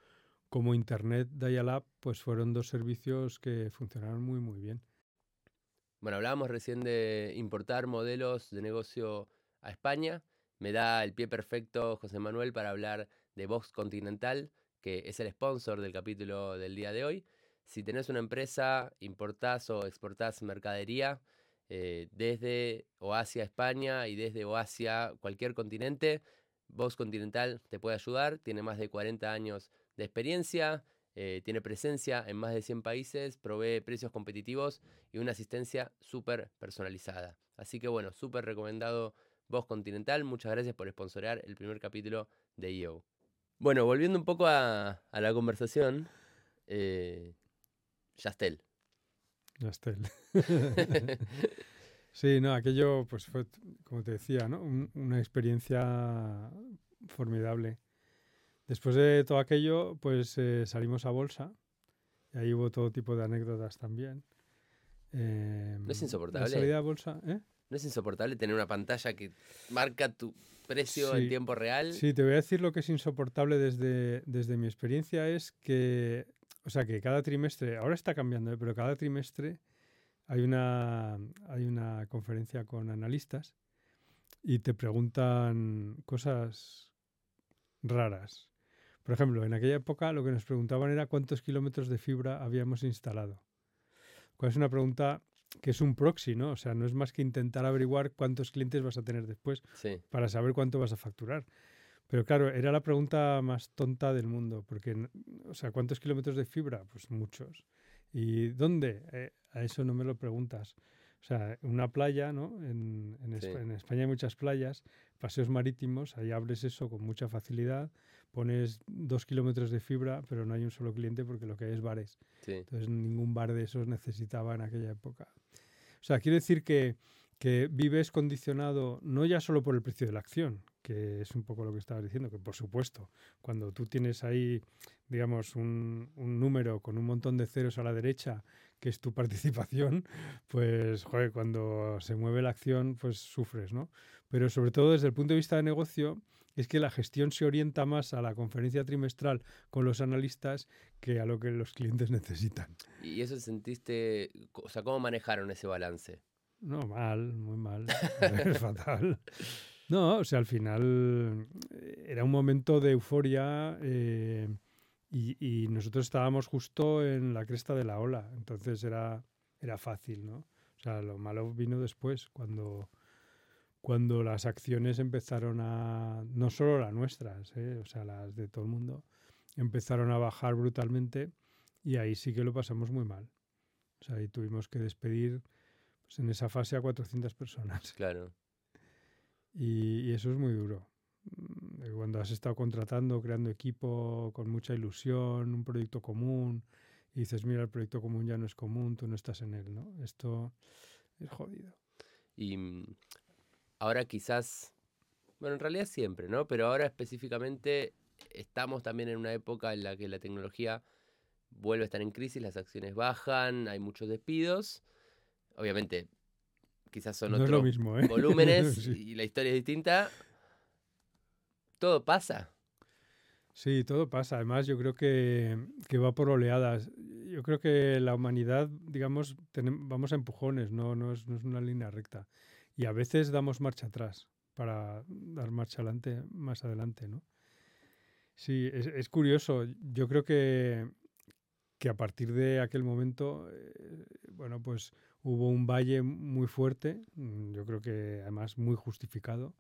como 0.50 0.74
internet 0.76 1.30
dial-up, 1.34 1.86
pues 2.00 2.22
fueron 2.24 2.54
dos 2.54 2.68
servicios 2.70 3.40
que 3.40 3.70
funcionaron 3.72 4.22
muy, 4.24 4.40
muy 4.40 4.60
bien. 4.60 4.82
Bueno, 6.00 6.18
hablábamos 6.18 6.50
recién 6.50 6.82
de 6.82 7.34
importar 7.36 7.88
modelos 7.88 8.50
de 8.52 8.62
negocio 8.62 9.30
a 9.62 9.72
España. 9.72 10.22
Me 10.60 10.72
da 10.72 11.04
el 11.04 11.14
pie 11.14 11.28
perfecto, 11.28 11.96
José 11.98 12.20
Manuel, 12.20 12.52
para 12.54 12.70
hablar 12.72 13.08
de 13.36 13.46
Vox 13.46 13.72
Continental, 13.72 14.52
que 14.82 15.04
es 15.06 15.20
el 15.20 15.30
sponsor 15.32 15.82
del 15.82 15.94
capítulo 15.94 16.58
del 16.58 16.76
día 16.76 16.92
de 16.92 17.06
hoy. 17.06 17.26
Si 17.66 17.84
tenés 17.84 18.10
una 18.10 18.20
empresa, 18.20 18.92
importás 19.00 19.70
o 19.70 19.86
exportás 19.86 20.42
mercadería 20.42 21.22
eh, 21.70 22.08
desde 22.12 22.86
o 23.00 23.16
hacia 23.16 23.44
España 23.44 24.08
y 24.08 24.16
desde 24.16 24.46
o 24.46 24.58
hacia 24.58 25.14
cualquier 25.22 25.54
continente, 25.54 26.22
Vox 26.68 26.96
Continental 26.96 27.62
te 27.70 27.80
puede 27.80 27.96
ayudar. 27.96 28.40
Tiene 28.40 28.62
más 28.62 28.78
de 28.78 28.90
40 28.90 29.32
años 29.32 29.72
de 29.96 30.04
experiencia, 30.04 30.84
eh, 31.16 31.42
tiene 31.44 31.62
presencia 31.62 32.24
en 32.28 32.38
más 32.38 32.54
de 32.54 32.62
100 32.62 32.82
países, 32.82 33.38
provee 33.38 33.82
precios 33.82 34.12
competitivos 34.12 34.82
y 35.12 35.20
una 35.20 35.32
asistencia 35.32 35.92
súper 36.00 36.50
personalizada. 36.60 37.38
Así 37.56 37.80
que 37.80 37.88
bueno, 37.88 38.12
súper 38.14 38.46
recomendado 38.46 39.14
Voz 39.48 39.66
Continental. 39.66 40.24
Muchas 40.24 40.52
gracias 40.52 40.76
por 40.76 40.90
sponsorear 40.90 41.42
el 41.46 41.56
primer 41.56 41.80
capítulo 41.80 42.28
de 42.58 42.70
EO. 42.70 43.04
Bueno, 43.60 43.86
volviendo 43.86 44.18
un 44.20 44.26
poco 44.26 44.46
a, 44.48 45.02
a 45.12 45.22
la 45.22 45.34
conversación, 45.34 46.08
eh, 46.68 47.34
Yastel. 48.18 48.62
Yastel. 49.60 49.98
Sí, 52.16 52.40
no, 52.40 52.54
aquello 52.54 53.08
pues 53.10 53.26
fue, 53.26 53.48
como 53.84 54.04
te 54.04 54.12
decía, 54.12 54.48
¿no? 54.48 54.62
Un- 54.62 54.92
una 54.94 55.18
experiencia 55.18 56.52
formidable. 57.08 57.80
Después 58.68 58.94
de 58.94 59.24
todo 59.24 59.40
aquello, 59.40 59.96
pues 59.96 60.38
eh, 60.38 60.68
salimos 60.68 61.08
a 61.08 61.10
bolsa 61.10 61.52
y 62.32 62.38
ahí 62.38 62.54
hubo 62.54 62.70
todo 62.70 62.92
tipo 62.92 63.16
de 63.16 63.24
anécdotas 63.24 63.80
también. 63.80 64.24
Eh, 65.12 65.78
¿No 65.82 65.92
es 65.92 66.00
La 66.02 66.06
insoportable? 66.06 66.50
salida 66.52 66.78
a 66.78 66.82
bolsa, 66.82 67.20
¿eh? 67.26 67.40
¿No 67.74 67.78
es 67.78 67.86
insoportable 67.86 68.36
tener 68.36 68.54
una 68.54 68.68
pantalla 68.68 69.16
que 69.16 69.32
marca 69.72 70.08
tu 70.08 70.32
precio 70.68 71.16
en 71.16 71.28
tiempo 71.28 71.56
real? 71.56 71.92
Sí, 71.92 72.14
te 72.14 72.22
voy 72.22 72.34
a 72.34 72.36
decir 72.36 72.62
lo 72.62 72.72
que 72.72 72.82
es 72.82 72.90
insoportable 72.90 73.58
desde, 73.58 74.22
desde 74.28 74.58
mi 74.58 74.68
experiencia 74.68 75.28
es 75.28 75.54
que, 75.54 76.28
o 76.66 76.70
sea, 76.70 76.86
que 76.86 77.02
cada 77.02 77.24
trimestre, 77.24 77.78
ahora 77.78 77.96
está 77.96 78.14
cambiando, 78.14 78.54
¿eh? 78.54 78.58
pero 78.60 78.76
cada 78.76 78.96
trimestre 78.96 79.60
hay 80.28 80.42
una, 80.42 81.16
hay 81.50 81.66
una 81.66 82.06
conferencia 82.06 82.64
con 82.66 82.92
analistas 82.92 83.56
y 84.44 84.60
te 84.60 84.76
preguntan 84.76 85.98
cosas 86.06 86.92
raras. 87.82 88.52
Por 89.02 89.16
ejemplo, 89.16 89.44
en 89.46 89.56
aquella 89.56 89.78
época 89.78 90.14
lo 90.14 90.24
que 90.24 90.30
nos 90.30 90.46
preguntaban 90.46 90.92
era 90.92 91.08
cuántos 91.08 91.42
kilómetros 91.42 91.88
de 91.88 91.98
fibra 91.98 92.44
habíamos 92.44 92.84
instalado. 92.84 93.42
Cuál 94.38 94.52
es 94.52 94.58
una 94.58 94.70
pregunta 94.70 95.24
que 95.62 95.72
es 95.72 95.82
un 95.82 95.96
proxy, 95.96 96.36
¿no? 96.36 96.52
O 96.52 96.56
sea, 96.56 96.74
no 96.74 96.86
es 96.86 96.94
más 96.94 97.12
que 97.14 97.22
intentar 97.22 97.66
averiguar 97.66 98.12
cuántos 98.12 98.52
clientes 98.52 98.82
vas 98.82 98.98
a 98.98 99.04
tener 99.04 99.28
después 99.28 99.62
Sí, 99.74 100.00
para 100.10 100.28
saber 100.28 100.54
cuánto 100.54 100.80
vas 100.80 100.94
a 100.94 100.98
facturar. 100.98 101.46
Pero 102.08 102.26
claro, 102.26 102.50
era 102.50 102.72
la 102.72 102.82
pregunta 102.82 103.42
más 103.42 103.70
tonta 103.70 104.14
del 104.14 104.28
mundo, 104.28 104.64
porque, 104.68 105.10
o 105.46 105.54
sea, 105.54 105.72
¿cuántos 105.72 106.00
kilómetros 106.00 106.36
de 106.36 106.46
fibra? 106.46 106.84
Pues 106.86 107.10
muchos. 107.10 107.66
¿Y 108.12 108.50
dónde? 108.50 109.04
Eh, 109.12 109.32
a 109.52 109.64
eso 109.64 109.84
no 109.84 109.94
me 109.94 110.04
lo 110.04 110.16
preguntas. 110.16 110.76
O 111.22 111.26
sea, 111.26 111.58
una 111.62 111.88
playa, 111.88 112.34
¿no? 112.34 112.58
En, 112.66 113.18
en 113.22 113.40
Sí. 113.42 113.48
Espa- 113.48 113.62
en 113.62 113.72
España 113.72 114.02
hay 114.02 114.08
muchas 114.08 114.36
playas, 114.36 114.84
paseos 115.20 115.50
marítimos, 115.50 116.18
ahí 116.18 116.32
abres 116.32 116.64
eso 116.66 116.90
con 116.90 117.02
mucha 117.02 117.30
facilidad, 117.30 117.90
pones 118.34 118.82
dos 118.88 119.26
kilómetros 119.26 119.70
de 119.70 119.80
fibra, 119.80 120.24
pero 120.28 120.46
no 120.46 120.56
hay 120.56 120.64
un 120.64 120.72
solo 120.72 120.92
cliente 120.92 121.24
porque 121.24 121.46
lo 121.46 121.56
que 121.56 121.66
hay 121.66 121.74
es 121.74 121.82
bares. 121.82 122.18
sí. 122.42 122.54
Entonces 122.54 122.90
ningún 122.90 123.34
bar 123.34 123.54
de 123.54 123.64
esos 123.64 123.88
necesitaba 123.88 124.56
en 124.56 124.62
aquella 124.62 124.92
época. 124.92 125.28
O 126.02 126.04
sea, 126.04 126.20
quiero 126.20 126.36
decir 126.36 126.64
que, 126.64 126.98
que 127.38 127.70
vives 127.72 128.12
condicionado 128.12 129.00
no 129.04 129.26
ya 129.26 129.40
solo 129.40 129.62
por 129.62 129.76
el 129.76 129.84
precio 129.84 130.08
de 130.08 130.14
la 130.14 130.20
acción, 130.20 130.64
que 130.82 131.22
es 131.22 131.32
un 131.36 131.44
poco 131.44 131.64
lo 131.64 131.72
que 131.72 131.80
estabas 131.80 132.04
diciendo, 132.04 132.30
que 132.30 132.40
por 132.40 132.56
supuesto, 132.56 133.10
cuando 133.42 133.72
tú 133.72 133.86
tienes 133.86 134.24
ahí, 134.24 134.62
digamos, 135.08 135.56
un, 135.56 136.10
un 136.16 136.40
número 136.40 136.80
con 136.82 136.98
un 136.98 137.06
montón 137.06 137.38
de 137.38 137.46
ceros 137.46 137.78
a 137.78 137.84
la 137.84 137.94
derecha, 137.94 138.44
que 138.80 138.90
es 138.90 139.00
tu 139.00 139.14
participación, 139.14 140.06
pues, 140.48 141.04
joder, 141.04 141.32
cuando 141.32 142.00
se 142.02 142.16
mueve 142.16 142.42
la 142.42 142.50
acción, 142.50 142.96
pues 142.96 143.20
sufres, 143.20 143.72
¿no? 143.72 143.90
Pero 144.30 144.50
sobre 144.50 144.72
todo 144.72 144.92
desde 144.92 145.08
el 145.08 145.14
punto 145.14 145.34
de 145.34 145.38
vista 145.38 145.56
de 145.56 145.64
negocio, 145.64 146.20
es 146.56 146.68
que 146.68 146.80
la 146.80 146.92
gestión 146.92 147.32
se 147.32 147.46
orienta 147.46 147.86
más 147.86 148.14
a 148.14 148.22
la 148.22 148.36
conferencia 148.36 148.84
trimestral 148.84 149.44
con 149.70 149.86
los 149.86 150.02
analistas 150.02 150.68
que 151.00 151.20
a 151.20 151.26
lo 151.26 151.40
que 151.40 151.52
los 151.52 151.74
clientes 151.74 152.12
necesitan. 152.12 152.76
¿Y 153.02 153.22
eso 153.22 153.40
sentiste, 153.40 154.32
o 154.54 154.70
sea, 154.70 154.84
cómo 154.84 155.00
manejaron 155.00 155.50
ese 155.52 155.68
balance? 155.68 156.22
No, 156.60 156.88
mal, 156.88 157.34
muy 157.34 157.58
mal. 157.58 157.86
es 158.46 158.58
fatal. 158.60 159.20
No, 159.90 160.20
o 160.20 160.24
sea, 160.24 160.40
al 160.40 160.46
final 160.46 161.48
eh, 161.72 162.06
era 162.08 162.24
un 162.24 162.32
momento 162.32 162.80
de 162.80 162.92
euforia 162.92 163.78
eh, 163.82 164.48
y, 165.12 165.36
y 165.40 165.68
nosotros 165.68 166.06
estábamos 166.06 166.48
justo 166.48 167.06
en 167.06 167.34
la 167.34 167.46
cresta 167.46 167.76
de 167.76 167.84
la 167.84 168.00
ola, 168.00 168.30
entonces 168.36 168.84
era, 168.84 169.26
era 169.60 169.78
fácil, 169.78 170.26
¿no? 170.26 170.38
O 170.38 170.80
sea, 170.84 171.02
lo 171.02 171.18
malo 171.18 171.54
vino 171.54 171.80
después, 171.80 172.30
cuando, 172.32 172.90
cuando 173.84 174.24
las 174.24 174.46
acciones 174.46 174.98
empezaron 174.98 175.60
a, 175.60 176.24
no 176.34 176.50
solo 176.50 176.80
las 176.80 176.94
nuestras, 176.94 177.52
¿eh? 177.58 177.76
o 177.80 177.86
sea, 177.86 178.06
las 178.06 178.34
de 178.34 178.48
todo 178.48 178.64
el 178.64 178.72
mundo, 178.72 179.04
empezaron 179.58 180.10
a 180.10 180.18
bajar 180.18 180.56
brutalmente 180.56 181.34
y 181.84 181.98
ahí 181.98 182.16
sí 182.16 182.34
que 182.34 182.46
lo 182.46 182.54
pasamos 182.54 182.92
muy 182.92 183.04
mal. 183.04 183.30
O 184.00 184.06
sea, 184.06 184.16
ahí 184.16 184.30
tuvimos 184.30 184.70
que 184.70 184.80
despedir 184.80 185.44
pues, 186.08 186.18
en 186.20 186.30
esa 186.30 186.48
fase 186.48 186.78
a 186.78 186.82
400 186.82 187.36
personas. 187.36 187.94
Claro. 187.98 188.34
Y, 189.54 190.00
y 190.10 190.14
eso 190.14 190.32
es 190.32 190.38
muy 190.38 190.54
duro. 190.54 190.88
Mm, 191.36 191.94
Cuando 191.94 192.22
has 192.22 192.32
estado 192.32 192.56
contratando, 192.56 193.22
creando 193.22 193.50
equipo 193.50 194.32
con 194.34 194.50
mucha 194.50 194.74
ilusión, 194.74 195.54
un 195.54 195.66
proyecto 195.66 196.02
común, 196.02 196.64
y 197.14 197.20
dices, 197.20 197.44
mira, 197.44 197.64
el 197.64 197.70
proyecto 197.70 198.00
común 198.00 198.26
ya 198.26 198.38
no 198.38 198.46
es 198.46 198.56
común, 198.56 198.96
tú 198.96 199.10
no 199.10 199.16
estás 199.16 199.42
en 199.42 199.54
él, 199.56 199.76
¿no? 199.76 199.94
Esto 200.02 200.54
es 201.20 201.30
jodido. 201.30 201.76
Y 202.38 202.56
mm, 202.56 202.96
ahora 203.84 204.06
quizás, 204.06 204.74
bueno, 205.40 205.56
en 205.56 205.60
realidad 205.60 205.86
siempre, 205.86 206.30
¿no? 206.30 206.48
Pero 206.48 206.68
ahora 206.68 206.86
específicamente 206.86 207.94
estamos 208.32 208.82
también 208.82 209.10
en 209.10 209.18
una 209.18 209.34
época 209.34 209.74
en 209.74 209.84
la 209.84 209.98
que 209.98 210.08
la 210.08 210.20
tecnología 210.20 210.82
vuelve 211.50 211.84
a 211.84 211.86
estar 211.86 212.02
en 212.02 212.12
crisis, 212.12 212.42
las 212.42 212.56
acciones 212.56 212.96
bajan, 212.96 213.68
hay 213.68 213.80
muchos 213.80 214.08
despidos. 214.08 214.84
obviamente, 215.58 216.08
quizás 216.92 217.18
son 217.18 217.32
No 217.32 217.38
otros 217.38 217.52
lo 217.52 217.64
mismo, 217.64 218.00
¿eh? 218.00 218.08
volúmenes 218.08 218.76
Sí. 218.76 218.92
y 219.12 219.16
la 219.16 219.24
historia 219.26 219.50
es 219.50 219.56
distinta. 219.56 220.10
Todo 221.78 222.06
pasa. 222.06 222.50
Sí, 223.52 223.84
todo 223.84 224.10
pasa. 224.10 224.38
Además, 224.38 224.66
yo 224.66 224.78
creo 224.78 224.96
que, 224.96 225.58
que 225.90 225.98
va 225.98 226.14
por 226.16 226.30
oleadas. 226.30 226.90
Yo 227.28 227.44
creo 227.44 227.60
que 227.60 228.00
la 228.00 228.16
humanidad, 228.16 228.68
digamos, 228.70 229.36
tenem- 229.54 229.88
vamos 229.90 230.12
a 230.12 230.16
empujones, 230.16 230.72
no, 230.72 230.96
no, 230.96 231.12
es, 231.14 231.28
no 231.28 231.36
es 231.36 231.44
una 231.44 231.60
línea 231.62 231.92
recta. 231.92 232.28
Y 232.76 232.86
a 232.86 232.92
veces 232.92 233.32
damos 233.32 233.62
marcha 233.62 233.88
atrás 233.88 234.28
para 234.54 235.04
dar 235.08 235.52
marcha 235.52 235.82
adelante 235.82 236.24
más 236.32 236.64
adelante, 236.64 237.08
¿no? 237.08 237.24
Sí, 238.36 238.70
es, 238.74 239.10
curioso. 239.10 239.66
Yo 239.94 240.08
creo 240.08 240.26
que, 240.26 240.90
que 241.78 241.90
a 241.90 241.94
partir 241.94 242.34
de 242.34 242.62
aquel 242.62 242.84
momento, 242.84 243.48
eh, 243.52 244.06
bueno, 244.32 244.62
pues 244.62 244.94
hubo 245.22 245.50
un 245.50 245.68
valle 245.68 246.02
muy 246.02 246.48
fuerte, 246.48 247.00
mm, 247.16 247.54
yo 247.54 247.66
creo 247.66 247.82
que 247.82 248.20
además 248.22 248.58
muy 248.58 248.76
justificado, 248.76 249.54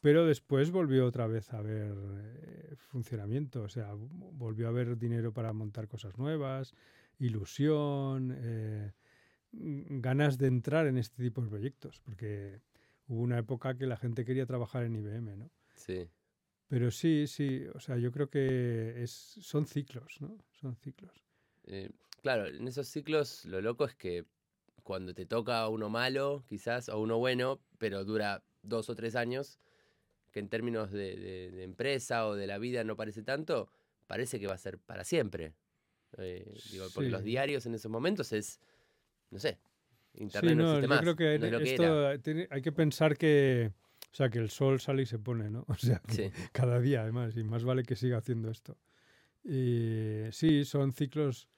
pero 0.00 0.24
después 0.24 0.70
volvió 0.70 1.06
otra 1.06 1.26
vez 1.26 1.52
a 1.52 1.58
haber 1.58 1.94
eh, 1.94 2.74
funcionamiento, 2.76 3.62
o 3.62 3.68
sea, 3.68 3.92
volvió 3.94 4.66
a 4.66 4.70
haber 4.70 4.96
dinero 4.98 5.32
para 5.32 5.52
montar 5.52 5.88
cosas 5.88 6.16
nuevas, 6.16 6.74
ilusión, 7.18 8.34
eh, 8.34 8.92
ganas 9.52 10.38
de 10.38 10.46
entrar 10.46 10.86
en 10.86 10.96
este 10.98 11.22
tipo 11.22 11.42
de 11.42 11.48
proyectos, 11.48 12.00
porque 12.00 12.60
hubo 13.08 13.20
una 13.22 13.38
época 13.38 13.76
que 13.76 13.86
la 13.86 13.96
gente 13.96 14.24
quería 14.24 14.46
trabajar 14.46 14.84
en 14.84 14.96
IBM, 14.96 15.36
¿no? 15.36 15.50
Sí. 15.74 16.08
Pero 16.68 16.90
sí, 16.90 17.26
sí, 17.26 17.64
o 17.74 17.80
sea, 17.80 17.96
yo 17.96 18.12
creo 18.12 18.30
que 18.30 19.02
es, 19.02 19.10
son 19.10 19.66
ciclos, 19.66 20.20
¿no? 20.20 20.38
Son 20.52 20.76
ciclos. 20.76 21.24
Eh, 21.64 21.90
claro, 22.22 22.46
en 22.46 22.68
esos 22.68 22.86
ciclos 22.86 23.44
lo 23.44 23.60
loco 23.60 23.84
es 23.84 23.94
que 23.96 24.24
cuando 24.84 25.12
te 25.14 25.26
toca 25.26 25.68
uno 25.68 25.88
malo, 25.90 26.44
quizás, 26.48 26.88
o 26.88 27.00
uno 27.00 27.18
bueno, 27.18 27.60
pero 27.78 28.04
dura 28.04 28.44
dos 28.62 28.88
o 28.88 28.94
tres 28.94 29.16
años, 29.16 29.58
que 30.30 30.38
en 30.38 30.48
términos 30.48 30.92
de, 30.92 31.16
de- 31.16 31.50
de 31.50 31.62
empresa 31.64 32.26
o 32.28 32.36
de 32.36 32.46
la 32.46 32.58
vida 32.58 32.84
no 32.84 32.96
parece 32.96 33.22
tanto, 33.24 33.68
parece 34.06 34.38
que 34.38 34.46
va 34.46 34.54
a 34.54 34.58
ser 34.58 34.78
para 34.78 35.02
siempre. 35.02 35.54
Eh, 36.18 36.54
digo, 36.70 36.86
porque 36.94 37.10
los 37.10 37.24
diarios 37.24 37.66
en 37.66 37.74
esos 37.74 37.90
momentos 37.90 38.32
es, 38.32 38.60
no 39.30 39.38
sé, 39.38 39.58
internet 40.14 40.52
Sí, 40.52 40.56
no, 40.56 40.62
no, 40.62 40.68
existe 40.74 40.82
yo 40.82 40.88
más. 40.88 41.00
creo 41.00 41.16
que 41.16 41.38
no 41.38 41.46
es 41.46 41.56
que 41.56 41.70
esto 41.74 42.20
tiene- 42.22 42.48
hay 42.50 42.62
que 42.62 42.72
pensar 42.72 43.16
que, 43.16 43.72
o 44.12 44.14
sea, 44.14 44.28
que 44.30 44.38
el 44.38 44.50
sol 44.50 44.80
sale 44.80 45.02
y 45.02 45.06
se 45.06 45.18
pone, 45.18 45.50
¿no? 45.50 45.64
O 45.68 45.76
sea, 45.76 46.00
que 46.06 46.14
Sí. 46.14 46.30
cada 46.52 46.80
día 46.80 47.02
además, 47.02 47.36
y 47.36 47.44
más 47.44 47.64
vale 47.64 47.82
que 47.82 47.96
siga 47.96 48.18
haciendo 48.18 48.50
esto. 48.50 48.76
Y 49.44 50.24
sí, 50.32 50.64
son 50.64 50.92
ciclos, 50.92 51.48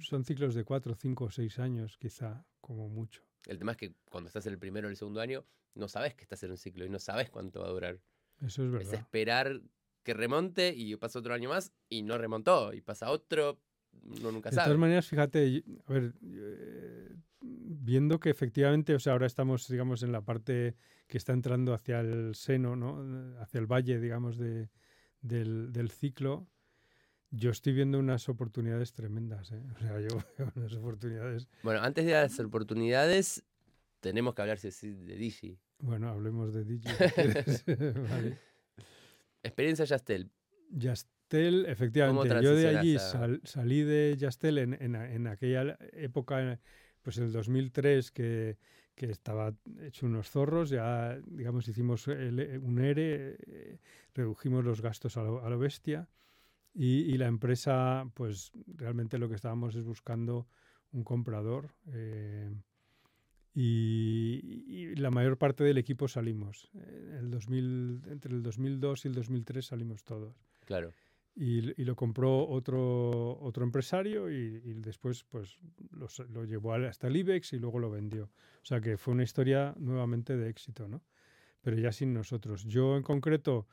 son 0.00 0.24
ciclos 0.24 0.54
de 0.54 0.64
cuatro, 0.64 0.94
cinco, 0.94 1.30
seis 1.30 1.58
años, 1.58 1.98
quizá, 1.98 2.46
como 2.60 2.88
mucho. 2.88 3.22
El 3.46 3.58
tema 3.58 3.72
es 3.72 3.76
que 3.78 3.94
cuando 4.10 4.28
estás 4.28 4.46
en 4.46 4.54
el 4.54 4.58
primero 4.58 4.88
o 4.88 4.90
el 4.90 4.96
segundo 4.96 5.20
año, 5.20 5.44
no 5.74 5.88
sabes 5.88 6.14
que 6.14 6.22
estás 6.22 6.42
en 6.44 6.52
un 6.52 6.56
ciclo 6.56 6.84
y 6.86 6.88
no 6.88 6.98
sabes 6.98 7.28
cuánto 7.30 7.60
va 7.60 7.66
a 7.66 7.70
durar. 7.70 8.00
Eso 8.40 8.62
es 8.62 8.68
Es 8.68 8.72
verdad. 8.72 8.94
esperar 8.94 9.60
que 10.02 10.14
remonte 10.14 10.72
y 10.74 10.96
pasa 10.96 11.18
otro 11.18 11.34
año 11.34 11.48
más 11.50 11.72
y 11.88 12.02
no 12.02 12.16
remontó 12.18 12.72
y 12.72 12.80
pasa 12.80 13.10
otro, 13.10 13.60
uno 14.02 14.32
nunca 14.32 14.50
De 14.50 14.56
todas 14.56 14.78
maneras, 14.78 15.06
fíjate, 15.06 15.64
a 15.86 15.92
ver, 15.92 16.14
eh, 16.22 17.14
viendo 17.40 18.18
que 18.20 18.30
efectivamente, 18.30 18.94
o 18.94 18.98
sea, 18.98 19.12
ahora 19.12 19.26
estamos, 19.26 19.68
digamos, 19.68 20.02
en 20.02 20.12
la 20.12 20.22
parte 20.22 20.76
que 21.06 21.18
está 21.18 21.32
entrando 21.32 21.74
hacia 21.74 22.00
el 22.00 22.34
seno, 22.34 22.76
¿no? 22.76 23.38
Hacia 23.40 23.60
el 23.60 23.66
valle, 23.66 24.00
digamos, 24.00 24.38
de, 24.38 24.70
del, 25.20 25.72
del 25.72 25.90
ciclo, 25.90 26.48
yo 27.30 27.50
estoy 27.50 27.72
viendo 27.72 27.98
unas 27.98 28.28
oportunidades 28.28 28.92
tremendas, 28.92 29.50
¿eh? 29.52 29.62
O 29.74 29.78
sea, 29.78 30.00
yo 30.00 30.08
veo 30.38 30.52
unas 30.54 30.72
oportunidades. 30.74 31.48
Bueno, 31.62 31.80
antes 31.82 32.06
de 32.06 32.12
las 32.12 32.38
oportunidades, 32.40 33.44
tenemos 34.00 34.34
que 34.34 34.42
hablar 34.42 34.58
sí 34.58 34.90
de 34.90 35.16
Digi. 35.16 35.58
Bueno, 35.78 36.08
hablemos 36.08 36.52
de 36.52 36.64
Digi. 36.64 36.88
Vale. 38.10 38.38
Experiencia 39.42 39.84
Yastel. 39.84 40.30
Yastel, 41.34 41.66
efectivamente, 41.66 42.28
yo 42.44 42.54
de 42.54 42.62
allí 42.80 42.94
sal- 42.98 43.40
salí 43.44 43.82
de 43.82 44.16
Yastel 44.16 44.58
en, 44.58 44.74
en 44.74 44.94
en 44.94 45.26
aquella 45.26 45.76
época, 45.92 46.58
pues 47.02 47.18
en 47.18 47.24
el 47.24 47.32
2003, 47.32 48.10
que, 48.10 48.56
que 48.94 49.06
estaba 49.10 49.52
hecho 49.82 50.06
unos 50.06 50.30
zorros, 50.30 50.70
ya, 50.70 51.18
digamos, 51.26 51.66
hicimos 51.68 52.06
el- 52.08 52.60
un 52.62 52.78
ERE, 52.78 53.36
eh, 53.46 53.78
redujimos 54.14 54.64
los 54.64 54.80
gastos 54.80 55.16
a 55.16 55.22
lo, 55.22 55.44
a 55.44 55.50
lo 55.50 55.58
bestia 55.58 56.08
y, 56.74 57.00
y 57.12 57.18
la 57.18 57.26
empresa, 57.26 58.08
pues 58.14 58.52
realmente 58.66 59.18
lo 59.18 59.28
que 59.28 59.34
estábamos 59.34 59.74
es 59.74 59.84
buscando 59.84 60.46
un 60.92 61.02
comprador. 61.04 61.70
eh, 61.92 62.50
y, 63.56 64.64
y 64.66 64.96
la 64.96 65.10
mayor 65.12 65.36
parte 65.38 65.62
del 65.62 65.78
equipo 65.78 66.08
salimos. 66.08 66.70
El 67.18 67.30
2000, 67.30 68.02
entre 68.10 68.32
el 68.34 68.42
2002 68.42 69.04
y 69.04 69.08
el 69.08 69.14
2003 69.14 69.66
salimos 69.66 70.02
todos. 70.02 70.34
Claro. 70.64 70.92
Y, 71.36 71.80
y 71.80 71.84
lo 71.84 71.96
compró 71.96 72.46
otro, 72.48 73.40
otro 73.40 73.64
empresario 73.64 74.30
y, 74.30 74.62
y 74.64 74.72
después 74.74 75.24
pues 75.24 75.58
lo, 75.90 76.06
lo 76.32 76.44
llevó 76.44 76.74
hasta 76.74 77.08
el 77.08 77.16
IBEX 77.16 77.54
y 77.54 77.58
luego 77.58 77.80
lo 77.80 77.90
vendió. 77.90 78.30
O 78.62 78.66
sea 78.66 78.80
que 78.80 78.96
fue 78.96 79.14
una 79.14 79.24
historia 79.24 79.74
nuevamente 79.78 80.36
de 80.36 80.48
éxito, 80.48 80.86
¿no? 80.86 81.02
Pero 81.60 81.76
ya 81.76 81.90
sin 81.90 82.14
nosotros. 82.14 82.64
Yo 82.64 82.96
en 82.96 83.02
concreto, 83.02 83.66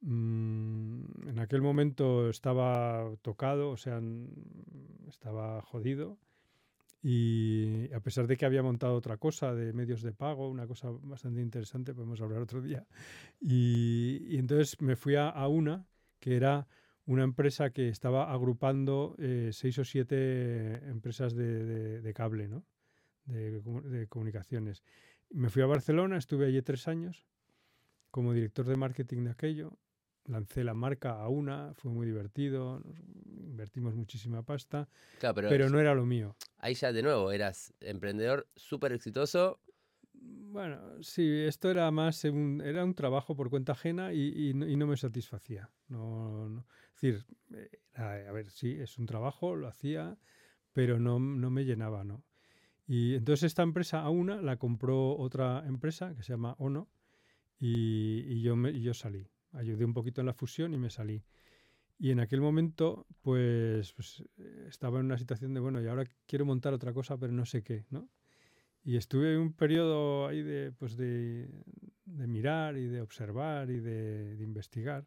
mm, 0.00 1.28
en 1.28 1.38
aquel 1.38 1.60
momento 1.60 2.30
estaba 2.30 3.10
tocado, 3.20 3.70
o 3.70 3.76
sea, 3.76 4.00
estaba 5.08 5.60
jodido. 5.62 6.18
Y 7.02 7.92
a 7.92 8.00
pesar 8.00 8.26
de 8.26 8.36
que 8.36 8.46
había 8.46 8.62
montado 8.62 8.94
otra 8.94 9.16
cosa 9.18 9.54
de 9.54 9.72
medios 9.72 10.02
de 10.02 10.12
pago, 10.12 10.48
una 10.48 10.66
cosa 10.66 10.90
bastante 10.90 11.40
interesante, 11.40 11.94
podemos 11.94 12.20
hablar 12.20 12.40
otro 12.40 12.62
día. 12.62 12.86
Y, 13.40 14.26
y 14.28 14.38
entonces 14.38 14.80
me 14.80 14.96
fui 14.96 15.14
a, 15.14 15.28
a 15.28 15.46
una 15.46 15.86
que 16.18 16.36
era 16.36 16.66
una 17.06 17.22
empresa 17.24 17.70
que 17.70 17.88
estaba 17.88 18.32
agrupando 18.32 19.14
eh, 19.18 19.50
seis 19.52 19.78
o 19.78 19.84
siete 19.84 20.74
empresas 20.88 21.34
de, 21.34 21.64
de- 21.64 22.00
de 22.00 22.14
cable, 22.14 22.48
¿no? 22.48 22.64
De, 23.24 23.62
comu- 23.62 23.82
de 23.82 24.06
comunicaciones. 24.08 24.82
Me 25.30 25.48
fui 25.50 25.62
a 25.62 25.66
Barcelona, 25.66 26.16
estuve 26.16 26.46
allí 26.46 26.60
tres 26.62 26.86
años 26.88 27.26
como 28.10 28.32
director 28.32 28.66
de 28.66 28.76
marketing 28.76 29.24
de 29.24 29.30
aquello. 29.30 29.78
Lancé 30.24 30.64
la 30.64 30.74
marca 30.74 31.20
a 31.20 31.28
una, 31.28 31.72
fue 31.74 31.90
muy 31.92 32.06
divertido, 32.06 32.82
invertimos 33.26 33.94
muchísima 33.94 34.42
pasta, 34.42 34.88
Claro, 35.20 35.34
pero, 35.36 35.48
pero 35.48 35.70
no 35.70 35.78
era 35.78 35.94
lo 35.94 36.04
mío. 36.04 36.36
ahí 36.58 36.74
ya 36.74 36.92
de 36.92 37.02
nuevo 37.02 37.30
eras 37.30 37.72
emprendedor 37.80 38.48
súper 38.56 38.92
exitoso. 38.92 39.60
Bueno, 40.48 41.02
sí, 41.02 41.28
esto 41.28 41.70
era 41.70 41.90
más 41.90 42.22
un, 42.24 42.62
era 42.64 42.84
un 42.84 42.94
trabajo 42.94 43.34
por 43.34 43.50
cuenta 43.50 43.72
ajena 43.72 44.12
y, 44.12 44.52
no, 44.54 44.86
me 44.86 44.96
satisfacía. 44.96 45.70
No, 45.88 46.64
Es 46.94 47.00
decir, 47.00 47.26
a 47.94 48.32
ver, 48.32 48.50
sí, 48.50 48.72
es 48.72 48.98
un 48.98 49.06
trabajo, 49.06 49.56
lo 49.56 49.66
hacía, 49.66 50.16
pero 50.72 50.98
no, 50.98 51.18
no 51.18 51.50
me 51.50 51.64
llenaba, 51.64 52.04
¿no? 52.04 52.22
Y 52.86 53.14
entonces 53.14 53.44
esta 53.44 53.62
empresa, 53.62 54.00
a 54.02 54.10
una, 54.10 54.40
la 54.40 54.56
compró 54.56 55.16
otra 55.16 55.64
empresa 55.66 56.14
que 56.14 56.22
se 56.22 56.32
llama 56.32 56.54
Ono 56.58 56.88
y, 57.58 58.20
y 58.28 58.42
yo, 58.42 58.54
me, 58.56 58.78
yo 58.80 58.94
salí. 58.94 59.28
Ayudé 59.52 59.84
un 59.84 59.94
poquito 59.94 60.20
en 60.20 60.26
la 60.26 60.34
fusión 60.34 60.74
y 60.74 60.78
me 60.78 60.90
salí. 60.90 61.24
Y 61.98 62.10
en 62.10 62.20
aquel 62.20 62.40
momento, 62.40 63.06
pues, 63.22 63.92
pues, 63.94 64.22
eh, 64.38 64.66
estaba 64.68 65.00
en 65.00 65.06
una 65.06 65.18
situación 65.18 65.54
de, 65.54 65.60
bueno, 65.60 65.82
y 65.82 65.88
ahora 65.88 66.04
quiero 66.26 66.44
montar 66.44 66.74
otra 66.74 66.92
cosa, 66.92 67.18
pero 67.18 67.32
no 67.32 67.46
sé 67.46 67.62
qué, 67.62 67.86
¿no? 67.90 68.08
Y 68.86 68.96
estuve 68.96 69.36
un 69.36 69.52
periodo 69.52 70.28
ahí 70.28 70.42
de, 70.42 70.70
pues 70.70 70.96
de, 70.96 71.48
de 72.04 72.26
mirar 72.28 72.76
y 72.78 72.86
de 72.86 73.00
observar 73.02 73.68
y 73.68 73.80
de, 73.80 74.36
de 74.36 74.44
investigar. 74.44 75.04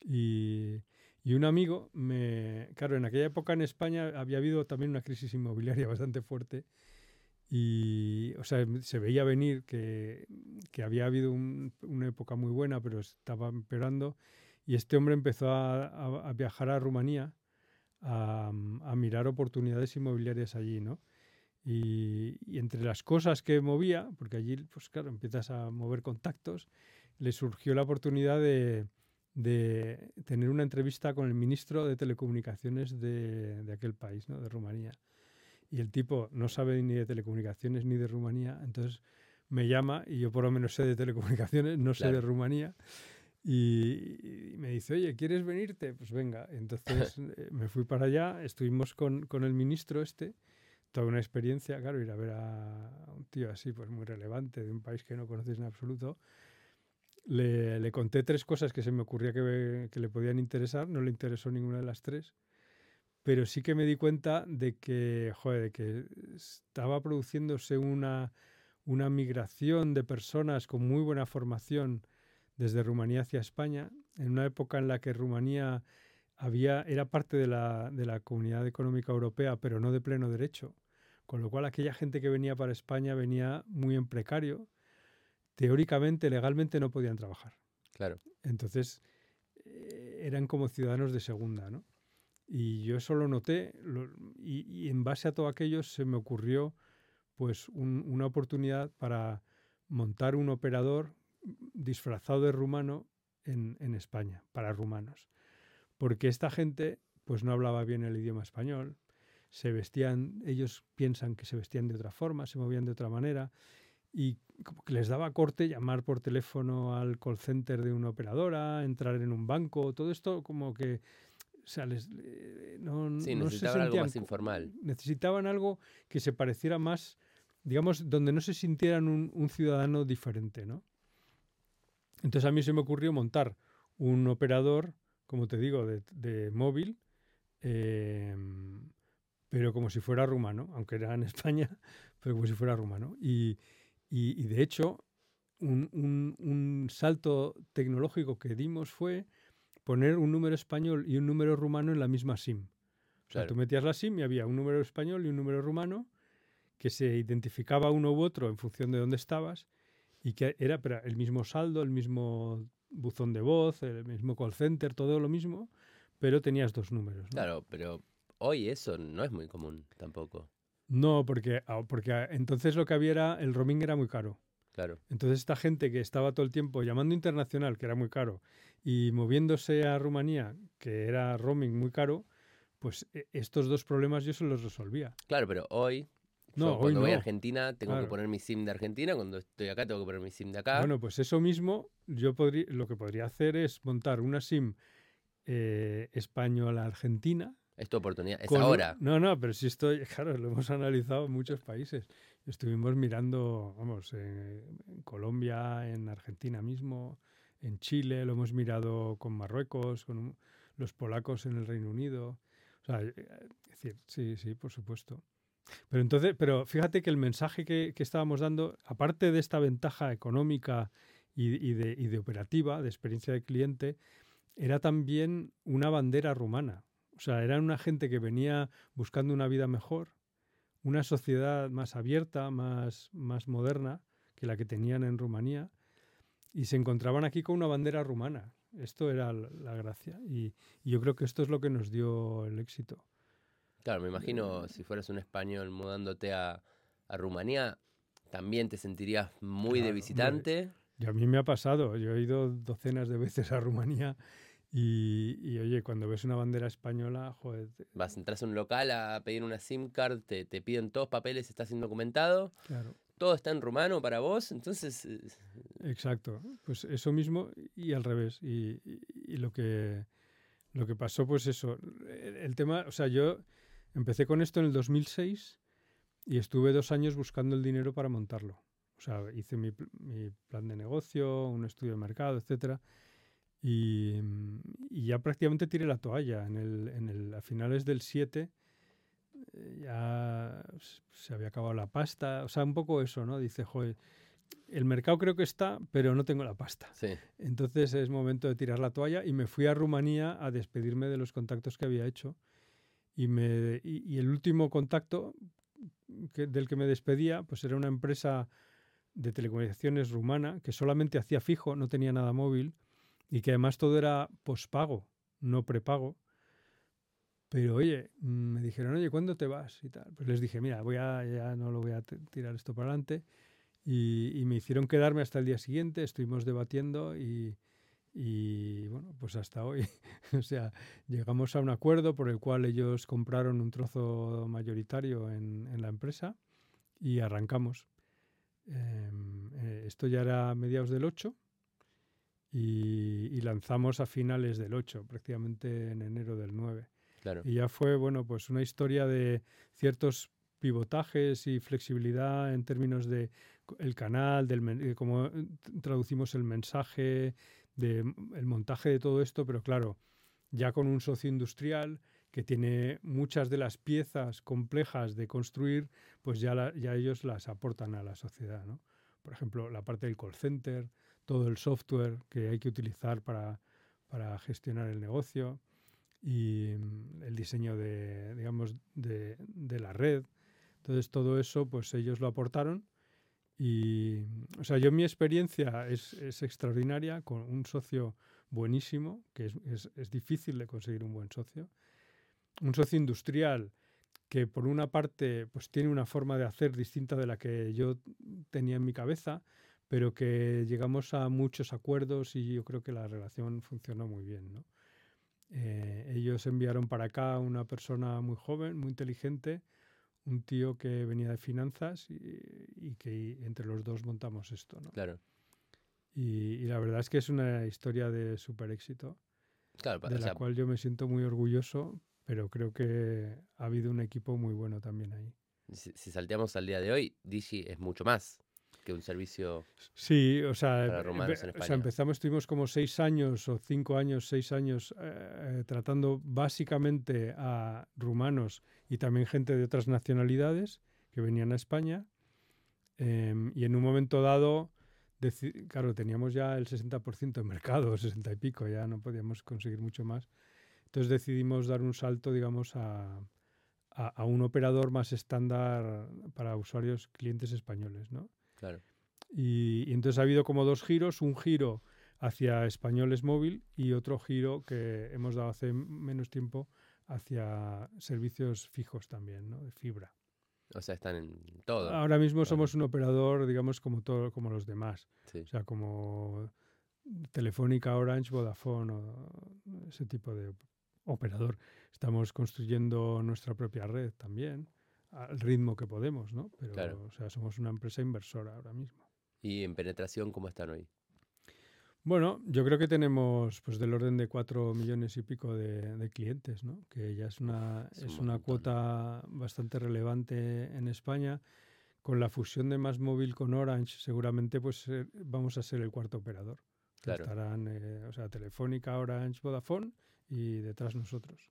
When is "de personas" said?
69.94-70.66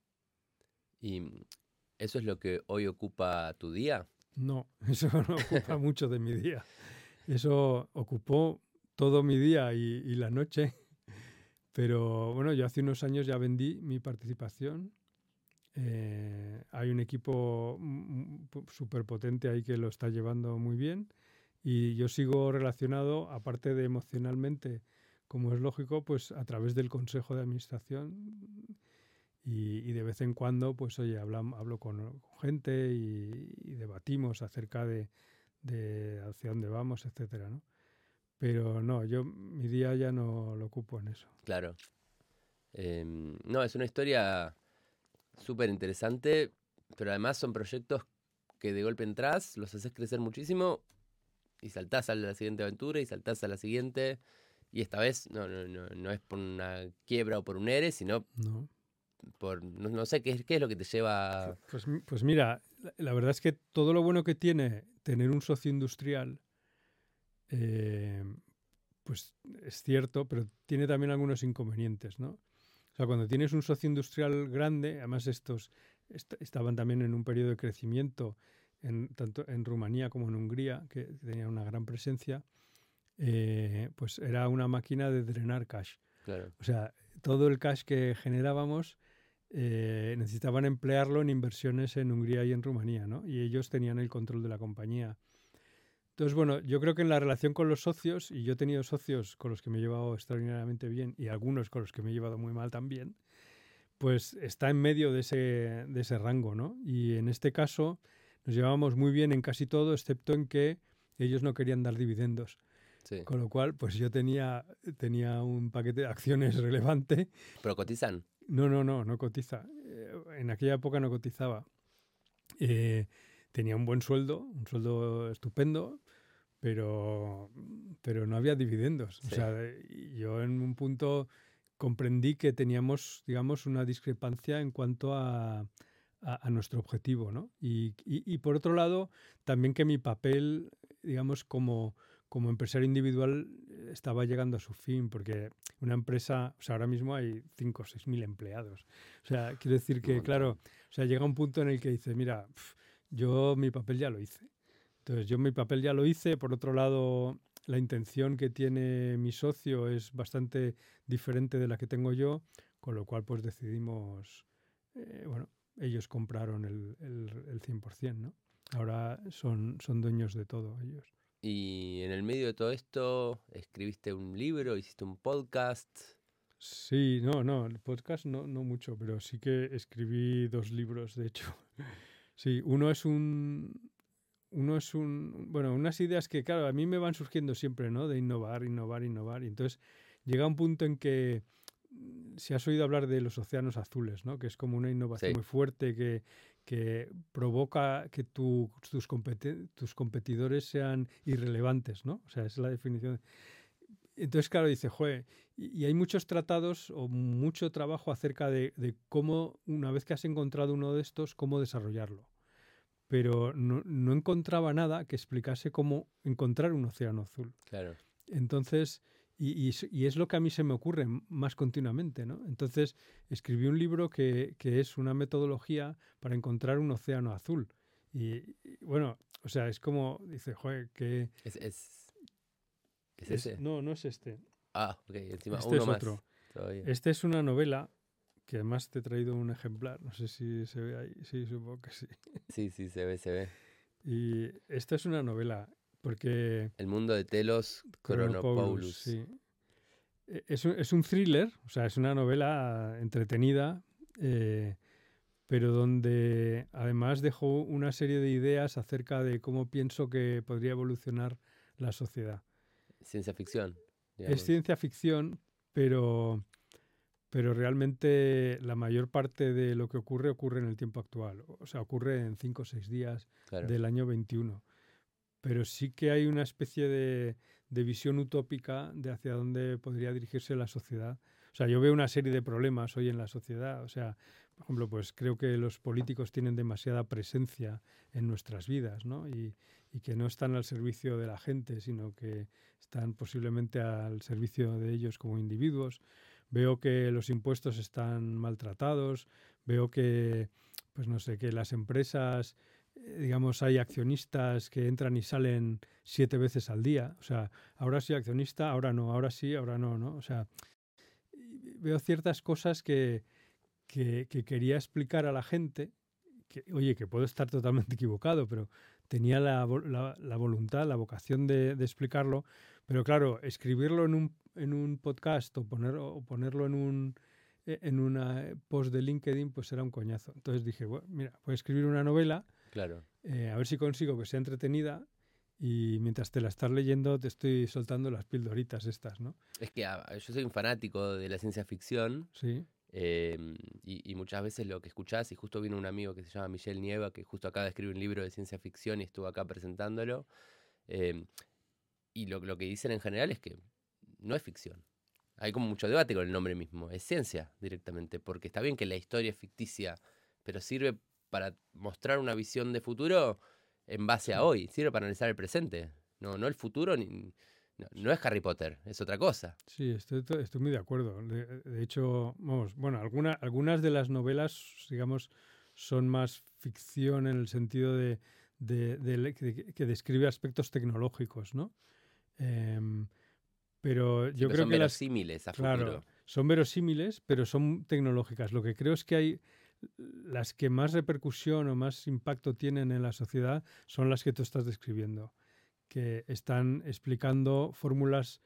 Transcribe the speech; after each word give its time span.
Y 1.00 1.20
¿Eso 1.98 2.18
es 2.18 2.24
lo 2.24 2.38
que 2.38 2.60
hoy 2.66 2.86
ocupa 2.86 3.54
tu 3.54 3.72
día? 3.72 4.06
No, 4.36 4.68
eso 4.88 5.08
no 5.12 5.36
ocupa 5.36 5.78
mucho 5.78 6.08
de 6.08 6.18
mi 6.18 6.34
día. 6.34 6.64
Eso 7.26 7.88
ocupó 7.92 8.60
todo 8.96 9.22
mi 9.22 9.38
día 9.38 9.72
y, 9.74 9.78
y, 9.78 10.14
la 10.16 10.30
noche. 10.30 10.74
Pero 11.72 12.34
bueno, 12.34 12.52
yo 12.52 12.66
hace 12.66 12.80
unos 12.80 13.02
años 13.02 13.26
ya 13.26 13.38
vendí 13.38 13.80
mi 13.82 13.98
participación. 13.98 14.92
Eh, 15.76 16.62
hay 16.70 16.90
un 16.90 17.00
equipo 17.00 17.80
súper 18.70 19.04
potente 19.04 19.48
ahí 19.48 19.62
que 19.62 19.76
lo 19.76 19.88
está 19.88 20.08
llevando 20.08 20.58
muy 20.58 20.76
bien. 20.76 21.08
Y 21.62 21.94
yo 21.94 22.08
sigo 22.08 22.52
relacionado, 22.52 23.30
aparte 23.30 23.74
de 23.74 23.84
emocionalmente, 23.84 24.82
como 25.26 25.52
es 25.54 25.60
lógico, 25.60 26.04
pues 26.04 26.30
a 26.30 26.44
través 26.44 26.74
del 26.74 26.88
consejo 26.88 27.34
de 27.34 27.40
administración 27.40 28.76
y, 29.44 29.78
y, 29.78 29.92
de 29.92 30.02
vez 30.02 30.20
en 30.20 30.32
cuando, 30.32 30.74
pues 30.74 30.98
oye, 30.98 31.18
hablo, 31.18 31.38
hablo 31.56 31.78
con, 31.78 32.22
gente 32.40 32.92
y, 32.92 33.52
y, 33.62 33.74
debatimos 33.74 34.42
acerca 34.42 34.86
de, 34.86 35.08
de, 35.62 36.22
hacia 36.28 36.50
dónde 36.50 36.68
vamos, 36.68 37.04
etcétera, 37.04 37.50
¿no? 37.50 37.62
Pero 38.38 38.82
no, 38.82 39.04
yo 39.04 39.24
mi 39.24 39.68
día 39.68 39.94
ya 39.94 40.12
no 40.12 40.56
lo 40.56 40.66
ocupo 40.66 40.98
en 41.00 41.08
eso. 41.08 41.28
Claro. 41.44 41.76
Eh, 42.72 43.04
no, 43.44 43.62
es 43.62 43.74
una 43.74 43.84
historia 43.84 44.56
súper 45.38 45.68
interesante, 45.70 46.52
pero 46.96 47.10
además 47.10 47.38
son 47.38 47.52
proyectos 47.52 48.02
que 48.58 48.72
de 48.72 48.82
golpe 48.82 49.04
entras, 49.04 49.56
los 49.56 49.74
haces 49.74 49.92
crecer 49.92 50.20
muchísimo 50.20 50.82
y 51.60 51.70
saltás 51.70 52.10
a 52.10 52.14
la 52.14 52.34
siguiente 52.34 52.62
aventura 52.62 53.00
y 53.00 53.06
saltás 53.06 53.44
a 53.44 53.48
la 53.48 53.56
siguiente. 53.56 54.18
Y 54.72 54.80
esta 54.80 54.98
vez 54.98 55.30
no, 55.30 55.46
no, 55.46 55.68
no, 55.68 55.86
no 55.88 56.10
es 56.10 56.20
por 56.20 56.38
una 56.38 56.80
quiebra 57.06 57.38
o 57.38 57.44
por 57.44 57.56
un 57.56 57.68
ERE, 57.68 57.92
sino 57.92 58.26
no 58.36 58.68
por 59.38 59.62
no, 59.62 59.88
no, 59.88 60.06
sé 60.06 60.22
¿qué, 60.22 60.44
qué 60.44 60.56
es 60.56 60.60
lo 60.60 60.68
que 60.68 60.76
te 60.76 60.84
lleva 60.84 61.56
pues, 61.70 61.86
pues 62.04 62.22
mira 62.22 62.62
la, 62.78 62.94
la, 62.98 63.12
verdad 63.12 63.30
es 63.30 63.40
que 63.40 63.52
todo 63.52 63.92
lo 63.92 64.02
bueno 64.02 64.24
que 64.24 64.34
tiene 64.34 64.84
tener 65.02 65.30
un 65.30 65.42
socio 65.42 65.70
industrial 65.70 66.40
eh, 67.50 68.24
pues 69.04 69.34
es 69.62 69.82
cierto 69.82 70.26
pero 70.26 70.48
tiene 70.66 70.86
también 70.86 71.10
algunos 71.10 71.42
inconvenientes 71.42 72.18
no 72.18 72.30
o 72.30 72.96
sea 72.96 73.06
cuando 73.06 73.28
tienes 73.28 73.52
un 73.52 73.62
socio 73.62 73.88
industrial 73.88 74.48
grande 74.48 74.98
además 74.98 75.26
estos 75.26 75.70
est 76.08 76.34
estaban 76.40 76.76
también 76.76 77.02
en 77.02 77.14
un 77.14 77.24
periodo 77.24 77.50
de 77.50 77.56
crecimiento 77.56 78.36
en, 78.82 79.08
tanto 79.14 79.46
en 79.48 79.64
Rumanía 79.64 80.10
como 80.10 80.28
en 80.28 80.34
Hungría 80.34 80.86
que 80.88 81.04
tenían 81.04 81.48
una 81.48 81.64
gran 81.64 81.84
presencia 81.84 82.42
eh, 83.18 83.90
pues 83.94 84.18
era 84.18 84.48
una 84.48 84.68
máquina 84.68 85.10
de 85.10 85.22
drenar 85.22 85.66
cash 85.66 85.96
claro. 86.24 86.52
o 86.58 86.64
sea 86.64 86.94
todo 87.22 87.46
el 87.48 87.58
cash 87.58 87.82
que 87.84 88.14
generábamos 88.14 88.98
eh, 89.56 90.16
necesitaban 90.18 90.64
emplearlo 90.64 91.22
en 91.22 91.30
inversiones 91.30 91.96
en 91.96 92.10
Hungría 92.10 92.44
y 92.44 92.52
en 92.52 92.62
Rumanía, 92.62 93.06
¿no? 93.06 93.24
Y 93.24 93.40
ellos 93.40 93.70
tenían 93.70 94.00
el 94.00 94.08
control 94.08 94.42
de 94.42 94.48
la 94.48 94.58
compañía. 94.58 95.16
Entonces, 96.10 96.34
bueno, 96.34 96.58
yo 96.60 96.80
creo 96.80 96.96
que 96.96 97.02
en 97.02 97.08
la 97.08 97.20
relación 97.20 97.54
con 97.54 97.68
los 97.68 97.82
socios, 97.82 98.32
y 98.32 98.42
yo 98.42 98.54
he 98.54 98.56
tenido 98.56 98.82
socios 98.82 99.36
con 99.36 99.52
los 99.52 99.62
que 99.62 99.70
me 99.70 99.78
he 99.78 99.80
llevado 99.80 100.14
extraordinariamente 100.14 100.88
bien 100.88 101.14
y 101.16 101.28
algunos 101.28 101.70
con 101.70 101.82
los 101.82 101.92
que 101.92 102.02
me 102.02 102.10
he 102.10 102.14
llevado 102.14 102.36
muy 102.36 102.52
mal 102.52 102.72
también, 102.72 103.16
pues 103.98 104.34
está 104.34 104.70
en 104.70 104.76
medio 104.76 105.12
de 105.12 105.20
ese, 105.20 105.36
de 105.36 106.00
ese 106.00 106.18
rango, 106.18 106.56
¿no? 106.56 106.76
Y 106.84 107.14
en 107.14 107.28
este 107.28 107.52
caso 107.52 108.00
nos 108.44 108.56
llevábamos 108.56 108.96
muy 108.96 109.12
bien 109.12 109.32
en 109.32 109.40
casi 109.40 109.66
todo, 109.66 109.92
excepto 109.92 110.34
en 110.34 110.48
que 110.48 110.78
ellos 111.18 111.44
no 111.44 111.54
querían 111.54 111.84
dar 111.84 111.96
dividendos. 111.96 112.58
Sí. 113.04 113.22
Con 113.22 113.38
lo 113.38 113.48
cual, 113.48 113.74
pues 113.74 113.94
yo 113.94 114.10
tenía, 114.10 114.64
tenía 114.96 115.42
un 115.42 115.70
paquete 115.70 116.02
de 116.02 116.06
acciones 116.06 116.56
relevante. 116.62 117.28
¿Pero 117.62 117.76
cotizan? 117.76 118.24
No, 118.48 118.68
no, 118.68 118.84
no, 118.84 119.04
no 119.04 119.18
cotiza. 119.18 119.66
Eh, 119.86 120.12
en 120.38 120.50
aquella 120.50 120.74
época 120.74 121.00
no 121.00 121.10
cotizaba. 121.10 121.66
Eh, 122.58 123.06
tenía 123.52 123.76
un 123.76 123.86
buen 123.86 124.02
sueldo, 124.02 124.38
un 124.40 124.66
sueldo 124.66 125.30
estupendo, 125.30 126.00
pero, 126.60 127.50
pero 128.02 128.26
no 128.26 128.36
había 128.36 128.54
dividendos. 128.54 129.18
Sí. 129.22 129.28
O 129.32 129.34
sea, 129.34 129.52
yo 130.14 130.42
en 130.42 130.60
un 130.60 130.74
punto 130.74 131.28
comprendí 131.76 132.36
que 132.36 132.52
teníamos, 132.52 133.22
digamos, 133.26 133.66
una 133.66 133.84
discrepancia 133.84 134.60
en 134.60 134.70
cuanto 134.70 135.14
a, 135.14 135.66
a, 136.24 136.50
nuestro 136.50 136.80
objetivo, 136.80 137.32
¿no? 137.32 137.50
Y, 137.60 137.94
y, 138.04 138.38
por 138.38 138.56
otro 138.56 138.74
lado, 138.74 139.10
también 139.44 139.74
que 139.74 139.84
mi 139.84 139.98
papel, 139.98 140.70
digamos, 141.02 141.44
como, 141.44 141.94
como 142.34 142.50
empresario 142.50 142.84
individual 142.84 143.46
estaba 143.92 144.24
llegando 144.24 144.56
a 144.56 144.60
su 144.60 144.74
fin, 144.74 145.08
porque 145.08 145.50
una 145.80 145.94
empresa, 145.94 146.52
o 146.58 146.62
sea, 146.62 146.74
ahora 146.74 146.88
mismo 146.88 147.14
hay 147.14 147.44
5 147.54 147.82
o 147.82 147.84
6 147.84 148.08
mil 148.08 148.24
empleados. 148.24 148.88
O 149.22 149.28
sea, 149.28 149.54
quiero 149.56 149.76
decir 149.76 150.02
que, 150.02 150.20
claro, 150.20 150.58
o 150.90 150.92
sea, 150.92 151.04
llega 151.04 151.24
un 151.24 151.36
punto 151.36 151.62
en 151.62 151.68
el 151.68 151.78
que 151.78 151.90
dice, 151.90 152.12
mira, 152.16 152.48
yo 153.08 153.54
mi 153.54 153.70
papel 153.70 153.98
ya 153.98 154.10
lo 154.10 154.18
hice. 154.18 154.50
Entonces, 154.98 155.28
yo 155.28 155.38
mi 155.38 155.52
papel 155.52 155.80
ya 155.80 155.92
lo 155.92 156.04
hice. 156.04 156.36
Por 156.36 156.52
otro 156.52 156.72
lado, 156.72 157.38
la 157.66 157.78
intención 157.78 158.36
que 158.36 158.50
tiene 158.50 159.16
mi 159.16 159.30
socio 159.30 159.88
es 159.88 160.12
bastante 160.12 160.74
diferente 161.06 161.60
de 161.60 161.68
la 161.68 161.76
que 161.76 161.86
tengo 161.86 162.12
yo, 162.12 162.42
con 162.80 162.96
lo 162.96 163.04
cual, 163.04 163.22
pues 163.22 163.44
decidimos, 163.44 164.44
eh, 164.96 165.22
bueno, 165.28 165.48
ellos 165.76 166.08
compraron 166.08 166.64
el, 166.64 166.96
el, 166.98 167.44
el 167.46 167.60
100%, 167.60 168.16
¿no? 168.16 168.34
Ahora 168.72 169.22
son, 169.30 169.76
son 169.80 170.00
dueños 170.00 170.34
de 170.34 170.46
todo 170.46 170.80
ellos. 170.80 171.14
Y 171.44 172.00
en 172.00 172.10
el 172.10 172.22
medio 172.22 172.46
de 172.46 172.54
todo 172.54 172.72
esto, 172.72 173.38
escribiste 173.52 174.14
un 174.14 174.34
libro, 174.38 174.78
hiciste 174.78 175.04
un 175.04 175.18
podcast. 175.18 175.90
Sí, 176.56 177.20
no, 177.22 177.44
no, 177.44 177.66
el 177.66 177.80
podcast 177.80 178.24
no, 178.24 178.46
no 178.46 178.64
mucho, 178.64 178.96
pero 178.96 179.20
sí 179.20 179.38
que 179.38 179.66
escribí 179.66 180.48
dos 180.48 180.70
libros, 180.70 181.14
de 181.14 181.26
hecho. 181.26 181.54
Sí, 182.36 182.60
uno 182.64 182.90
es 182.90 183.04
un, 183.04 183.90
uno 184.50 184.76
es 184.76 184.92
un, 184.92 185.52
bueno, 185.52 185.72
unas 185.72 186.00
ideas 186.00 186.28
que, 186.28 186.42
claro, 186.42 186.66
a 186.66 186.72
mí 186.72 186.84
me 186.84 186.98
van 186.98 187.14
surgiendo 187.14 187.54
siempre, 187.54 187.92
¿no? 187.92 188.08
De 188.08 188.18
innovar, 188.18 188.64
innovar, 188.64 189.04
innovar. 189.04 189.44
Y 189.44 189.46
entonces 189.46 189.78
llega 190.24 190.44
un 190.44 190.56
punto 190.56 190.84
en 190.84 190.96
que 190.96 191.44
si 192.36 192.54
has 192.54 192.66
oído 192.66 192.84
hablar 192.84 193.06
de 193.06 193.20
los 193.20 193.38
océanos 193.38 193.76
azules, 193.76 194.24
¿no? 194.24 194.38
que 194.38 194.46
es 194.46 194.56
como 194.56 194.76
una 194.76 194.90
innovación 194.90 195.34
muy 195.34 195.42
fuerte 195.42 195.94
que, 195.94 196.22
que 196.64 197.10
provoca 197.32 198.08
que 198.10 198.24
tus, 198.24 198.70
tus 198.90 199.94
competidores 199.94 200.64
sean 200.64 201.08
irrelevantes, 201.24 202.04
¿no? 202.04 202.22
O 202.26 202.30
sea, 202.30 202.44
es 202.44 202.58
la 202.58 202.70
definición. 202.70 203.20
Entonces, 204.16 204.48
claro, 204.48 204.68
dice, 204.68 204.88
joder, 204.88 205.26
y, 205.56 205.84
hay 205.84 205.94
muchos 205.94 206.26
tratados 206.26 206.90
o 206.90 207.08
mucho 207.08 207.70
trabajo 207.70 208.12
acerca 208.12 208.50
de, 208.50 208.72
de, 208.76 208.94
cómo, 209.08 209.60
una 209.66 209.90
vez 209.90 210.04
que 210.04 210.14
has 210.14 210.24
encontrado 210.24 210.74
uno 210.74 210.94
de 210.94 211.02
estos, 211.02 211.34
cómo 211.34 211.60
desarrollarlo. 211.60 212.28
Pero 213.08 213.52
no, 213.52 213.82
no 213.84 214.12
encontraba 214.12 214.72
nada 214.72 215.04
que 215.04 215.16
explicase 215.16 215.70
cómo 215.70 216.08
encontrar 216.24 216.72
un 216.72 216.86
océano 216.86 217.22
azul. 217.22 217.54
Claro. 217.64 217.94
Entonces, 218.28 219.02
y, 219.52 219.70
y, 219.90 220.06
es 220.06 220.16
lo 220.16 220.28
que 220.28 220.36
a 220.36 220.40
mí 220.40 220.48
se 220.48 220.62
me 220.62 220.72
ocurre 220.72 221.06
más 221.28 221.54
continuamente, 221.54 222.24
¿no? 222.24 222.40
Entonces 222.46 222.96
escribí 223.28 223.66
un 223.66 223.78
libro 223.78 224.08
que, 224.08 224.54
que 224.58 224.80
es 224.80 224.96
una 224.96 225.12
metodología 225.12 225.98
para 226.20 226.34
encontrar 226.34 226.78
un 226.78 226.90
océano 226.90 227.32
azul. 227.32 227.68
Y, 228.12 228.56
bueno, 228.80 229.18
o 229.42 229.48
sea, 229.48 229.68
es 229.68 229.80
como, 229.80 230.20
dice, 230.24 230.54
joder, 230.54 230.90
que... 230.90 231.30
Es, 231.42 231.56
es, 231.56 232.14
¿es 233.16 233.30
ese? 233.30 233.58
No, 233.58 233.82
no 233.82 233.92
es 233.92 234.04
este. 234.04 234.38
Ah, 234.72 234.96
ok, 235.08 235.16
encima 235.16 235.58
este 235.58 235.68
uno 235.68 235.82
es 235.82 235.86
más 235.86 235.96
otro. 235.96 236.24
Este 236.86 237.10
es 237.10 237.24
una 237.24 237.42
novela 237.42 237.90
que 238.46 238.56
además 238.56 238.88
te 238.88 239.00
he 239.00 239.02
traído 239.02 239.34
un 239.34 239.50
ejemplar. 239.50 240.00
No 240.02 240.12
sé 240.12 240.28
si 240.28 240.64
se 240.66 240.80
ve 240.80 240.96
ahí. 240.96 241.12
Sí, 241.24 241.46
supongo 241.46 241.80
que 241.80 241.90
sí. 241.90 242.06
Sí, 242.48 242.70
sí, 242.70 242.88
se 242.88 243.04
ve, 243.04 243.18
se 243.18 243.30
ve. 243.30 243.48
Y 244.04 244.50
esta 244.68 244.94
es 244.94 245.06
una 245.06 245.22
novela 245.22 245.68
porque... 246.04 246.70
El 246.76 246.86
mundo 246.86 247.14
de 247.14 247.24
Telos 247.24 247.82
Chronopoulos. 248.06 248.94
Sí. 248.94 249.24
E, 250.26 250.44
es, 250.46 250.66
un, 250.66 250.78
es, 250.78 250.92
un, 250.92 251.02
thriller, 251.02 251.50
o 251.64 251.68
sea, 251.70 251.86
es 251.86 251.96
una 251.96 252.14
novela 252.14 252.98
entretenida, 253.00 253.82
eh, 254.20 254.76
pero 255.46 255.72
donde 255.72 256.68
además 256.72 257.22
dejó 257.22 257.62
una 257.62 257.90
serie 257.90 258.18
de 258.18 258.28
ideas 258.28 258.76
acerca 258.76 259.22
de 259.22 259.40
cómo 259.40 259.70
pienso 259.70 260.10
que 260.10 260.42
podría 260.46 260.72
evolucionar 260.72 261.38
la 261.78 261.90
sociedad. 261.90 262.42
Ciencia 263.02 263.32
ficción. 263.32 263.74
Es 264.18 264.44
ciencia 264.44 264.76
ficción, 264.76 265.40
pero, 265.72 266.44
pero 267.30 267.54
realmente 267.54 268.58
la 268.60 268.74
mayor 268.74 269.08
parte 269.08 269.54
de 269.54 269.74
lo 269.74 269.88
que 269.88 269.96
ocurre 269.96 270.28
ocurre 270.28 270.60
en 270.60 270.66
el 270.66 270.76
tiempo 270.76 271.00
actual. 271.00 271.44
O 271.46 271.66
sea, 271.66 271.80
ocurre 271.80 272.26
en 272.26 272.36
cinco 272.36 272.60
o 272.60 272.66
seis 272.66 272.90
días 272.90 273.26
del 273.50 273.86
año 273.86 274.04
21 274.04 274.62
pero 275.44 275.66
sí 275.66 275.90
que 275.90 276.10
hay 276.10 276.24
una 276.24 276.40
especie 276.40 276.88
de, 276.88 277.36
visión 277.68 278.18
utópica 278.18 278.90
de 278.94 279.10
hacia 279.10 279.34
dónde 279.34 279.76
podría 279.76 280.10
dirigirse 280.10 280.56
la 280.56 280.66
sociedad. 280.66 281.18
O 281.52 281.54
sea, 281.54 281.66
yo 281.66 281.82
veo 281.82 281.92
una 281.92 282.08
serie 282.08 282.32
de 282.32 282.40
problemas 282.40 282.96
hoy 282.96 283.10
en 283.10 283.18
la 283.18 283.28
sociedad. 283.28 283.82
O 283.82 283.88
sea, 283.88 284.16
por 284.54 284.64
ejemplo, 284.64 284.88
pues 284.88 285.12
creo 285.12 285.36
que 285.36 285.58
los 285.58 285.78
políticos 285.78 286.32
tienen 286.32 286.56
demasiada 286.56 287.04
presencia 287.04 287.82
en 288.12 288.26
nuestras 288.26 288.68
vidas, 288.68 289.04
¿no? 289.04 289.28
Y, 289.28 289.54
y, 289.92 290.00
que 290.00 290.16
no 290.16 290.26
están 290.26 290.54
al 290.54 290.64
servicio 290.64 291.18
de 291.18 291.26
la 291.26 291.36
gente, 291.36 291.82
sino 291.82 292.14
que 292.14 292.48
están 292.80 293.12
posiblemente 293.12 293.82
al 293.82 294.22
servicio 294.22 294.78
de 294.78 294.94
ellos 294.94 295.18
como 295.18 295.38
individuos. 295.38 296.00
Veo 296.48 296.80
que 296.80 297.10
los 297.10 297.28
impuestos 297.28 297.76
están 297.76 298.34
maltratados. 298.34 299.28
Veo 299.66 299.90
que, 299.90 300.48
pues 300.94 301.06
no 301.06 301.18
sé, 301.18 301.36
que 301.36 301.52
las 301.52 301.74
empresas 301.74 302.56
digamos, 302.94 303.62
hay 303.62 303.78
accionistas 303.78 304.70
que 304.70 304.86
entran 304.86 305.16
y 305.16 305.22
salen 305.22 305.80
siete 306.02 306.38
veces 306.38 306.70
al 306.70 306.82
día. 306.82 307.16
O 307.20 307.22
sea, 307.22 307.50
ahora 307.76 308.00
soy 308.00 308.16
accionista, 308.16 308.70
ahora 308.70 308.92
no, 308.92 309.12
ahora 309.12 309.30
sí, 309.30 309.54
ahora 309.54 309.78
no, 309.78 309.98
¿no? 309.98 310.16
O 310.16 310.22
sea, 310.22 310.46
veo 311.78 311.98
ciertas 311.98 312.42
cosas 312.42 312.82
que, 312.82 313.24
que, 313.86 314.26
quería 314.44 314.76
explicar 314.76 315.26
a 315.26 315.32
la 315.32 315.42
gente, 315.42 315.92
que, 316.48 316.64
oye, 316.72 316.94
que 316.94 317.06
puedo 317.06 317.24
estar 317.24 317.50
totalmente 317.50 317.94
equivocado, 317.96 318.48
pero 318.48 318.68
tenía 319.08 319.40
la, 319.40 319.66
la, 320.18 320.36
voluntad, 320.36 320.86
la 320.86 320.96
vocación 320.96 321.46
de, 321.46 321.76
de, 321.76 321.84
explicarlo. 321.84 322.44
Pero 322.86 323.04
claro, 323.04 323.40
escribirlo 323.42 324.04
en 324.04 324.14
un, 324.14 324.34
en 324.54 324.72
un 324.72 324.98
podcast 324.98 325.56
o, 325.58 325.64
poner, 325.64 325.96
o 325.96 326.22
ponerlo 326.22 326.66
en 326.66 326.74
un 326.74 327.14
e, 327.66 327.78
en 327.82 327.98
una 327.98 328.54
post 328.68 328.92
de 328.92 329.02
LinkedIn, 329.02 329.50
pues 329.50 329.72
era 329.72 329.82
un 329.82 329.90
coñazo. 329.90 330.32
Entonces 330.34 330.64
dije, 330.64 330.84
bueno, 330.84 331.06
mira, 331.08 331.32
voy 331.44 331.52
a 331.52 331.54
escribir 331.54 331.84
una 331.86 332.04
novela 332.04 332.44
Claro. 332.74 333.04
Eh, 333.22 333.50
a 333.50 333.56
ver 333.56 333.68
si 333.68 333.78
consigo 333.78 334.18
que 334.18 334.26
sea 334.26 334.38
entretenida 334.38 335.06
y 335.60 335.98
mientras 336.00 336.32
te 336.32 336.40
la 336.40 336.48
estás 336.48 336.72
leyendo 336.72 337.20
te 337.20 337.28
estoy 337.28 337.68
soltando 337.68 338.10
las 338.10 338.24
pildoritas 338.24 338.84
estas, 338.86 339.20
¿no? 339.20 339.36
Es 339.60 339.70
que 339.70 339.82
yo 339.82 340.32
soy 340.32 340.42
un 340.42 340.50
fanático 340.50 341.14
de 341.14 341.28
la 341.28 341.38
ciencia 341.38 341.64
ficción. 341.64 342.28
Sí. 342.32 342.66
Em, 342.88 343.56
y, 343.84 344.12
muchas 344.16 344.42
veces 344.42 344.66
lo 344.66 344.80
que 344.80 344.88
escuchás, 344.88 345.30
y 345.30 345.36
justo 345.36 345.60
vino 345.60 345.76
un 345.76 345.86
amigo 345.86 346.14
que 346.14 346.24
se 346.24 346.30
llama 346.30 346.48
Michelle 346.48 346.80
Nieva, 346.80 347.12
que 347.12 347.22
justo 347.22 347.46
acaba 347.46 347.62
de 347.62 347.68
escribir 347.68 347.94
un 347.94 348.00
libro 348.00 348.24
de 348.24 348.30
ciencia 348.30 348.58
ficción 348.58 349.00
y 349.00 349.04
estuvo 349.04 349.28
acá 349.28 349.44
presentándolo. 349.44 350.26
Em, 350.88 351.26
y 352.12 352.26
lo, 352.26 352.40
lo 352.40 352.56
que 352.56 352.64
dicen 352.64 352.90
en 352.90 353.00
general 353.00 353.30
es 353.30 353.38
que 353.38 353.56
no 354.18 354.34
es 354.34 354.42
ficción. 354.42 354.84
Hay 355.36 355.52
como 355.52 355.68
mucho 355.68 355.86
debate 355.86 356.12
con 356.14 356.26
el 356.26 356.32
nombre 356.32 356.56
mismo. 356.56 356.90
Es 356.90 357.04
ciencia 357.04 357.52
directamente, 357.60 358.18
porque 358.18 358.48
está 358.48 358.60
bien 358.60 358.76
que 358.76 358.86
la 358.86 358.96
historia 358.96 359.30
es 359.30 359.38
ficticia, 359.38 359.94
pero 360.42 360.60
sirve 360.60 360.98
para 361.34 361.52
mostrar 361.72 362.20
una 362.20 362.32
visión 362.36 362.72
de 362.72 362.80
futuro 362.80 363.40
en 363.88 364.06
base 364.06 364.34
a 364.34 364.44
hoy, 364.44 364.68
sirve 364.68 364.92
para 364.92 365.06
analizar 365.06 365.28
el 365.28 365.34
presente. 365.34 365.90
No, 366.20 366.38
no 366.38 366.46
el 366.46 366.54
futuro, 366.54 366.96
ni, 366.96 367.34
no, 367.90 368.12
es 368.12 368.24
Harry 368.24 368.38
Potter, 368.40 368.78
es 368.84 369.00
otra 369.00 369.18
cosa. 369.18 369.56
Sí, 369.66 369.90
estoy, 369.90 370.24
estoy 370.38 370.60
muy 370.60 370.70
de 370.70 370.78
acuerdo. 370.78 371.20
De, 371.22 371.82
hecho, 371.82 372.36
vamos, 372.38 372.76
bueno, 372.76 373.00
alguna, 373.00 373.32
algunas 373.32 373.82
de 373.82 373.90
las 373.90 374.10
novelas, 374.10 374.86
digamos, 374.88 375.28
son 375.74 376.08
más 376.08 376.38
ficción 376.60 377.26
en 377.26 377.36
el 377.36 377.48
sentido 377.48 377.96
de, 377.96 378.20
que 379.74 379.86
describe 379.86 380.28
aspectos 380.28 380.70
tecnológicos, 380.70 381.52
¿no? 381.52 381.74
Em, 382.38 383.08
pero 383.80 384.30
yo 384.30 384.46
creo 384.46 384.60
son 384.60 384.68
que 384.68 384.78
verosímiles 384.78 385.48
a 385.48 385.52
claro, 385.52 386.04
son 386.26 386.46
verosímiles, 386.46 387.22
pero 387.26 387.44
son 387.44 387.86
tecnológicas. 387.86 388.52
Lo 388.52 388.62
que 388.62 388.76
creo 388.76 388.92
es 388.92 389.04
que 389.04 389.16
hay 389.16 389.40
las 389.96 390.54
que 390.54 390.70
más 390.70 390.92
repercusión 390.92 391.68
o 391.68 391.74
más 391.74 392.06
impacto 392.06 392.54
tienen 392.54 392.92
en 392.92 393.02
la 393.02 393.12
sociedad 393.12 393.64
son 393.86 394.10
las 394.10 394.24
que 394.24 394.32
tú 394.32 394.42
estás 394.42 394.64
describiendo, 394.64 395.32
que 395.88 396.24
están 396.26 396.82
explicando 396.86 397.70
fórmulas 397.72 398.40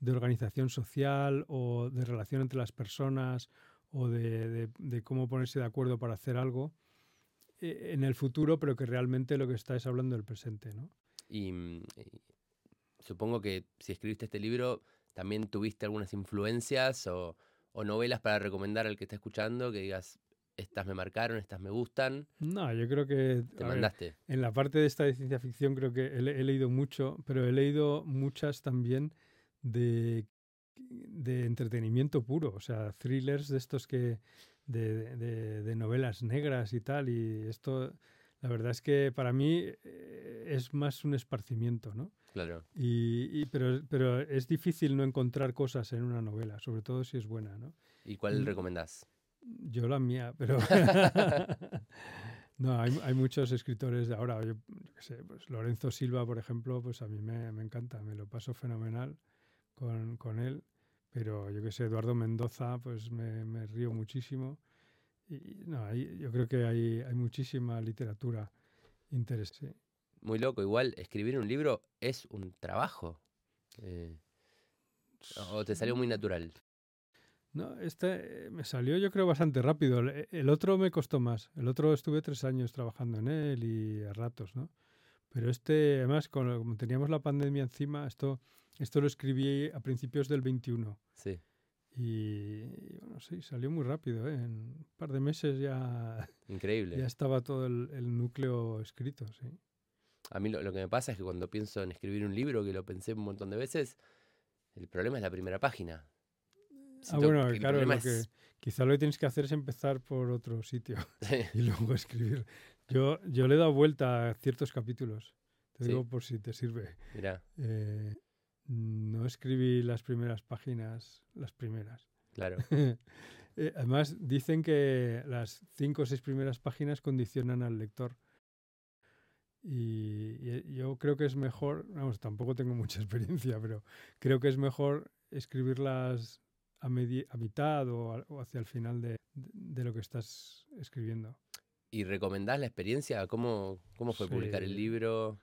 de 0.00 0.12
organización 0.12 0.68
social 0.68 1.44
o 1.48 1.90
de 1.90 2.04
relación 2.04 2.42
entre 2.42 2.58
las 2.58 2.72
personas 2.72 3.50
o 3.90 4.08
de, 4.08 4.68
cómo 5.04 5.28
ponerse 5.28 5.60
de 5.60 5.64
acuerdo 5.64 5.98
para 5.98 6.14
hacer 6.14 6.36
algo 6.36 6.72
eh, 7.60 7.90
en 7.92 8.04
el 8.04 8.14
futuro, 8.14 8.58
pero 8.58 8.76
que 8.76 8.86
realmente 8.86 9.38
lo 9.38 9.46
que 9.46 9.54
está 9.54 9.76
es 9.76 9.86
hablando 9.86 10.16
del 10.16 10.24
presente. 10.24 10.74
¿no? 10.74 10.90
Y, 11.28 11.52
mm, 11.52 11.82
supongo 12.98 13.40
que 13.40 13.66
si 13.78 13.92
escribiste 13.92 14.26
este 14.26 14.40
libro, 14.40 14.82
también 15.12 15.48
tuviste 15.48 15.86
algunas 15.86 16.12
influencias 16.12 17.06
o, 17.06 17.36
o 17.72 17.84
novelas 17.84 18.20
para 18.20 18.40
recomendar 18.40 18.86
al 18.86 18.96
que 18.96 19.04
está 19.04 19.16
escuchando, 19.16 19.70
que 19.70 19.78
digas, 19.78 20.18
estas 20.56 20.86
me 20.86 20.94
marcaron, 20.94 21.38
estas 21.38 21.60
me 21.60 21.70
gustan. 21.70 22.26
No, 22.38 22.72
yo 22.72 22.88
creo 22.88 23.06
que... 23.06 23.44
Te 23.56 23.64
mandaste. 23.64 24.14
en 24.28 24.40
la 24.40 24.52
parte 24.52 24.78
de 24.78 24.86
esta 24.86 25.04
de 25.04 25.14
ciencia 25.14 25.38
ficción 25.40 25.74
creo 25.74 25.92
que 25.92 26.06
he, 26.06 26.20
leído 26.44 26.68
mucho, 26.70 27.18
pero 27.26 27.44
he 27.46 27.52
leído 27.52 28.04
muchas 28.04 28.62
también 28.62 29.12
de, 29.62 30.26
de 30.76 31.46
entretenimiento 31.46 32.22
puro, 32.22 32.52
o 32.54 32.60
sea, 32.60 32.92
thrillers 32.92 33.48
de 33.48 33.58
estos 33.58 33.86
que 33.86 34.20
de, 34.66 35.16
de, 35.16 35.62
de 35.62 35.76
novelas 35.76 36.22
negras 36.22 36.72
y 36.72 36.80
tal. 36.80 37.08
Y 37.08 37.42
esto, 37.48 37.92
la 38.40 38.48
verdad 38.48 38.70
es 38.70 38.80
que 38.82 39.12
para 39.14 39.32
mí 39.32 39.64
eh, 39.82 40.44
es 40.48 40.72
más 40.72 41.04
un 41.04 41.14
esparcimiento, 41.14 41.94
¿no? 41.94 42.12
Claro. 42.32 42.64
Y, 42.74 43.28
y- 43.42 43.46
pero, 43.46 43.82
pero 43.88 44.20
es 44.20 44.46
difícil 44.48 44.96
no 44.96 45.04
encontrar 45.04 45.54
cosas 45.54 45.92
en 45.92 46.02
una 46.02 46.20
novela, 46.20 46.58
sobre 46.58 46.82
todo 46.82 47.04
si 47.04 47.16
es 47.16 47.26
buena, 47.26 47.56
¿no? 47.58 47.74
¿Y 48.04 48.16
cuál 48.16 48.42
Mm. 48.42 48.46
recomendás? 48.46 49.06
Yo 49.44 49.88
la 49.88 49.98
mía, 49.98 50.34
pero... 50.36 50.58
no, 52.58 52.80
hay, 52.80 52.98
hay 53.02 53.14
muchos 53.14 53.52
escritores 53.52 54.08
de 54.08 54.14
ahora. 54.14 54.42
Yo, 54.44 54.54
yo 54.68 54.94
qué 54.94 55.02
sé, 55.02 55.24
pues 55.24 55.48
Lorenzo 55.50 55.90
Silva, 55.90 56.24
por 56.26 56.38
ejemplo, 56.38 56.82
pues 56.82 57.02
a 57.02 57.08
mí 57.08 57.20
me, 57.20 57.52
me 57.52 57.62
encanta, 57.62 58.02
me 58.02 58.14
lo 58.14 58.26
paso 58.26 58.54
fenomenal 58.54 59.16
con, 59.74 60.16
con 60.16 60.38
él. 60.38 60.64
Pero 61.10 61.50
yo 61.50 61.62
qué 61.62 61.70
sé, 61.72 61.84
Eduardo 61.84 62.14
Mendoza, 62.14 62.78
pues 62.78 63.10
me, 63.10 63.44
me 63.44 63.66
río 63.66 63.92
muchísimo. 63.92 64.58
Y 65.28 65.64
no, 65.66 65.84
hay- 65.84 66.18
yo 66.18 66.30
creo 66.32 66.48
que 66.48 66.64
hay, 66.64 67.00
hay 67.02 67.14
muchísima 67.14 67.80
literatura 67.80 68.50
interesante. 69.10 69.76
Muy 70.22 70.38
loco, 70.38 70.62
igual 70.62 70.94
escribir 70.96 71.38
un 71.38 71.46
libro 71.46 71.82
es 72.00 72.24
un 72.26 72.54
trabajo. 72.58 73.20
Eh, 73.78 74.16
¿O 75.52 75.64
te 75.64 75.74
salió 75.74 75.96
muy 75.96 76.06
natural? 76.06 76.52
No, 77.54 77.80
este 77.80 78.46
eh, 78.46 78.50
me 78.50 78.64
salió 78.64 78.98
yo 78.98 79.10
creo 79.10 79.26
bastante 79.26 79.62
rápido. 79.62 80.00
El, 80.00 80.28
el 80.30 80.48
otro 80.50 80.76
me 80.76 80.90
costó 80.90 81.20
más. 81.20 81.50
El 81.56 81.68
otro 81.68 81.94
estuve 81.94 82.20
tres 82.20 82.44
años 82.44 82.72
trabajando 82.72 83.18
en 83.18 83.28
él 83.28 83.64
y 83.64 84.02
a 84.04 84.12
ratos, 84.12 84.54
¿no? 84.54 84.70
Pero 85.34 85.50
este, 85.50 85.98
además, 85.98 86.28
como 86.28 86.76
teníamos 86.76 87.10
la 87.10 87.18
pandemia 87.20 87.64
encima, 87.64 88.06
esto, 88.06 88.40
esto 88.78 89.00
lo 89.00 89.06
escribí 89.08 89.68
a 89.70 89.80
principios 89.80 90.28
del 90.28 90.42
21. 90.42 90.96
Sí. 91.14 91.40
Y, 91.96 92.02
y, 92.02 92.98
bueno, 93.00 93.18
sí, 93.20 93.42
salió 93.42 93.70
muy 93.70 93.84
rápido. 93.84 94.28
¿eh? 94.28 94.34
En 94.34 94.50
un 94.78 94.86
par 94.96 95.12
de 95.12 95.20
meses 95.20 95.58
ya, 95.58 96.28
Increíble. 96.48 96.96
ya 96.96 97.06
estaba 97.06 97.40
todo 97.40 97.66
el, 97.66 97.90
el 97.92 98.16
núcleo 98.16 98.80
escrito, 98.80 99.26
sí. 99.28 99.58
A 100.30 100.40
mí 100.40 100.48
lo, 100.50 100.62
lo 100.62 100.72
que 100.72 100.78
me 100.78 100.88
pasa 100.88 101.12
es 101.12 101.18
que 101.18 101.24
cuando 101.24 101.50
pienso 101.50 101.82
en 101.82 101.92
escribir 101.92 102.24
un 102.24 102.34
libro, 102.34 102.64
que 102.64 102.72
lo 102.72 102.84
pensé 102.84 103.12
un 103.12 103.20
montón 103.20 103.50
de 103.50 103.56
veces, 103.56 103.98
el 104.74 104.88
problema 104.88 105.18
es 105.18 105.22
la 105.22 105.30
primera 105.30 105.58
página. 105.58 106.06
Ah, 107.12 107.18
bueno, 107.18 107.50
que 107.52 107.58
claro, 107.58 107.84
lo 107.84 107.98
que, 107.98 108.22
quizá 108.60 108.84
lo 108.84 108.92
que 108.92 108.98
tienes 108.98 109.18
que 109.18 109.26
hacer 109.26 109.44
es 109.46 109.52
empezar 109.52 110.00
por 110.00 110.30
otro 110.30 110.62
sitio. 110.62 110.96
Sí, 111.22 111.36
y 111.54 111.62
luego 111.62 111.94
escribir. 111.94 112.44
Yo, 112.88 113.20
yo 113.26 113.48
le 113.48 113.54
he 113.54 113.58
dado 113.58 113.72
vuelta 113.72 114.30
a 114.30 114.34
ciertos 114.34 114.72
capítulos. 114.72 115.34
Te 115.72 115.84
Sí. 115.84 115.90
digo 115.90 116.06
por 116.08 116.22
si 116.22 116.38
te 116.38 116.52
sirve. 116.52 116.96
Mirá, 117.14 117.42
Eh, 117.58 118.14
no 118.66 119.26
escribí 119.26 119.82
las 119.82 120.02
primeras 120.02 120.40
páginas, 120.42 121.22
las 121.34 121.52
primeras. 121.52 122.08
claro. 122.32 122.56
Eh, 123.56 123.72
además, 123.76 124.16
dicen 124.18 124.64
que 124.64 125.22
las 125.26 125.64
cinco 125.74 126.02
o 126.02 126.06
seis 126.06 126.20
primeras 126.20 126.58
páginas 126.58 127.00
condicionan 127.00 127.62
al 127.62 127.78
lector. 127.78 128.16
Y, 129.62 130.36
y 130.68 130.74
yo 130.74 130.96
creo 130.98 131.16
que 131.16 131.24
es 131.24 131.36
mejor, 131.36 131.86
vamos, 131.88 132.18
tampoco 132.20 132.54
tengo 132.54 132.74
mucha 132.74 133.00
experiencia, 133.02 133.60
pero 133.60 133.84
creo 134.18 134.40
que 134.40 134.48
es 134.48 134.56
mejor 134.58 135.12
escribirlas 135.30 136.40
a, 136.86 137.36
mitad 137.36 137.88
o, 137.88 138.12
a- 138.12 138.24
o 138.28 138.40
hacia 138.40 138.60
el 138.60 138.66
final 138.66 139.00
de- 139.00 139.16
de 139.34 139.84
lo 139.84 139.92
que 139.92 140.00
estás 140.00 140.66
escribiendo. 140.78 141.36
¿Y 141.90 142.04
recomendás 142.04 142.58
la 142.60 142.66
experiencia? 142.66 143.26
¿Cómo, 143.26 143.80
cómo 143.96 144.12
fue 144.12 144.28
publicar 144.28 144.62
el 144.62 144.74
libro? 144.76 145.38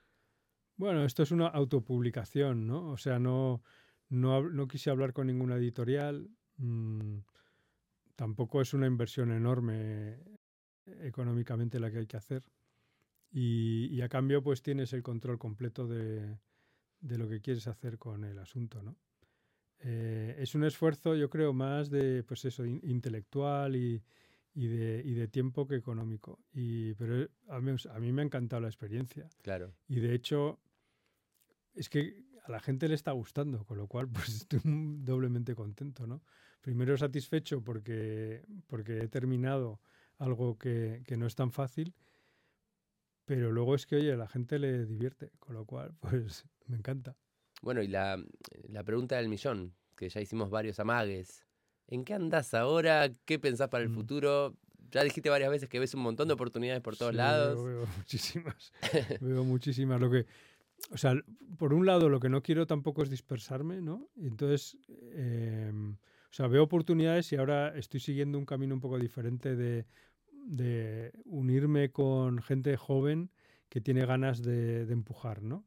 Bueno, 0.76 1.04
esto 1.04 1.22
es 1.22 1.30
una 1.30 1.46
autopublicación, 1.48 2.66
¿no? 2.66 2.90
O 2.90 2.96
sea, 2.96 3.18
no, 3.18 3.62
no, 4.08 4.48
no 4.48 4.68
quise 4.68 4.90
hablar 4.90 5.12
con 5.12 5.26
ninguna 5.26 5.56
editorial. 5.56 6.30
mm, 6.58 7.18
tampoco 8.16 8.60
es 8.60 8.74
una 8.74 8.86
inversión 8.86 9.32
enorme 9.32 10.18
económicamente 10.86 11.80
la 11.80 11.90
que 11.90 11.98
hay 11.98 12.06
que 12.06 12.16
hacer. 12.16 12.44
Y, 13.30 13.86
y 13.90 14.02
a 14.02 14.08
cambio, 14.08 14.42
pues 14.42 14.62
tienes 14.62 14.92
el 14.92 15.02
control 15.02 15.38
completo 15.38 15.86
de, 15.86 16.38
de 17.00 17.18
lo 17.18 17.28
que 17.28 17.40
quieres 17.40 17.66
hacer 17.66 17.98
con 17.98 18.24
el 18.24 18.38
asunto, 18.38 18.82
¿no? 18.82 18.96
Eh, 19.84 20.36
es 20.38 20.54
un 20.54 20.64
esfuerzo, 20.64 21.14
yo 21.16 21.28
creo, 21.28 21.52
más 21.52 21.90
de, 21.90 22.22
pues 22.22 22.44
eso, 22.44 22.64
in- 22.64 22.80
intelectual 22.84 23.74
y, 23.74 24.02
y 24.54 24.66
de, 24.68 25.02
y 25.04 25.14
de 25.14 25.28
tiempo 25.28 25.66
que 25.66 25.74
económico. 25.76 26.38
Y, 26.52 26.94
pero 26.94 27.28
a 27.48 27.60
mí, 27.60 27.72
a 27.90 27.98
mí 28.00 28.12
me 28.12 28.22
ha 28.22 28.24
encantado 28.24 28.62
la 28.62 28.68
experiencia. 28.68 29.28
Claro. 29.42 29.74
Y 29.88 30.00
de 30.00 30.14
hecho, 30.14 30.60
es 31.74 31.88
que 31.88 32.24
a 32.44 32.50
la 32.50 32.60
gente 32.60 32.88
le 32.88 32.94
está 32.94 33.12
gustando, 33.12 33.64
con 33.64 33.76
lo 33.78 33.86
cual 33.88 34.08
pues 34.12 34.28
estoy 34.28 34.60
doblemente 34.64 35.54
contento, 35.54 36.06
¿no? 36.06 36.22
Primero 36.60 36.96
satisfecho 36.96 37.62
porque, 37.62 38.44
porque 38.68 38.98
he 38.98 39.08
terminado 39.08 39.80
algo 40.18 40.58
que, 40.58 41.02
que 41.06 41.16
no 41.16 41.26
es 41.26 41.34
tan 41.34 41.50
fácil, 41.50 41.94
pero 43.24 43.50
luego 43.50 43.74
es 43.74 43.86
que, 43.86 43.96
oye, 43.96 44.12
a 44.12 44.16
la 44.16 44.28
gente 44.28 44.58
le 44.58 44.86
divierte, 44.86 45.32
con 45.38 45.54
lo 45.54 45.64
cual 45.64 45.94
pues 46.00 46.44
me 46.66 46.76
encanta. 46.76 47.16
Bueno, 47.62 47.80
y 47.82 47.86
la, 47.88 48.22
la 48.68 48.82
pregunta 48.84 49.16
del 49.16 49.28
millón, 49.28 49.72
que 49.96 50.08
ya 50.08 50.20
hicimos 50.20 50.50
varios 50.50 50.78
amagues. 50.80 51.46
¿En 51.86 52.04
qué 52.04 52.14
andás 52.14 52.54
ahora? 52.54 53.10
¿Qué 53.24 53.38
pensás 53.38 53.68
para 53.68 53.84
el 53.84 53.90
Mm. 53.90 53.94
futuro? 53.94 54.56
Ya 54.90 55.02
dijiste 55.04 55.30
varias 55.30 55.50
veces 55.50 55.68
que 55.68 55.78
ves 55.78 55.94
un 55.94 56.02
montón 56.02 56.28
de 56.28 56.34
oportunidades 56.34 56.82
por 56.82 56.96
todos 56.96 57.12
Sí, 57.12 57.16
lados. 57.16 57.64
Veo, 57.64 57.78
veo 57.78 57.86
muchísimas. 57.98 58.72
veo 59.20 59.44
muchísimas. 59.44 60.00
Lo 60.00 60.10
que, 60.10 60.26
o 60.90 60.98
sea, 60.98 61.14
por 61.56 61.72
un 61.72 61.86
lado, 61.86 62.08
lo 62.08 62.20
que 62.20 62.28
no 62.28 62.42
quiero 62.42 62.66
tampoco 62.66 63.02
es 63.02 63.10
dispersarme, 63.10 63.80
¿no? 63.80 64.08
Entonces, 64.16 64.76
eh, 65.12 65.70
o 65.72 66.32
sea, 66.34 66.48
veo 66.48 66.64
oportunidades 66.64 67.32
y 67.32 67.36
ahora 67.36 67.76
estoy 67.76 68.00
siguiendo 68.00 68.38
un 68.38 68.44
camino 68.46 68.74
un 68.74 68.80
poco 68.80 68.98
diferente 68.98 69.54
de, 69.54 69.86
de 70.46 71.12
unirme 71.24 71.90
con 71.92 72.42
gente 72.42 72.76
joven 72.76 73.30
que 73.68 73.80
tiene 73.80 74.04
ganas 74.04 74.42
de, 74.42 74.84
de 74.84 74.92
empujar, 74.92 75.42
¿no? 75.42 75.64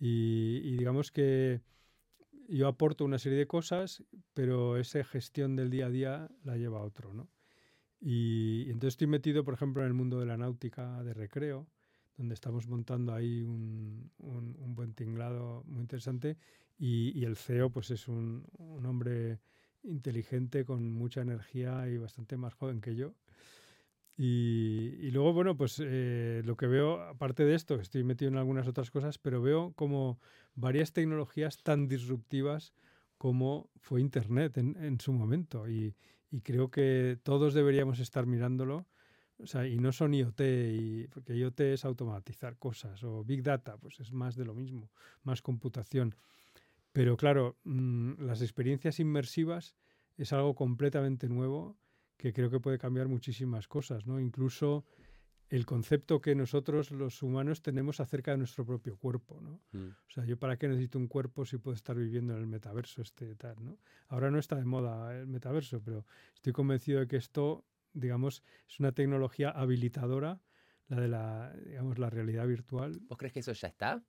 Y, 0.00 0.62
y 0.64 0.78
digamos 0.78 1.12
que 1.12 1.62
yo 2.48 2.68
aporto 2.68 3.04
una 3.04 3.18
serie 3.18 3.38
de 3.38 3.46
cosas, 3.46 4.04
pero 4.34 4.76
esa 4.78 5.04
gestión 5.04 5.56
del 5.56 5.70
día 5.70 5.86
a 5.86 5.90
día 5.90 6.30
la 6.44 6.56
lleva 6.56 6.82
otro, 6.82 7.14
¿no? 7.14 7.28
Y, 8.00 8.64
y 8.66 8.70
entonces 8.70 8.94
estoy 8.94 9.06
metido, 9.08 9.44
por 9.44 9.54
ejemplo, 9.54 9.82
en 9.82 9.88
el 9.88 9.94
mundo 9.94 10.20
de 10.20 10.26
la 10.26 10.36
náutica 10.36 11.02
de 11.04 11.14
recreo, 11.14 11.68
donde 12.16 12.34
estamos 12.34 12.66
montando 12.68 13.14
ahí 13.14 13.42
un, 13.42 14.10
un- 14.18 14.56
un 14.58 14.74
buen 14.74 14.94
tinglado 14.94 15.64
muy 15.66 15.82
interesante. 15.82 16.38
Y, 16.78 17.18
y 17.18 17.24
el 17.24 17.36
CEO, 17.36 17.70
pues 17.70 17.90
es 17.90 18.08
un, 18.08 18.44
un 18.58 18.86
hombre 18.86 19.40
inteligente, 19.82 20.64
con 20.64 20.92
mucha 20.92 21.22
energía 21.22 21.88
y 21.88 21.98
bastante 21.98 22.36
más 22.36 22.54
joven 22.54 22.80
que 22.80 22.94
yo. 22.96 23.14
Y, 24.22 24.98
y 25.00 25.12
luego, 25.12 25.32
bueno, 25.32 25.56
pues 25.56 25.80
eh, 25.82 26.42
lo 26.44 26.54
que 26.54 26.66
veo, 26.66 27.00
aparte 27.00 27.46
de 27.46 27.54
esto, 27.54 27.76
estoy 27.76 28.04
metido 28.04 28.30
en 28.30 28.36
algunas 28.36 28.68
otras 28.68 28.90
cosas, 28.90 29.16
pero 29.16 29.40
veo 29.40 29.72
como 29.76 30.20
varias 30.54 30.92
tecnologías 30.92 31.62
tan 31.62 31.88
disruptivas 31.88 32.74
como 33.16 33.70
fue 33.78 34.02
Internet 34.02 34.58
en, 34.58 34.76
en 34.76 35.00
su 35.00 35.14
momento. 35.14 35.66
Y, 35.70 35.96
y 36.30 36.42
creo 36.42 36.70
que 36.70 37.18
todos 37.22 37.54
deberíamos 37.54 37.98
estar 37.98 38.26
mirándolo. 38.26 38.86
O 39.38 39.46
sea, 39.46 39.66
y 39.66 39.78
no 39.78 39.90
son 39.90 40.12
IoT, 40.12 40.40
y, 40.42 41.06
porque 41.08 41.34
IoT 41.34 41.60
es 41.60 41.86
automatizar 41.86 42.58
cosas, 42.58 43.02
o 43.02 43.24
Big 43.24 43.42
Data, 43.42 43.78
pues 43.78 44.00
es 44.00 44.12
más 44.12 44.36
de 44.36 44.44
lo 44.44 44.52
mismo, 44.52 44.90
más 45.22 45.40
computación. 45.40 46.14
Pero 46.92 47.16
claro, 47.16 47.56
mm, 47.64 48.20
las 48.20 48.42
experiencias 48.42 49.00
inmersivas 49.00 49.76
es 50.18 50.34
algo 50.34 50.54
completamente 50.54 51.26
nuevo 51.30 51.78
que 52.20 52.34
creo 52.34 52.50
que 52.50 52.60
puede 52.60 52.76
cambiar 52.78 53.08
muchísimas 53.08 53.66
cosas, 53.66 54.06
¿no? 54.06 54.20
Incluso 54.20 54.84
el 55.48 55.64
concepto 55.64 56.20
que 56.20 56.34
nosotros 56.34 56.90
los 56.90 57.22
humanos 57.22 57.62
tenemos 57.62 57.98
acerca 57.98 58.32
de 58.32 58.36
nuestro 58.36 58.66
propio 58.66 58.98
cuerpo, 58.98 59.40
¿no? 59.40 59.62
Mm, 59.72 59.88
O 59.88 60.10
sea, 60.10 60.26
¿yo 60.26 60.38
para 60.38 60.58
qué 60.58 60.68
necesito 60.68 60.98
un 60.98 61.08
cuerpo 61.08 61.46
si 61.46 61.56
puedo 61.56 61.74
estar 61.74 61.96
viviendo 61.96 62.34
en 62.34 62.40
el 62.40 62.46
metaverso 62.46 63.00
este 63.00 63.34
tal, 63.36 63.56
¿no? 63.64 63.78
Ahora 64.08 64.30
no 64.30 64.38
está 64.38 64.56
de 64.56 64.66
moda 64.66 65.18
el 65.18 65.28
metaverso, 65.28 65.82
pero 65.82 66.04
estoy 66.34 66.52
convencido 66.52 67.00
de 67.00 67.08
que 67.08 67.16
esto, 67.16 67.64
digamos, 67.94 68.44
es 68.68 68.78
una 68.80 68.92
tecnología 68.92 69.48
habilitadora, 69.48 70.42
la 70.88 71.00
de 71.00 71.08
la, 71.08 71.54
digamos, 71.64 71.98
la 71.98 72.10
realidad 72.10 72.46
virtual. 72.46 73.00
¿Vos 73.08 73.16
crees 73.16 73.32
que 73.32 73.40
eso 73.40 73.52
ya 73.54 73.68
está? 73.68 74.04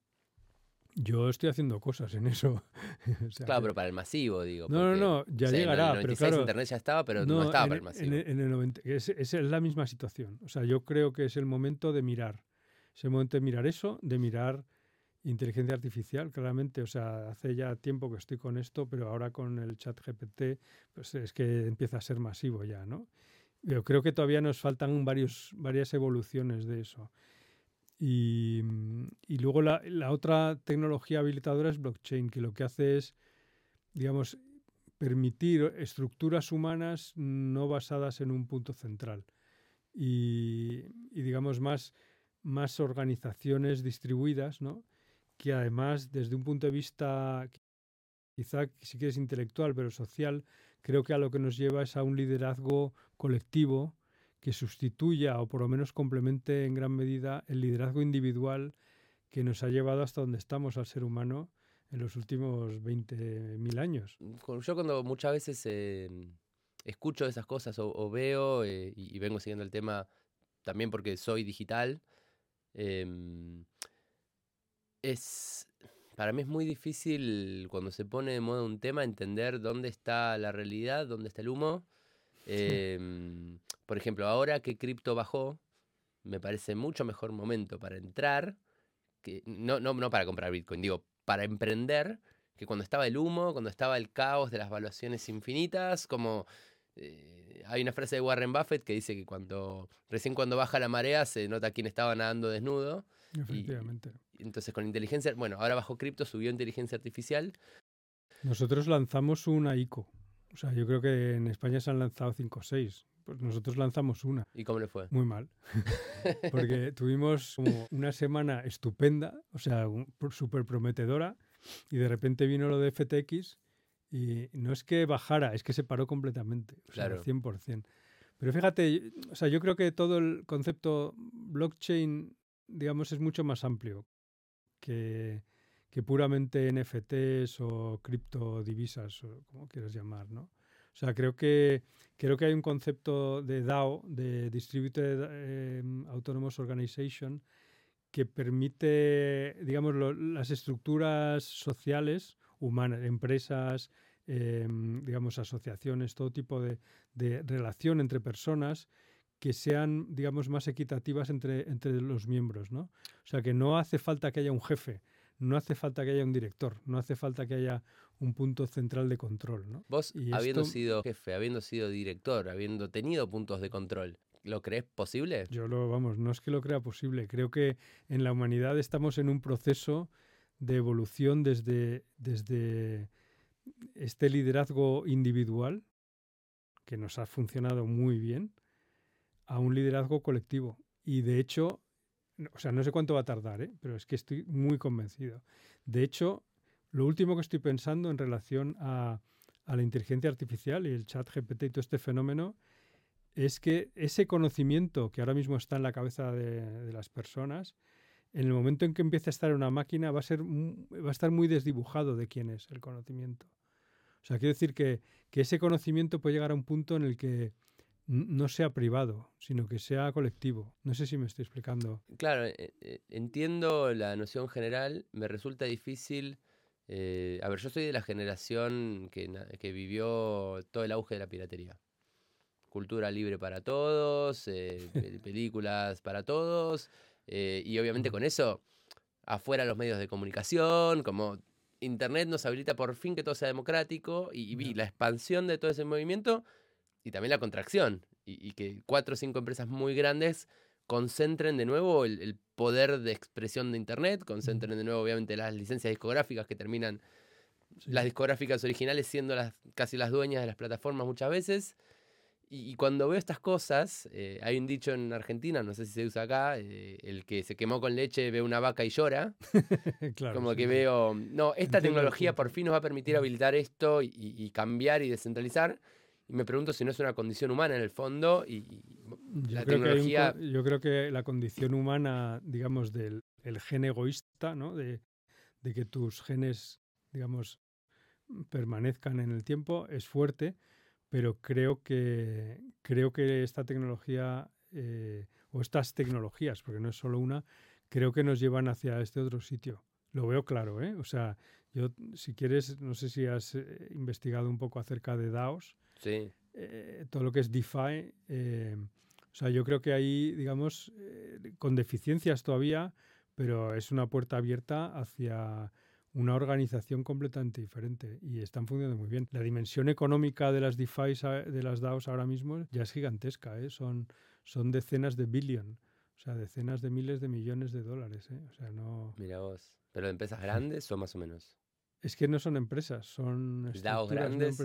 Yo 0.95 1.29
estoy 1.29 1.49
haciendo 1.49 1.79
cosas 1.79 2.13
en 2.13 2.27
eso. 2.27 2.63
O 3.27 3.31
sea 3.31 3.45
Claro, 3.45 3.61
que- 3.61 3.65
pero 3.65 3.75
para 3.75 3.87
el 3.87 3.93
masivo, 3.93 4.43
digo. 4.43 4.67
No, 4.69 4.83
no, 4.83 4.95
no, 4.95 5.25
ya 5.27 5.47
o 5.47 5.49
sea, 5.49 5.49
en 5.49 5.55
el 5.55 5.59
llegará, 5.61 5.83
pero 5.93 5.93
96 6.03 6.17
claro. 6.29 6.39
Internet 6.41 6.67
ya 6.67 6.75
estaba, 6.77 7.05
pero 7.05 7.25
no, 7.25 7.43
estaba 7.43 7.63
en, 7.63 7.69
para 7.69 7.75
el 7.75 7.81
en 7.81 7.83
masivo. 7.85 8.15
el- 8.15 8.27
en 8.27 8.39
el 8.39 8.49
90, 8.49 8.81
es, 8.83 9.09
es 9.09 9.33
la 9.33 9.59
misma 9.61 9.87
situación. 9.87 10.39
O 10.43 10.49
sea, 10.49 10.63
yo 10.65 10.83
creo 10.85 11.13
que 11.13 11.25
es 11.25 11.37
el 11.37 11.45
momento 11.45 11.93
de 11.93 12.01
mirar. 12.01 12.43
Es 12.95 13.03
el 13.05 13.09
momento 13.09 13.37
de 13.37 13.41
mirar 13.41 13.65
eso, 13.67 13.99
de 14.01 14.19
mirar 14.19 14.65
inteligencia 15.23 15.75
artificial, 15.75 16.31
claramente. 16.31 16.81
O 16.81 16.87
sea, 16.87 17.29
hace 17.29 17.55
ya 17.55 17.75
tiempo 17.75 18.11
que 18.11 18.17
estoy 18.17 18.37
con 18.37 18.57
esto, 18.57 18.87
pero 18.87 19.07
ahora 19.09 19.31
con 19.31 19.59
el 19.59 19.77
chat 19.77 19.99
GPT, 20.01 20.59
pues 20.93 21.15
es 21.15 21.31
que 21.31 21.67
empieza 21.67 21.97
a 21.97 22.01
ser 22.01 22.19
masivo 22.19 22.63
ya, 22.65 22.85
¿no? 22.85 23.07
Yo 23.63 23.83
creo 23.83 24.01
que 24.01 24.11
todavía 24.11 24.41
nos 24.41 24.59
faltan 24.59 25.05
varios, 25.05 25.51
varias 25.53 25.93
evoluciones 25.93 26.65
de 26.65 26.81
eso. 26.81 27.11
Y, 28.03 28.61
mm, 28.63 29.09
y 29.27 29.37
luego 29.37 29.61
la, 29.61 30.11
otra 30.11 30.59
tecnología 30.63 31.19
habilitadora 31.19 31.69
es 31.69 31.79
blockchain, 31.79 32.31
que 32.31 32.41
lo 32.41 32.51
que 32.51 32.63
hace 32.63 32.97
es, 32.97 33.15
digamos, 33.93 34.39
permitir 34.97 35.71
estructuras 35.77 36.51
humanas 36.51 37.13
no 37.15 37.67
basadas 37.67 38.19
en 38.19 38.31
un 38.31 38.47
punto 38.47 38.73
central 38.73 39.23
y, 39.93 40.81
digamos, 41.11 41.59
más, 41.59 41.93
más 42.41 42.79
organizaciones 42.79 43.83
distribuidas, 43.83 44.61
¿no? 44.61 44.83
que 45.37 45.53
además 45.53 46.11
desde 46.11 46.35
un 46.35 46.43
punto 46.43 46.67
de 46.67 46.71
vista 46.71 47.47
quizá 48.35 48.67
si 48.81 48.97
quieres 48.97 49.17
intelectual 49.17 49.75
pero 49.75 49.91
social, 49.91 50.43
creo 50.81 51.03
que 51.03 51.13
a 51.13 51.17
lo 51.19 51.29
que 51.29 51.39
nos 51.39 51.57
lleva 51.57 51.83
es 51.83 51.97
a 51.97 52.03
un 52.03 52.15
liderazgo 52.15 52.93
colectivo 53.17 53.95
que 54.41 54.51
sustituya 54.51 55.39
o 55.39 55.47
por 55.47 55.61
lo 55.61 55.67
menos 55.69 55.93
complemente 55.93 56.65
en 56.65 56.73
gran 56.73 56.91
medida 56.91 57.45
el 57.47 57.61
liderazgo 57.61 58.01
individual 58.01 58.73
que 59.29 59.43
nos 59.43 59.63
ha 59.63 59.69
llevado 59.69 60.01
hasta 60.01 60.19
donde 60.21 60.39
estamos 60.39 60.75
al 60.77 60.87
ser 60.87 61.03
humano 61.03 61.49
en 61.91 61.99
los 61.99 62.15
últimos 62.15 62.73
20.000 62.81 63.79
años. 63.79 64.17
Yo 64.19 64.75
cuando 64.75 65.03
muchas 65.03 65.31
veces 65.31 65.65
em, 65.65 66.33
escucho 66.83 67.25
esas 67.25 67.45
cosas 67.45 67.77
o, 67.79 68.09
veo 68.09 68.63
eh, 68.63 68.91
y, 68.95 69.17
vengo 69.19 69.39
siguiendo 69.39 69.63
el 69.63 69.71
tema 69.71 70.07
también 70.63 70.89
porque 70.89 71.15
soy 71.17 71.43
digital, 71.43 72.01
em, 72.73 73.63
es 75.01 75.67
para 76.15 76.33
mí 76.33 76.41
es 76.41 76.47
muy 76.47 76.65
difícil 76.65 77.67
cuando 77.69 77.91
se 77.91 78.05
pone 78.05 78.31
de 78.33 78.41
moda 78.41 78.63
un 78.63 78.79
tema 78.79 79.03
entender 79.03 79.59
dónde 79.59 79.87
está 79.87 80.37
la 80.37 80.51
realidad, 80.51 81.07
dónde 81.07 81.29
está 81.29 81.41
el 81.41 81.49
humo. 81.49 81.83
Em, 82.45 83.59
por 83.91 83.97
ejemplo, 83.97 84.25
ahora 84.25 84.61
que 84.61 84.77
cripto 84.77 85.15
bajó, 85.15 85.59
me 86.23 86.39
parece 86.39 86.75
mucho 86.75 87.03
mejor 87.03 87.33
momento 87.33 87.77
para 87.77 87.97
entrar, 87.97 88.55
que, 89.19 89.43
no, 89.45 89.81
no, 89.81 89.93
no 89.93 90.09
para 90.09 90.25
comprar 90.25 90.49
Bitcoin, 90.49 90.81
digo, 90.81 91.03
para 91.25 91.43
emprender, 91.43 92.21
que 92.55 92.65
cuando 92.65 92.83
estaba 92.83 93.05
el 93.05 93.17
humo, 93.17 93.51
cuando 93.51 93.69
estaba 93.69 93.97
el 93.97 94.09
caos 94.09 94.49
de 94.49 94.59
las 94.59 94.69
valuaciones 94.69 95.27
infinitas, 95.27 96.07
como 96.07 96.45
eh, 96.95 97.63
hay 97.67 97.81
una 97.81 97.91
frase 97.91 98.15
de 98.15 98.21
Warren 98.21 98.53
Buffett 98.53 98.85
que 98.85 98.93
dice 98.93 99.13
que 99.13 99.25
cuando 99.25 99.89
recién 100.07 100.35
cuando 100.35 100.55
baja 100.55 100.79
la 100.79 100.87
marea 100.87 101.25
se 101.25 101.49
nota 101.49 101.71
quién 101.71 101.85
estaba 101.85 102.15
nadando 102.15 102.47
desnudo. 102.47 103.03
Efectivamente. 103.37 104.13
entonces 104.37 104.73
con 104.73 104.85
inteligencia, 104.85 105.33
bueno, 105.33 105.57
ahora 105.59 105.75
bajo 105.75 105.97
cripto 105.97 106.23
subió 106.23 106.49
inteligencia 106.49 106.95
artificial. 106.95 107.51
Nosotros 108.43 108.87
lanzamos 108.87 109.47
una 109.47 109.75
ICO. 109.75 110.07
O 110.53 110.55
sea, 110.55 110.71
yo 110.71 110.87
creo 110.87 111.01
que 111.01 111.35
en 111.35 111.47
España 111.47 111.81
se 111.81 111.89
han 111.89 111.99
lanzado 111.99 112.31
5 112.31 112.57
o 112.57 112.63
6. 112.63 113.05
Pues 113.25 113.41
nosotros 113.41 113.77
lanzamos 113.77 114.23
una. 114.23 114.43
¿Y 114.53 114.63
cómo 114.63 114.79
le 114.79 114.87
fue? 114.87 115.07
Muy 115.11 115.25
mal. 115.25 115.49
Porque 116.51 116.91
tuvimos 116.91 117.55
como 117.55 117.87
una 117.91 118.11
semana 118.11 118.61
estupenda, 118.61 119.33
o 119.51 119.59
sea, 119.59 119.87
súper 120.31 120.65
prometedora, 120.65 121.37
y 121.89 121.97
de 121.97 122.07
repente 122.07 122.47
vino 122.47 122.67
lo 122.67 122.79
de 122.79 122.91
FTX 122.91 123.59
y 124.11 124.49
no 124.53 124.73
es 124.73 124.83
que 124.83 125.05
bajara, 125.05 125.53
es 125.53 125.63
que 125.63 125.73
se 125.73 125.83
paró 125.83 126.05
completamente, 126.05 126.75
o 126.89 126.91
sea, 126.91 127.05
al 127.05 127.23
100%. 127.23 127.85
Pero 128.37 128.53
fíjate, 128.53 129.13
o 129.29 129.35
sea, 129.35 129.47
yo 129.47 129.59
creo 129.59 129.75
que 129.75 129.91
todo 129.91 130.17
el 130.17 130.43
concepto 130.45 131.13
blockchain, 131.15 132.35
digamos, 132.67 133.11
es 133.11 133.19
mucho 133.19 133.43
más 133.43 133.63
amplio 133.63 134.05
que, 134.79 135.43
que 135.89 136.01
puramente 136.01 136.71
NFTs 136.73 137.61
o 137.61 137.99
criptodivisas, 138.01 139.23
o 139.23 139.43
como 139.45 139.67
quieras 139.67 139.93
llamar, 139.93 140.29
¿no? 140.31 140.49
O 140.93 140.97
sea, 140.97 141.13
creo 141.13 141.35
que, 141.35 141.83
creo 142.17 142.37
que 142.37 142.45
hay 142.45 142.53
un 142.53 142.61
concepto 142.61 143.41
de 143.41 143.63
DAO, 143.63 144.01
de 144.05 144.49
Distributed 144.49 145.79
em, 145.79 146.05
Autonomous 146.07 146.59
Organization, 146.59 147.41
que 148.11 148.25
permite, 148.25 149.55
digamos, 149.63 149.95
las 149.95 150.51
estructuras 150.51 151.43
sociales 151.43 152.37
humanas, 152.59 153.03
empresas, 153.03 153.89
em, 154.27 155.03
digamos, 155.05 155.39
asociaciones, 155.39 156.13
todo 156.13 156.31
tipo 156.31 156.61
de, 156.61 156.77
de, 157.13 157.41
relación 157.43 158.01
entre 158.01 158.19
personas 158.19 158.89
que 159.39 159.53
sean, 159.53 160.13
digamos, 160.13 160.49
más 160.49 160.67
equitativas 160.67 161.29
entre, 161.29 161.61
entre 161.69 161.99
los 162.01 162.27
miembros, 162.27 162.71
¿no? 162.71 162.81
O 162.81 163.27
sea, 163.27 163.41
que 163.41 163.53
no 163.53 163.77
hace 163.77 163.97
falta 163.97 164.31
que 164.31 164.41
haya 164.41 164.51
un 164.51 164.61
jefe, 164.61 165.01
no 165.39 165.57
hace 165.57 165.73
falta 165.73 166.05
que 166.05 166.11
haya 166.11 166.23
un 166.23 166.33
director, 166.33 166.79
no 166.85 166.99
hace 166.99 167.15
falta 167.15 167.47
que 167.47 167.55
haya 167.55 167.83
un 168.21 168.33
punto 168.33 168.67
central 168.67 169.09
de 169.09 169.17
control, 169.17 169.69
¿no? 169.69 169.83
Vos, 169.89 170.13
habiendo 170.31 170.63
sido 170.63 171.03
jefe, 171.03 171.33
habiendo 171.33 171.59
sido 171.59 171.89
director, 171.89 172.47
habiendo 172.47 172.89
tenido 172.89 173.29
puntos 173.29 173.59
de 173.61 173.69
control, 173.69 174.17
¿Lo 174.43 174.61
crees 174.61 174.83
posible? 174.83 175.45
Yo 175.49 175.67
lo, 175.67 175.87
vamos, 175.87 176.17
no 176.17 176.31
es 176.31 176.41
que 176.41 176.49
lo 176.49 176.61
crea 176.61 176.79
posible. 176.79 177.27
Creo 177.27 177.51
que 177.51 177.77
en 178.09 178.23
la 178.23 178.31
humanidad 178.31 178.79
estamos 178.79 179.17
en 179.19 179.29
un 179.29 179.39
proceso 179.39 180.09
de 180.57 180.77
evolución 180.77 181.43
desde, 181.43 182.05
desde 182.17 183.09
este 183.93 184.29
liderazgo 184.29 185.05
individual, 185.05 185.83
que 186.85 186.97
nos 186.97 187.19
ha 187.19 187.27
funcionado 187.27 187.85
muy 187.85 188.17
bien, 188.17 188.51
a 189.45 189.59
un 189.59 189.75
liderazgo 189.75 190.23
colectivo. 190.23 190.79
Y 191.03 191.21
de 191.21 191.39
hecho, 191.39 191.79
o 192.53 192.59
sea, 192.59 192.71
no 192.71 192.83
sé 192.83 192.91
cuánto 192.91 193.13
va 193.13 193.21
a 193.21 193.25
tardar, 193.25 193.61
¿eh? 193.61 193.71
pero 193.79 193.95
es 193.95 194.07
que 194.07 194.15
estoy 194.15 194.43
muy 194.45 194.79
convencido. 194.79 195.43
De 195.85 196.03
hecho, 196.03 196.43
lo 196.91 197.05
último 197.05 197.35
que 197.35 197.41
estoy 197.41 197.59
pensando 197.59 198.09
en 198.11 198.17
relación 198.17 198.75
a, 198.79 199.21
la 199.67 199.83
inteligencia 199.83 200.29
artificial 200.29 200.85
y 200.85 200.89
el 200.89 201.05
chat 201.05 201.29
GPT 201.33 201.63
y 201.63 201.69
todo 201.69 201.79
este 201.79 201.97
fenómeno 201.97 202.57
es 203.35 203.61
que 203.61 203.89
ese 203.95 204.27
conocimiento 204.27 205.11
que 205.11 205.21
ahora 205.21 205.33
mismo 205.33 205.55
está 205.55 205.77
en 205.77 205.83
la 205.83 205.93
cabeza 205.93 206.33
de, 206.33 206.91
las 206.91 207.07
personas 207.07 207.75
en 208.33 208.47
el 208.47 208.53
momento 208.53 208.83
en 208.83 208.93
que 208.93 209.01
empiece 209.01 209.29
a 209.29 209.31
estar 209.31 209.49
en 209.49 209.55
una 209.55 209.71
máquina 209.71 210.11
va 210.11 210.19
a, 210.19 210.23
ser, 210.23 210.41
va 210.41 211.07
a 211.07 211.11
estar 211.11 211.31
muy 211.31 211.47
desdibujado 211.47 212.17
de 212.17 212.27
quién 212.27 212.49
es 212.49 212.69
el 212.71 212.81
conocimiento. 212.81 213.45
O 214.21 214.25
sea, 214.25 214.39
quiero 214.39 214.53
decir 214.53 214.73
que, 214.73 214.99
que 215.29 215.41
ese 215.41 215.57
conocimiento 215.57 216.19
puede 216.19 216.33
llegar 216.33 216.51
a 216.51 216.55
un 216.55 216.63
punto 216.63 216.97
en 216.97 217.03
el 217.03 217.15
que 217.15 217.53
no 218.07 218.49
sea 218.49 218.71
privado, 218.71 219.31
sino 219.39 219.67
que 219.67 219.79
sea 219.79 220.11
colectivo. 220.11 220.73
No 220.83 220.93
sé 220.93 221.07
si 221.07 221.17
me 221.17 221.27
estoy 221.27 221.43
explicando. 221.43 222.01
Claro, 222.17 222.45
eh, 222.45 222.73
eh, 222.81 222.99
entiendo 223.07 223.93
la 223.93 224.17
noción 224.17 224.49
general, 224.49 225.05
me 225.13 225.29
resulta 225.29 225.63
difícil... 225.63 226.37
Eh, 226.93 227.39
a 227.41 227.47
ver, 227.47 227.57
yo 227.57 227.69
soy 227.69 227.85
de 227.85 227.93
la 227.93 228.01
generación 228.01 229.07
que, 229.13 229.31
que, 229.59 229.71
vivió 229.71 230.59
todo 230.71 230.83
el 230.83 230.91
auge 230.91 231.15
de 231.15 231.19
la 231.19 231.27
piratería. 231.27 231.79
Cultura 232.67 233.09
libre 233.11 233.39
para 233.39 233.61
todos, 233.61 234.43
películas 235.23 236.01
para 236.01 236.23
todos, 236.23 236.89
eh, 237.27 237.63
y 237.65 237.79
obviamente 237.79 238.11
con 238.11 238.23
eso, 238.23 238.61
afuera 239.25 239.63
los 239.63 239.77
medios 239.77 239.99
de 239.99 240.09
comunicación, 240.09 241.01
como 241.01 241.37
Internet 241.79 242.27
nos 242.27 242.45
habilita 242.45 242.75
por 242.75 242.93
fin 242.93 243.15
que 243.15 243.23
todo 243.23 243.35
sea 243.35 243.47
democrático 243.47 244.29
y, 244.33 244.53
vi 244.57 244.73
la 244.73 244.83
expansión 244.83 245.47
de 245.47 245.57
todo 245.57 245.71
ese 245.71 245.85
movimiento 245.85 246.43
y 247.05 247.11
también 247.11 247.29
la 247.29 247.39
contracción. 247.39 248.05
Y, 248.25 248.51
que 248.51 248.81
cuatro 248.85 249.13
o 249.13 249.17
cinco 249.17 249.39
empresas 249.39 249.69
muy 249.69 249.95
grandes 249.95 250.49
concentren 250.91 251.55
de 251.55 251.65
nuevo 251.65 252.03
el, 252.03 252.35
poder 252.55 252.99
de 252.99 253.13
expresión 253.13 253.71
de 253.71 253.77
Internet, 253.77 254.25
concentren 254.25 254.77
de 254.77 254.83
nuevo 254.83 255.01
obviamente 255.01 255.37
las 255.37 255.53
licencias 255.53 255.89
discográficas 255.89 256.45
que 256.47 256.53
terminan 256.53 256.99
las 257.85 258.03
discográficas 258.03 258.61
originales 258.65 259.07
siendo 259.07 259.33
las, 259.33 259.53
casi 259.73 259.95
las 259.95 260.11
dueñas 260.11 260.41
de 260.41 260.47
las 260.47 260.57
plataformas 260.57 261.07
muchas 261.07 261.29
veces. 261.29 261.77
Y, 262.49 262.75
cuando 262.75 263.07
veo 263.07 263.17
estas 263.17 263.39
cosas, 263.39 264.09
eh, 264.11 264.41
hay 264.43 264.57
un 264.57 264.67
dicho 264.67 264.91
en 264.91 265.13
Argentina, 265.13 265.63
no 265.63 265.73
sé 265.73 265.85
si 265.85 265.93
se 265.93 266.05
usa 266.05 266.23
acá, 266.23 266.59
eh, 266.59 266.97
el 267.03 267.23
que 267.23 267.43
se 267.43 267.55
quemó 267.55 267.79
con 267.79 267.95
leche 267.95 268.29
ve 268.29 268.41
una 268.41 268.59
vaca 268.59 268.83
y 268.83 268.89
llora. 268.89 269.33
Como 270.33 270.53
que 270.55 270.67
veo, 270.67 271.13
no, 271.15 271.53
esta 271.55 271.79
tecnología 271.79 272.35
por 272.35 272.49
fin 272.49 272.65
nos 272.65 272.73
va 272.73 272.79
a 272.79 272.81
permitir 272.81 273.15
habilitar 273.15 273.55
esto 273.55 274.01
y, 274.01 274.51
cambiar 274.53 275.03
y 275.03 275.09
descentralizar. 275.09 275.79
Y 276.31 276.35
me 276.35 276.45
pregunto 276.45 276.73
si 276.73 276.85
no 276.85 276.91
es 276.91 276.99
una 276.99 277.13
condición 277.13 277.51
humana 277.51 277.75
en 277.75 277.81
el 277.81 277.89
fondo 277.89 278.45
y, 278.47 278.65
la 279.49 279.65
tecnología... 279.65 280.33
yo 280.39 280.63
creo 280.63 280.79
que 280.79 281.11
la 281.11 281.23
condición 281.23 281.73
humana, 281.73 282.39
digamos, 282.43 282.91
del 282.93 283.23
el 283.43 283.59
gen 283.59 283.85
egoísta, 283.85 284.55
¿no? 284.55 284.75
De, 284.75 285.01
de 285.61 285.73
que 285.73 285.85
tus 285.85 286.21
genes, 286.21 286.79
digamos, 287.11 287.59
permanezcan 288.49 289.19
en 289.19 289.31
el 289.31 289.43
tiempo, 289.43 289.87
es 289.89 290.07
fuerte 290.07 290.55
pero 291.11 291.37
creo 291.41 291.83
que, 291.83 292.61
creo 292.81 293.11
que 293.11 293.43
esta 293.43 293.65
tecnología 293.65 294.49
eh, 294.71 295.27
o 295.51 295.59
estas 295.59 295.93
tecnologías, 295.93 296.63
porque 296.63 296.79
no 296.79 296.87
es 296.87 296.95
solo 296.95 297.19
una, 297.19 297.43
creo 297.89 298.13
que 298.13 298.23
nos 298.23 298.39
llevan 298.39 298.69
hacia 298.69 299.01
este 299.01 299.19
otro 299.19 299.41
sitio. 299.41 299.83
Lo 300.13 300.25
veo 300.25 300.45
claro, 300.45 300.81
¿eh? 300.81 300.95
O 300.95 301.03
sea, 301.03 301.37
yo, 301.73 301.89
si 302.13 302.33
quieres, 302.33 302.79
no 302.79 302.95
sé 302.95 303.09
si 303.09 303.25
has 303.25 303.55
eh, 303.55 303.89
investigado 303.91 304.49
un 304.49 304.57
poco 304.57 304.79
acerca 304.79 305.17
de 305.17 305.31
DAOs. 305.31 305.75
Sí. 306.01 306.33
Eh, 306.53 307.05
todo 307.09 307.23
lo 307.23 307.31
que 307.31 307.39
es 307.39 307.51
DeFi. 307.51 308.13
o 308.29 309.35
sea, 309.35 309.49
yo 309.49 309.63
creo 309.63 309.81
que 309.81 309.93
ahí, 309.93 310.33
digamos, 310.33 310.91
con 311.57 311.75
deficiencias 311.75 312.43
todavía, 312.43 312.93
pero 313.35 313.75
es 313.75 313.91
una 313.91 314.07
puerta 314.07 314.37
abierta 314.37 314.87
hacia 314.99 315.71
una 316.13 316.35
organización 316.35 317.03
completamente 317.03 317.61
diferente 317.61 318.19
y 318.21 318.41
están 318.41 318.67
funcionando 318.67 318.97
muy 318.97 319.09
bien. 319.09 319.27
La 319.31 319.41
dimensión 319.41 319.89
económica 319.89 320.51
de 320.51 320.61
las 320.61 320.77
DeFi, 320.77 321.13
de 321.47 321.63
las 321.63 321.79
DAOs 321.79 322.07
ahora 322.07 322.25
mismo 322.25 322.67
ya 322.71 322.83
es 322.83 322.91
gigantesca, 322.91 323.57
¿eh? 323.59 323.69
son, 323.69 324.07
son 324.43 324.71
decenas 324.71 325.15
de 325.15 325.25
billion, 325.25 325.77
o 326.17 326.19
sea, 326.19 326.35
decenas 326.35 326.81
de 326.81 326.89
miles 326.89 327.21
de 327.21 327.29
millones 327.29 327.71
de 327.71 327.83
dólares. 327.83 328.29
¿eh? 328.31 328.41
O 328.49 328.53
sea, 328.53 328.69
no... 328.71 329.13
Mira 329.17 329.39
vos, 329.39 329.73
¿pero 329.91 330.07
de 330.07 330.11
empresas 330.11 330.41
grandes 330.41 330.91
o 330.91 330.97
más 330.97 331.15
o 331.15 331.17
menos? 331.17 331.57
Es 332.01 332.15
que 332.15 332.27
no 332.27 332.39
son 332.39 332.57
empresas, 332.57 333.05
son 333.05 333.71
DAOs 333.71 334.09
no 334.09 334.15
grandes. 334.15 334.57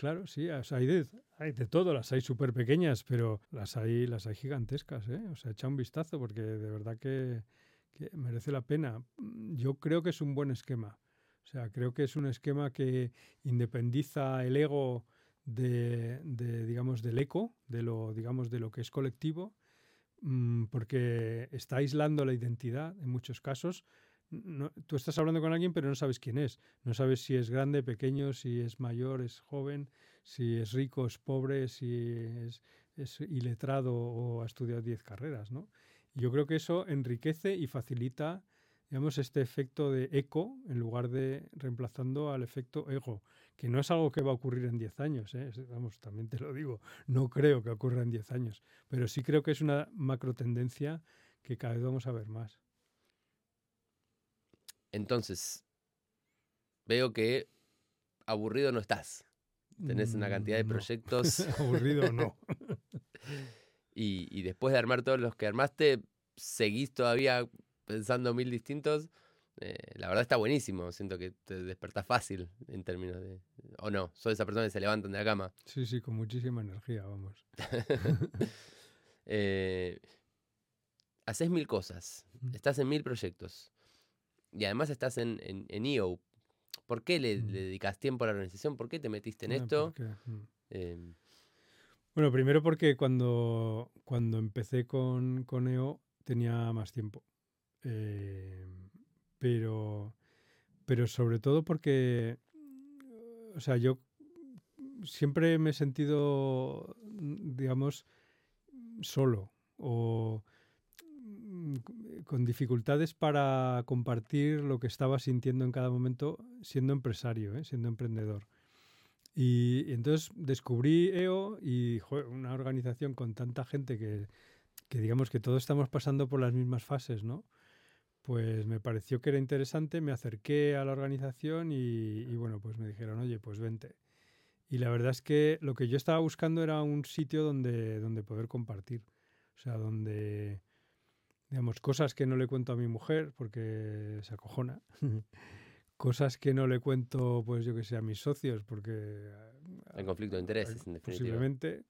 Claro, 0.00 0.26
sí, 0.26 0.48
hay, 0.48 0.86
de, 0.86 1.66
todo, 1.66 1.92
las 1.92 2.10
hay 2.10 2.22
súper 2.22 2.54
pequeñas, 2.54 3.04
pero 3.04 3.42
las 3.50 3.76
hay, 3.76 4.06
las 4.06 4.26
hay 4.26 4.34
gigantescas, 4.34 5.06
¿eh? 5.10 5.20
O 5.30 5.36
sea, 5.36 5.50
echa 5.50 5.68
un 5.68 5.76
vistazo 5.76 6.18
porque 6.18 6.40
de 6.40 6.70
verdad 6.70 6.96
que, 6.96 7.42
merece 8.12 8.50
la 8.50 8.62
pena. 8.62 9.04
Yo 9.18 9.74
creo 9.74 10.02
que 10.02 10.08
es 10.08 10.22
un 10.22 10.34
buen 10.34 10.50
esquema. 10.50 10.98
O 11.44 11.46
sea, 11.46 11.68
creo 11.68 11.92
que 11.92 12.04
es 12.04 12.16
un 12.16 12.24
esquema 12.24 12.72
que 12.72 13.12
independiza 13.42 14.42
el 14.46 14.56
ego 14.56 15.04
de, 15.44 16.22
de, 16.24 16.64
digamos, 16.64 17.02
del 17.02 17.18
eco, 17.18 17.54
de 17.66 17.82
lo, 17.82 18.14
digamos, 18.14 18.48
de 18.48 18.58
lo 18.58 18.70
que 18.70 18.80
es 18.80 18.90
colectivo, 18.90 19.54
mm, 20.22 20.64
porque 20.70 21.50
está 21.52 21.76
aislando 21.76 22.24
la 22.24 22.32
identidad 22.32 22.96
en 23.02 23.10
muchos 23.10 23.42
casos. 23.42 23.84
No- 24.30 24.70
tú 24.86 24.94
estás 24.96 25.18
hablando 25.18 25.40
con 25.40 25.52
alguien, 25.52 25.72
pero 25.72 25.88
no 25.88 25.94
sabes 25.96 26.20
quién 26.20 26.38
es. 26.38 26.60
No 26.84 26.94
sabes 26.94 27.20
si 27.22 27.34
es 27.36 27.50
grande, 27.50 27.82
pequeño, 27.82 28.32
si 28.32 28.60
es 28.60 28.78
mayor, 28.78 29.22
es 29.22 29.40
joven, 29.40 29.90
si 30.22 30.56
es 30.56 30.72
rico, 30.72 31.06
es 31.06 31.18
pobre, 31.18 31.66
si 31.68 32.12
es, 32.14 32.62
es 32.96 33.20
iletrado 33.20 33.92
o 33.94 34.42
ha 34.42 34.46
estudiado 34.46 34.82
10 34.82 35.02
carreras, 35.02 35.50
¿no? 35.50 35.68
Yo 36.14 36.30
creo 36.30 36.46
que 36.46 36.56
eso 36.56 36.86
enriquece 36.86 37.54
y 37.56 37.66
facilita, 37.66 38.44
digamos, 38.88 39.18
este 39.18 39.40
efecto 39.40 39.90
de 39.90 40.08
eco 40.12 40.58
en 40.68 40.78
lugar 40.78 41.08
de 41.08 41.48
reemplazando 41.52 42.32
al 42.32 42.42
efecto 42.44 42.88
ego, 42.90 43.24
que 43.56 43.68
no 43.68 43.80
es 43.80 43.90
algo 43.90 44.12
que 44.12 44.22
va 44.22 44.30
a 44.30 44.34
ocurrir 44.34 44.64
en 44.66 44.78
10 44.78 44.98
años, 45.00 45.34
¿eh? 45.34 45.50
Vamos, 45.68 45.98
también 46.00 46.28
te 46.28 46.38
lo 46.38 46.52
digo, 46.52 46.80
no 47.06 47.28
creo 47.30 47.62
que 47.62 47.70
ocurra 47.70 48.02
en 48.02 48.10
10 48.10 48.30
años, 48.32 48.62
pero 48.88 49.08
sí 49.08 49.22
creo 49.22 49.42
que 49.42 49.50
es 49.52 49.60
una 49.60 49.88
macro 49.92 50.34
tendencia 50.34 51.02
que 51.42 51.56
cada 51.58 51.74
vez 51.74 51.82
vamos 51.82 52.06
a 52.06 52.12
ver 52.12 52.26
más. 52.26 52.60
Entonces, 54.92 55.64
veo 56.86 57.12
que 57.12 57.48
aburrido 58.26 58.72
no 58.72 58.80
estás. 58.80 59.24
Tenés 59.86 60.14
una 60.14 60.28
cantidad 60.28 60.58
de 60.58 60.64
Mm, 60.64 60.68
no. 60.68 60.74
proyectos 60.74 61.40
Aburrido 61.58 62.12
no. 62.12 62.36
y, 63.94 64.28
y 64.30 64.42
después 64.42 64.72
de 64.72 64.78
armar 64.78 65.02
todos 65.02 65.18
los 65.18 65.34
que 65.36 65.46
armaste, 65.46 66.00
seguís 66.36 66.92
todavía 66.92 67.48
pensando 67.86 68.34
mil 68.34 68.50
distintos. 68.50 69.08
Eh, 69.62 69.76
la 69.94 70.08
verdad 70.08 70.22
está 70.22 70.36
buenísimo. 70.36 70.92
Siento 70.92 71.18
que 71.18 71.32
te 71.44 71.62
despertás 71.62 72.06
fácil 72.06 72.50
en 72.68 72.84
términos 72.84 73.20
de. 73.20 73.40
O 73.78 73.90
no, 73.90 74.10
soy 74.14 74.34
esa 74.34 74.44
persona 74.44 74.66
que 74.66 74.70
se 74.70 74.80
levantan 74.80 75.12
de 75.12 75.18
la 75.18 75.24
cama. 75.24 75.52
Sí, 75.64 75.86
sí, 75.86 76.00
con 76.00 76.14
muchísima 76.14 76.60
energía, 76.60 77.04
vamos. 77.04 77.46
Eh, 79.32 80.00
haces 81.26 81.50
mil 81.50 81.66
cosas. 81.68 82.24
Estás 82.52 82.78
en 82.80 82.88
mil 82.88 83.04
proyectos. 83.04 83.72
Y 84.52 84.64
además 84.64 84.90
estás 84.90 85.18
en, 85.18 85.38
en, 85.42 85.66
en 85.68 85.86
EO. 85.86 86.18
¿Por 86.86 87.02
qué 87.04 87.20
le, 87.20 87.36
Mm. 87.36 87.46
le 87.52 87.62
dedicas 87.62 87.98
tiempo 87.98 88.24
a 88.24 88.28
la 88.28 88.32
organización? 88.32 88.76
¿Por 88.76 88.88
qué 88.88 88.98
te 88.98 89.08
metiste 89.08 89.46
en 89.46 89.52
Ah, 89.52 89.56
esto? 89.56 89.94
mm. 90.26 90.40
Eh, 90.70 90.98
Bueno, 92.14 92.32
primero 92.32 92.62
porque 92.62 92.96
cuando, 92.96 93.92
cuando 94.04 94.38
empecé 94.38 94.86
con, 94.86 95.44
con 95.44 95.68
EO 95.68 96.00
tenía 96.24 96.72
más 96.72 96.92
tiempo. 96.92 97.22
Eh, 97.84 98.66
pero, 99.38 100.12
pero 100.86 101.06
sobre 101.06 101.38
todo 101.38 101.64
porque, 101.64 102.38
o 103.54 103.60
sea, 103.60 103.76
yo 103.76 103.98
siempre 105.04 105.58
me 105.58 105.70
he 105.70 105.72
sentido, 105.72 106.96
digamos, 107.06 108.06
solo 109.02 109.52
o 109.78 110.42
con 112.24 112.44
dificultades 112.44 113.14
para 113.14 113.82
compartir 113.86 114.60
lo 114.60 114.78
que 114.78 114.86
estaba 114.86 115.18
sintiendo 115.18 115.64
en 115.64 115.72
cada 115.72 115.90
momento 115.90 116.38
siendo 116.62 116.92
empresario, 116.92 117.56
¿eh? 117.56 117.64
siendo 117.64 117.88
emprendedor. 117.88 118.46
Y, 119.34 119.92
entonces 119.92 120.30
descubrí 120.34 121.10
EO 121.12 121.58
y 121.60 122.00
una 122.30 122.52
organización 122.52 123.14
con 123.14 123.34
tanta 123.34 123.64
gente 123.64 123.98
que, 123.98 124.28
que 124.88 125.00
digamos 125.00 125.30
que 125.30 125.40
todos 125.40 125.62
estamos 125.62 125.88
pasando 125.88 126.28
por 126.28 126.40
las 126.40 126.52
mismas 126.52 126.84
fases, 126.84 127.24
¿no? 127.24 127.44
Pues 128.22 128.66
me 128.66 128.80
pareció 128.80 129.20
que 129.20 129.30
era 129.30 129.38
interesante, 129.38 130.00
me 130.00 130.12
acerqué 130.12 130.76
a 130.76 130.84
la 130.84 130.92
organización 130.92 131.72
y, 131.72 131.76
y 131.76 132.36
bueno, 132.36 132.60
pues 132.60 132.76
me 132.76 132.88
dijeron, 132.88 133.18
oye, 133.18 133.38
pues 133.38 133.60
vente. 133.60 133.96
Y 134.68 134.78
la 134.78 134.88
verdad 134.88 135.10
es 135.10 135.20
que 135.20 135.58
lo 135.62 135.74
que 135.74 135.88
yo 135.88 135.96
estaba 135.96 136.20
buscando 136.20 136.62
era 136.62 136.80
un 136.82 137.04
sitio 137.04 137.42
donde, 137.42 137.98
donde 137.98 138.22
poder 138.22 138.46
compartir. 138.46 139.02
O 139.56 139.58
sea, 139.58 139.76
donde, 139.76 140.62
digamos, 141.50 141.80
cosas 141.80 142.14
que 142.14 142.26
no 142.26 142.36
le 142.36 142.46
cuento 142.46 142.72
a 142.72 142.76
mi 142.76 142.88
mujer 142.88 143.32
porque 143.36 144.20
se 144.22 144.34
acojona. 144.34 144.80
cosas 145.96 146.38
que 146.38 146.54
no 146.54 146.66
le 146.66 146.80
cuento, 146.80 147.42
pues 147.44 147.64
yo 147.64 147.74
que 147.74 147.84
sé, 147.84 147.96
a 147.96 148.02
mis 148.02 148.20
socios 148.20 148.62
porque... 148.62 149.30
hay 149.92 150.04
conflicto 150.04 150.36
de 150.36 150.40
intereses, 150.40 150.86
en 150.86 150.94
definitiva. 150.94 151.18
Posiblemente. 151.18 151.84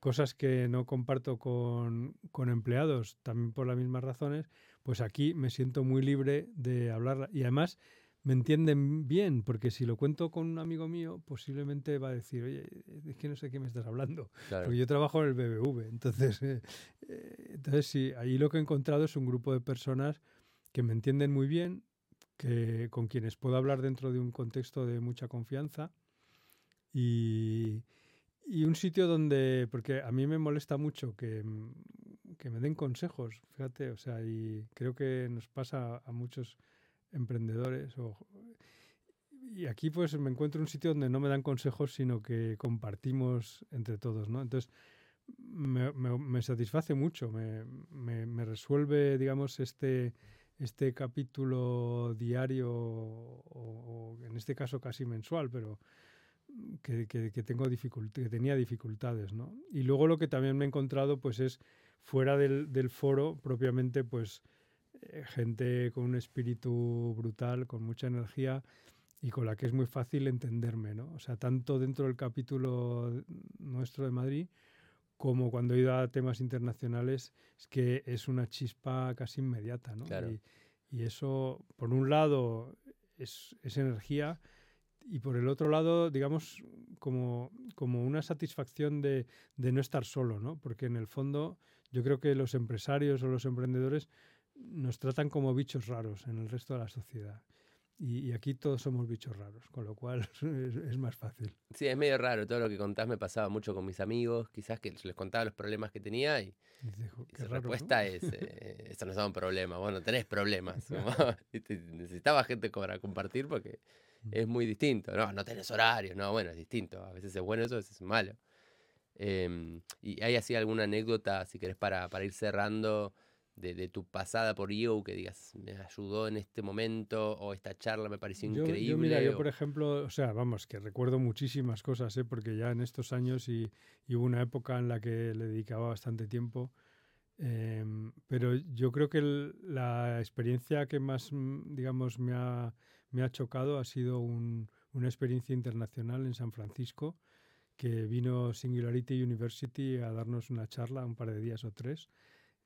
Cosas 0.00 0.34
que 0.34 0.68
no 0.68 0.84
comparto 0.84 1.38
con, 1.38 2.16
con 2.30 2.48
empleados, 2.48 3.18
también 3.22 3.52
por 3.52 3.66
las 3.66 3.76
mismas 3.76 4.04
razones, 4.04 4.50
pues 4.82 5.00
aquí 5.00 5.32
me 5.34 5.50
siento 5.50 5.84
muy 5.84 6.02
libre 6.02 6.48
de 6.54 6.90
hablar. 6.90 7.28
Y 7.32 7.42
además 7.42 7.78
me 8.26 8.32
entienden 8.32 9.06
bien, 9.06 9.44
porque 9.44 9.70
si 9.70 9.86
lo 9.86 9.96
cuento 9.96 10.32
con 10.32 10.48
un 10.48 10.58
amigo 10.58 10.88
mío, 10.88 11.22
posiblemente 11.24 11.96
va 11.98 12.08
a 12.08 12.12
decir, 12.12 12.42
oye, 12.42 12.66
es 13.06 13.14
que 13.14 13.28
no 13.28 13.36
sé 13.36 13.52
qué 13.52 13.60
me 13.60 13.68
estás 13.68 13.86
hablando. 13.86 14.32
Claro. 14.48 14.64
Porque 14.64 14.78
yo 14.78 14.86
trabajo 14.88 15.22
en 15.22 15.28
el 15.28 15.34
BBV. 15.34 15.86
Entonces, 15.86 16.42
eh, 16.42 16.60
eh, 17.06 17.50
entonces 17.50 17.86
sí, 17.86 18.12
ahí 18.18 18.36
lo 18.36 18.50
que 18.50 18.56
he 18.56 18.60
encontrado 18.60 19.04
es 19.04 19.14
un 19.14 19.26
grupo 19.26 19.52
de 19.52 19.60
personas 19.60 20.20
que 20.72 20.82
me 20.82 20.92
entienden 20.92 21.32
muy 21.32 21.46
bien, 21.46 21.84
que, 22.36 22.88
con 22.90 23.06
quienes 23.06 23.36
puedo 23.36 23.56
hablar 23.56 23.80
dentro 23.80 24.10
de 24.10 24.18
un 24.18 24.32
contexto 24.32 24.86
de 24.86 24.98
mucha 24.98 25.28
confianza 25.28 25.92
y, 26.92 27.84
y 28.44 28.64
un 28.64 28.74
sitio 28.74 29.06
donde, 29.06 29.68
porque 29.70 30.02
a 30.02 30.10
mí 30.10 30.26
me 30.26 30.38
molesta 30.38 30.76
mucho 30.78 31.14
que, 31.14 31.44
que 32.38 32.50
me 32.50 32.58
den 32.58 32.74
consejos, 32.74 33.40
fíjate, 33.52 33.92
o 33.92 33.96
sea, 33.96 34.20
y 34.20 34.66
creo 34.74 34.96
que 34.96 35.28
nos 35.30 35.46
pasa 35.46 36.02
a 36.04 36.10
muchos 36.10 36.58
emprendedores. 37.16 37.96
O, 37.98 38.16
y 39.54 39.66
aquí 39.66 39.90
pues 39.90 40.18
me 40.18 40.30
encuentro 40.30 40.60
un 40.60 40.68
sitio 40.68 40.90
donde 40.90 41.08
no 41.08 41.20
me 41.20 41.28
dan 41.28 41.42
consejos, 41.42 41.94
sino 41.94 42.22
que 42.22 42.56
compartimos 42.58 43.64
entre 43.70 43.98
todos, 43.98 44.28
¿no? 44.28 44.42
Entonces, 44.42 44.70
me, 45.38 45.92
me- 45.92 46.18
satisface 46.42 46.94
mucho, 46.94 47.30
me, 47.32 47.64
me- 47.90 48.26
resuelve, 48.44 49.18
digamos, 49.18 49.60
este, 49.60 50.14
este 50.58 50.94
capítulo 50.94 52.14
diario, 52.16 52.70
o, 52.72 54.18
en 54.24 54.36
este 54.36 54.54
caso 54.54 54.80
casi 54.80 55.04
mensual, 55.06 55.50
pero 55.50 55.78
que, 56.82 57.06
que- 57.06 57.30
que 57.32 57.42
tengo 57.42 57.64
que 57.68 58.28
tenía 58.30 58.56
dificultades, 58.56 59.32
¿no? 59.32 59.54
Y 59.72 59.82
luego 59.82 60.06
lo 60.06 60.18
que 60.18 60.28
también 60.28 60.56
me 60.56 60.64
he 60.64 60.68
encontrado, 60.68 61.20
pues 61.20 61.40
es 61.40 61.58
fuera 62.02 62.36
del, 62.36 62.72
del 62.72 62.90
foro 62.90 63.36
propiamente, 63.42 64.04
pues 64.04 64.42
gente 65.26 65.90
con 65.92 66.04
un 66.04 66.14
espíritu 66.14 67.14
brutal, 67.16 67.66
con 67.66 67.82
mucha 67.82 68.06
energía 68.06 68.62
y 69.20 69.30
con 69.30 69.46
la 69.46 69.56
que 69.56 69.66
es 69.66 69.72
muy 69.72 69.86
fácil 69.86 70.28
entenderme, 70.28 70.94
¿no? 70.94 71.12
O 71.14 71.18
sea, 71.18 71.36
tanto 71.36 71.78
dentro 71.78 72.06
del 72.06 72.16
capítulo 72.16 73.24
nuestro 73.58 74.04
de 74.04 74.10
Madrid 74.10 74.48
como 75.16 75.50
cuando 75.50 75.74
he 75.74 75.78
ido 75.78 75.96
a 75.96 76.08
temas 76.08 76.40
internacionales, 76.40 77.32
es 77.58 77.66
que 77.66 78.02
es 78.06 78.28
una 78.28 78.46
chispa 78.48 79.14
casi 79.14 79.40
inmediata, 79.40 79.96
¿no? 79.96 80.04
Claro. 80.04 80.30
Y, 80.30 80.40
y 80.90 81.02
eso, 81.02 81.64
por 81.76 81.92
un 81.92 82.10
lado, 82.10 82.76
es, 83.16 83.56
es 83.62 83.76
energía 83.78 84.38
y 85.08 85.20
por 85.20 85.36
el 85.36 85.48
otro 85.48 85.68
lado, 85.68 86.10
digamos, 86.10 86.62
como, 86.98 87.50
como 87.74 88.04
una 88.04 88.22
satisfacción 88.22 89.00
de, 89.00 89.26
de 89.56 89.72
no 89.72 89.80
estar 89.80 90.04
solo, 90.04 90.40
¿no? 90.40 90.56
Porque 90.56 90.86
en 90.86 90.96
el 90.96 91.06
fondo 91.06 91.58
yo 91.92 92.02
creo 92.02 92.20
que 92.20 92.34
los 92.34 92.54
empresarios 92.54 93.22
o 93.22 93.28
los 93.28 93.44
emprendedores 93.44 94.08
nos 94.58 94.98
tratan 94.98 95.28
como 95.28 95.54
bichos 95.54 95.86
raros 95.86 96.26
en 96.26 96.38
el 96.38 96.48
resto 96.48 96.74
de 96.74 96.80
la 96.80 96.88
sociedad. 96.88 97.42
Y, 97.98 98.28
y 98.28 98.32
aquí 98.32 98.54
todos 98.54 98.82
somos 98.82 99.08
bichos 99.08 99.36
raros, 99.36 99.70
con 99.70 99.84
lo 99.84 99.94
cual 99.94 100.20
es, 100.42 100.76
es 100.76 100.98
más 100.98 101.16
fácil. 101.16 101.54
Sí, 101.74 101.86
es 101.86 101.96
medio 101.96 102.18
raro. 102.18 102.46
Todo 102.46 102.60
lo 102.60 102.68
que 102.68 102.76
contás 102.76 103.08
me 103.08 103.16
pasaba 103.18 103.48
mucho 103.48 103.74
con 103.74 103.84
mis 103.86 104.00
amigos. 104.00 104.50
Quizás 104.50 104.80
que 104.80 104.94
les 105.02 105.14
contaba 105.14 105.44
los 105.44 105.54
problemas 105.54 105.90
que 105.90 106.00
tenía 106.00 106.40
y, 106.40 106.54
Y 106.82 106.86
dices, 106.86 107.12
"Jo, 107.12 107.26
y 107.32 107.36
su 107.36 107.42
raro, 107.48 107.54
¿no?". 107.54 107.60
respuesta 107.62 108.04
es: 108.04 108.22
eh, 108.32 108.88
Esto 108.90 109.06
no 109.06 109.14
son 109.14 109.32
problemas. 109.32 109.78
Bueno, 109.78 110.02
tenés 110.02 110.26
problemas. 110.26 110.88
Necesitaba 111.92 112.44
gente 112.44 112.70
para 112.70 112.98
compartir 112.98 113.48
porque 113.48 113.80
Mm. 114.22 114.30
es 114.32 114.46
muy 114.46 114.66
distinto. 114.66 115.12
No, 115.12 115.32
no 115.32 115.44
tenés 115.44 115.70
horario. 115.70 116.14
No, 116.14 116.32
bueno, 116.32 116.50
es 116.50 116.56
distinto. 116.56 117.02
A 117.04 117.12
veces 117.12 117.34
es 117.36 117.42
bueno 117.42 117.62
eso, 117.64 117.74
a 117.74 117.78
veces 117.78 117.96
es 117.96 118.02
malo. 118.02 118.36
Em, 119.14 119.82
¿Y 120.02 120.22
hay 120.22 120.36
así 120.36 120.54
alguna 120.54 120.84
anécdota, 120.84 121.46
si 121.46 121.58
querés, 121.58 121.76
para, 121.76 122.08
para 122.10 122.24
ir 122.24 122.32
cerrando? 122.32 123.14
De, 123.56 123.72
de 123.74 123.88
tu 123.88 124.04
pasada 124.04 124.54
por 124.54 124.70
IO 124.70 125.02
que 125.02 125.14
digas, 125.14 125.54
me 125.54 125.72
ayudó 125.72 126.28
en 126.28 126.36
este 126.36 126.60
momento 126.60 127.32
o 127.38 127.54
esta 127.54 127.74
charla 127.76 128.10
me 128.10 128.18
pareció 128.18 128.52
Yo- 128.52 128.62
increíble. 128.64 128.90
Yo, 128.90 128.98
mira, 128.98 129.22
yo 129.22 129.32
o- 129.32 129.36
por 129.38 129.46
ejemplo, 129.48 130.04
o 130.04 130.10
sea, 130.10 130.32
vamos, 130.34 130.66
que 130.66 130.78
recuerdo 130.78 131.18
muchísimas 131.18 131.82
cosas, 131.82 132.14
¿eh? 132.18 132.24
porque 132.26 132.54
ya 132.58 132.70
en 132.70 132.82
estos 132.82 133.14
años 133.14 133.48
y, 133.48 133.72
y 134.06 134.14
hubo 134.14 134.26
una 134.26 134.42
época 134.42 134.78
en 134.78 134.88
la 134.88 135.00
que 135.00 135.32
le 135.34 135.46
dedicaba 135.46 135.88
bastante 135.88 136.26
tiempo. 136.28 136.70
em, 137.38 138.12
pero 138.28 138.54
yo 138.54 138.92
creo 138.92 139.08
que 139.10 139.18
el- 139.18 139.54
la 139.62 140.18
experiencia 140.20 140.86
que 140.86 141.00
más, 141.00 141.32
mm, 141.32 141.74
digamos, 141.74 142.18
me 142.18 142.32
ha, 142.34 142.74
me 143.10 143.22
ha 143.22 143.30
chocado 143.30 143.78
ha 143.78 143.84
sido 143.84 144.20
una 144.20 145.06
experiencia 145.06 145.54
internacional 145.54 146.24
en 146.26 146.32
San 146.34 146.52
Francisco, 146.52 147.18
que 147.76 148.06
vino 148.06 148.54
Singularity 148.54 149.22
University 149.22 149.96
a 149.98 150.12
darnos 150.12 150.48
una 150.50 150.66
charla 150.66 151.04
un 151.04 151.14
par 151.14 151.30
de 151.30 151.40
días 151.40 151.62
o 151.64 151.72
tres, 151.72 152.08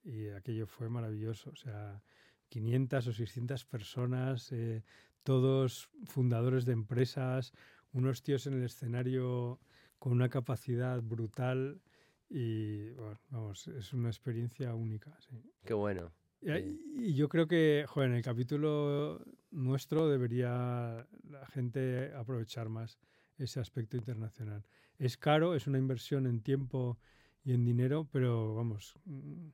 y 0.05 0.29
aquello 0.29 0.67
fue 0.67 0.89
maravilloso. 0.89 1.51
O 1.51 1.57
sea, 1.57 2.03
500 2.49 3.07
o 3.07 3.13
600 3.13 3.65
personas, 3.65 4.53
eh, 4.53 4.83
todos 5.23 5.91
fundadores 6.05 6.65
de 6.65 6.73
empresas, 6.73 7.53
unos 7.93 8.23
tíos 8.23 8.47
en 8.47 8.55
el 8.55 8.65
escenario 8.65 9.61
con 9.99 10.13
una 10.13 10.29
capacidad 10.29 11.01
brutal 11.03 11.81
y 12.29 12.91
vamos, 13.31 13.67
es 13.69 13.93
una 13.93 14.09
experiencia 14.09 14.75
única. 14.75 15.17
Qué 15.65 15.75
bueno. 15.75 16.13
Y, 16.43 17.15
yo 17.15 17.29
creo 17.29 17.47
que, 17.47 17.85
joder, 17.87 18.11
en 18.11 18.17
el 18.17 18.23
capítulo 18.23 19.23
nuestro 19.51 20.09
debería 20.09 21.07
la 21.29 21.47
gente 21.47 22.15
aprovechar 22.15 22.69
más 22.69 22.99
ese 23.37 23.61
aspecto 23.61 23.97
internacional. 23.97 24.65
Es 24.99 25.17
caro, 25.17 25.55
es 25.55 25.67
una 25.67 25.79
inversión 25.79 26.27
en 26.27 26.41
tiempo 26.41 26.99
y 27.43 27.53
en 27.53 27.65
dinero, 27.65 28.09
pero 28.11 28.55
vamos, 28.55 28.95
mm, 29.05 29.49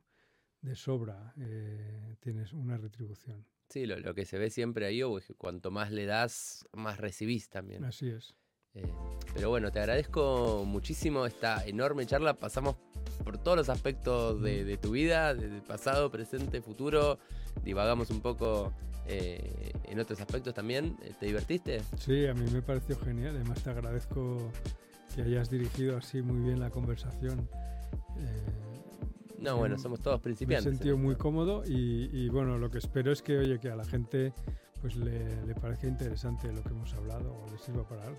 de 0.66 0.74
sobra 0.74 1.32
eh, 1.38 2.16
tienes 2.20 2.52
una 2.52 2.76
retribución. 2.76 3.46
Sí, 3.68 3.86
lo, 3.86 4.14
que 4.14 4.24
se 4.24 4.38
ve 4.38 4.50
siempre 4.50 4.86
ahí 4.86 5.00
es 5.00 5.26
que 5.26 5.34
cuanto 5.34 5.70
más 5.70 5.90
le 5.90 6.06
das, 6.06 6.66
más 6.72 6.98
recibís 6.98 7.48
también. 7.48 7.84
Así 7.84 8.08
es. 8.08 8.36
Eh, 8.74 8.92
pero 9.34 9.48
bueno, 9.48 9.72
te 9.72 9.80
agradezco 9.80 10.64
muchísimo 10.66 11.26
esta 11.26 11.64
enorme 11.66 12.06
charla. 12.06 12.34
Pasamos 12.34 12.76
por 13.24 13.38
todos 13.38 13.56
los 13.56 13.68
aspectos 13.68 14.40
de, 14.42 14.76
tu 14.76 14.92
vida, 14.92 15.34
de 15.34 15.60
pasado, 15.62 16.10
presente, 16.10 16.60
futuro. 16.60 17.18
Divagamos 17.64 18.10
un 18.10 18.20
poco 18.20 18.72
eh, 19.06 19.72
en 19.84 19.98
otros 19.98 20.20
aspectos 20.20 20.54
también. 20.54 20.96
Eh, 21.02 21.12
¿Te 21.18 21.26
divertiste? 21.26 21.82
Sí, 21.98 22.26
a 22.26 22.34
mí 22.34 22.48
me 22.52 22.62
pareció 22.62 22.98
genial. 22.98 23.34
Además, 23.34 23.62
te 23.62 23.70
agradezco 23.70 24.52
que 25.14 25.22
hayas 25.22 25.50
dirigido 25.50 25.96
así 25.96 26.22
muy 26.22 26.40
bien 26.40 26.60
la 26.60 26.70
conversación. 26.70 27.48
No, 29.38 29.56
bueno, 29.56 29.78
somos 29.78 30.00
todos 30.00 30.20
principiantes. 30.20 30.66
Me 30.66 30.70
he 30.70 30.74
sentido 30.74 30.96
muy 30.96 31.16
cómodo 31.16 31.62
y, 31.66 32.08
y, 32.12 32.28
bueno, 32.28 32.58
lo 32.58 32.70
que 32.70 32.78
espero 32.78 33.12
es 33.12 33.22
que, 33.22 33.38
oye, 33.38 33.58
que 33.58 33.70
a 33.70 33.76
la 33.76 33.84
gente 33.84 34.32
pues 34.80 34.96
le, 34.96 35.44
le 35.46 35.54
parezca 35.54 35.86
interesante 35.86 36.52
lo 36.52 36.62
que 36.62 36.70
hemos 36.70 36.92
hablado 36.94 37.32
o 37.32 37.50
le 37.50 37.58
sirva 37.58 37.86
para 37.88 38.04
algo. 38.04 38.16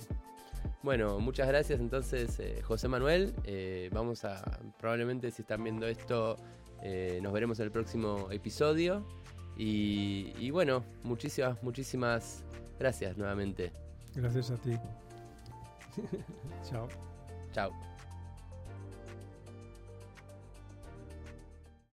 Bueno, 0.84 1.20
muchas 1.20 1.48
gracias 1.48 1.80
entonces 1.80 2.40
eh, 2.40 2.62
José 2.62 2.88
Manuel. 2.88 3.34
Eh, 3.44 3.90
vamos 3.94 4.26
a, 4.26 4.42
probablemente 4.80 5.32
si 5.32 5.42
están 5.42 5.64
viendo 5.64 5.88
esto, 5.88 6.38
eh, 6.82 7.20
nos 7.22 7.34
veremos 7.34 7.60
en 7.60 7.66
el 7.66 7.72
próximo 7.72 8.28
episodio. 8.32 9.06
Y, 9.58 10.34
y 10.38 10.52
bueno, 10.52 10.84
muchísimas, 11.04 11.62
muchísimas 11.64 12.44
gracias 12.80 13.18
nuevamente. 13.18 13.72
Gracias 14.16 14.52
a 14.52 14.58
ti. 14.58 14.78
Chao. 16.70 16.88
Chao. 17.54 17.97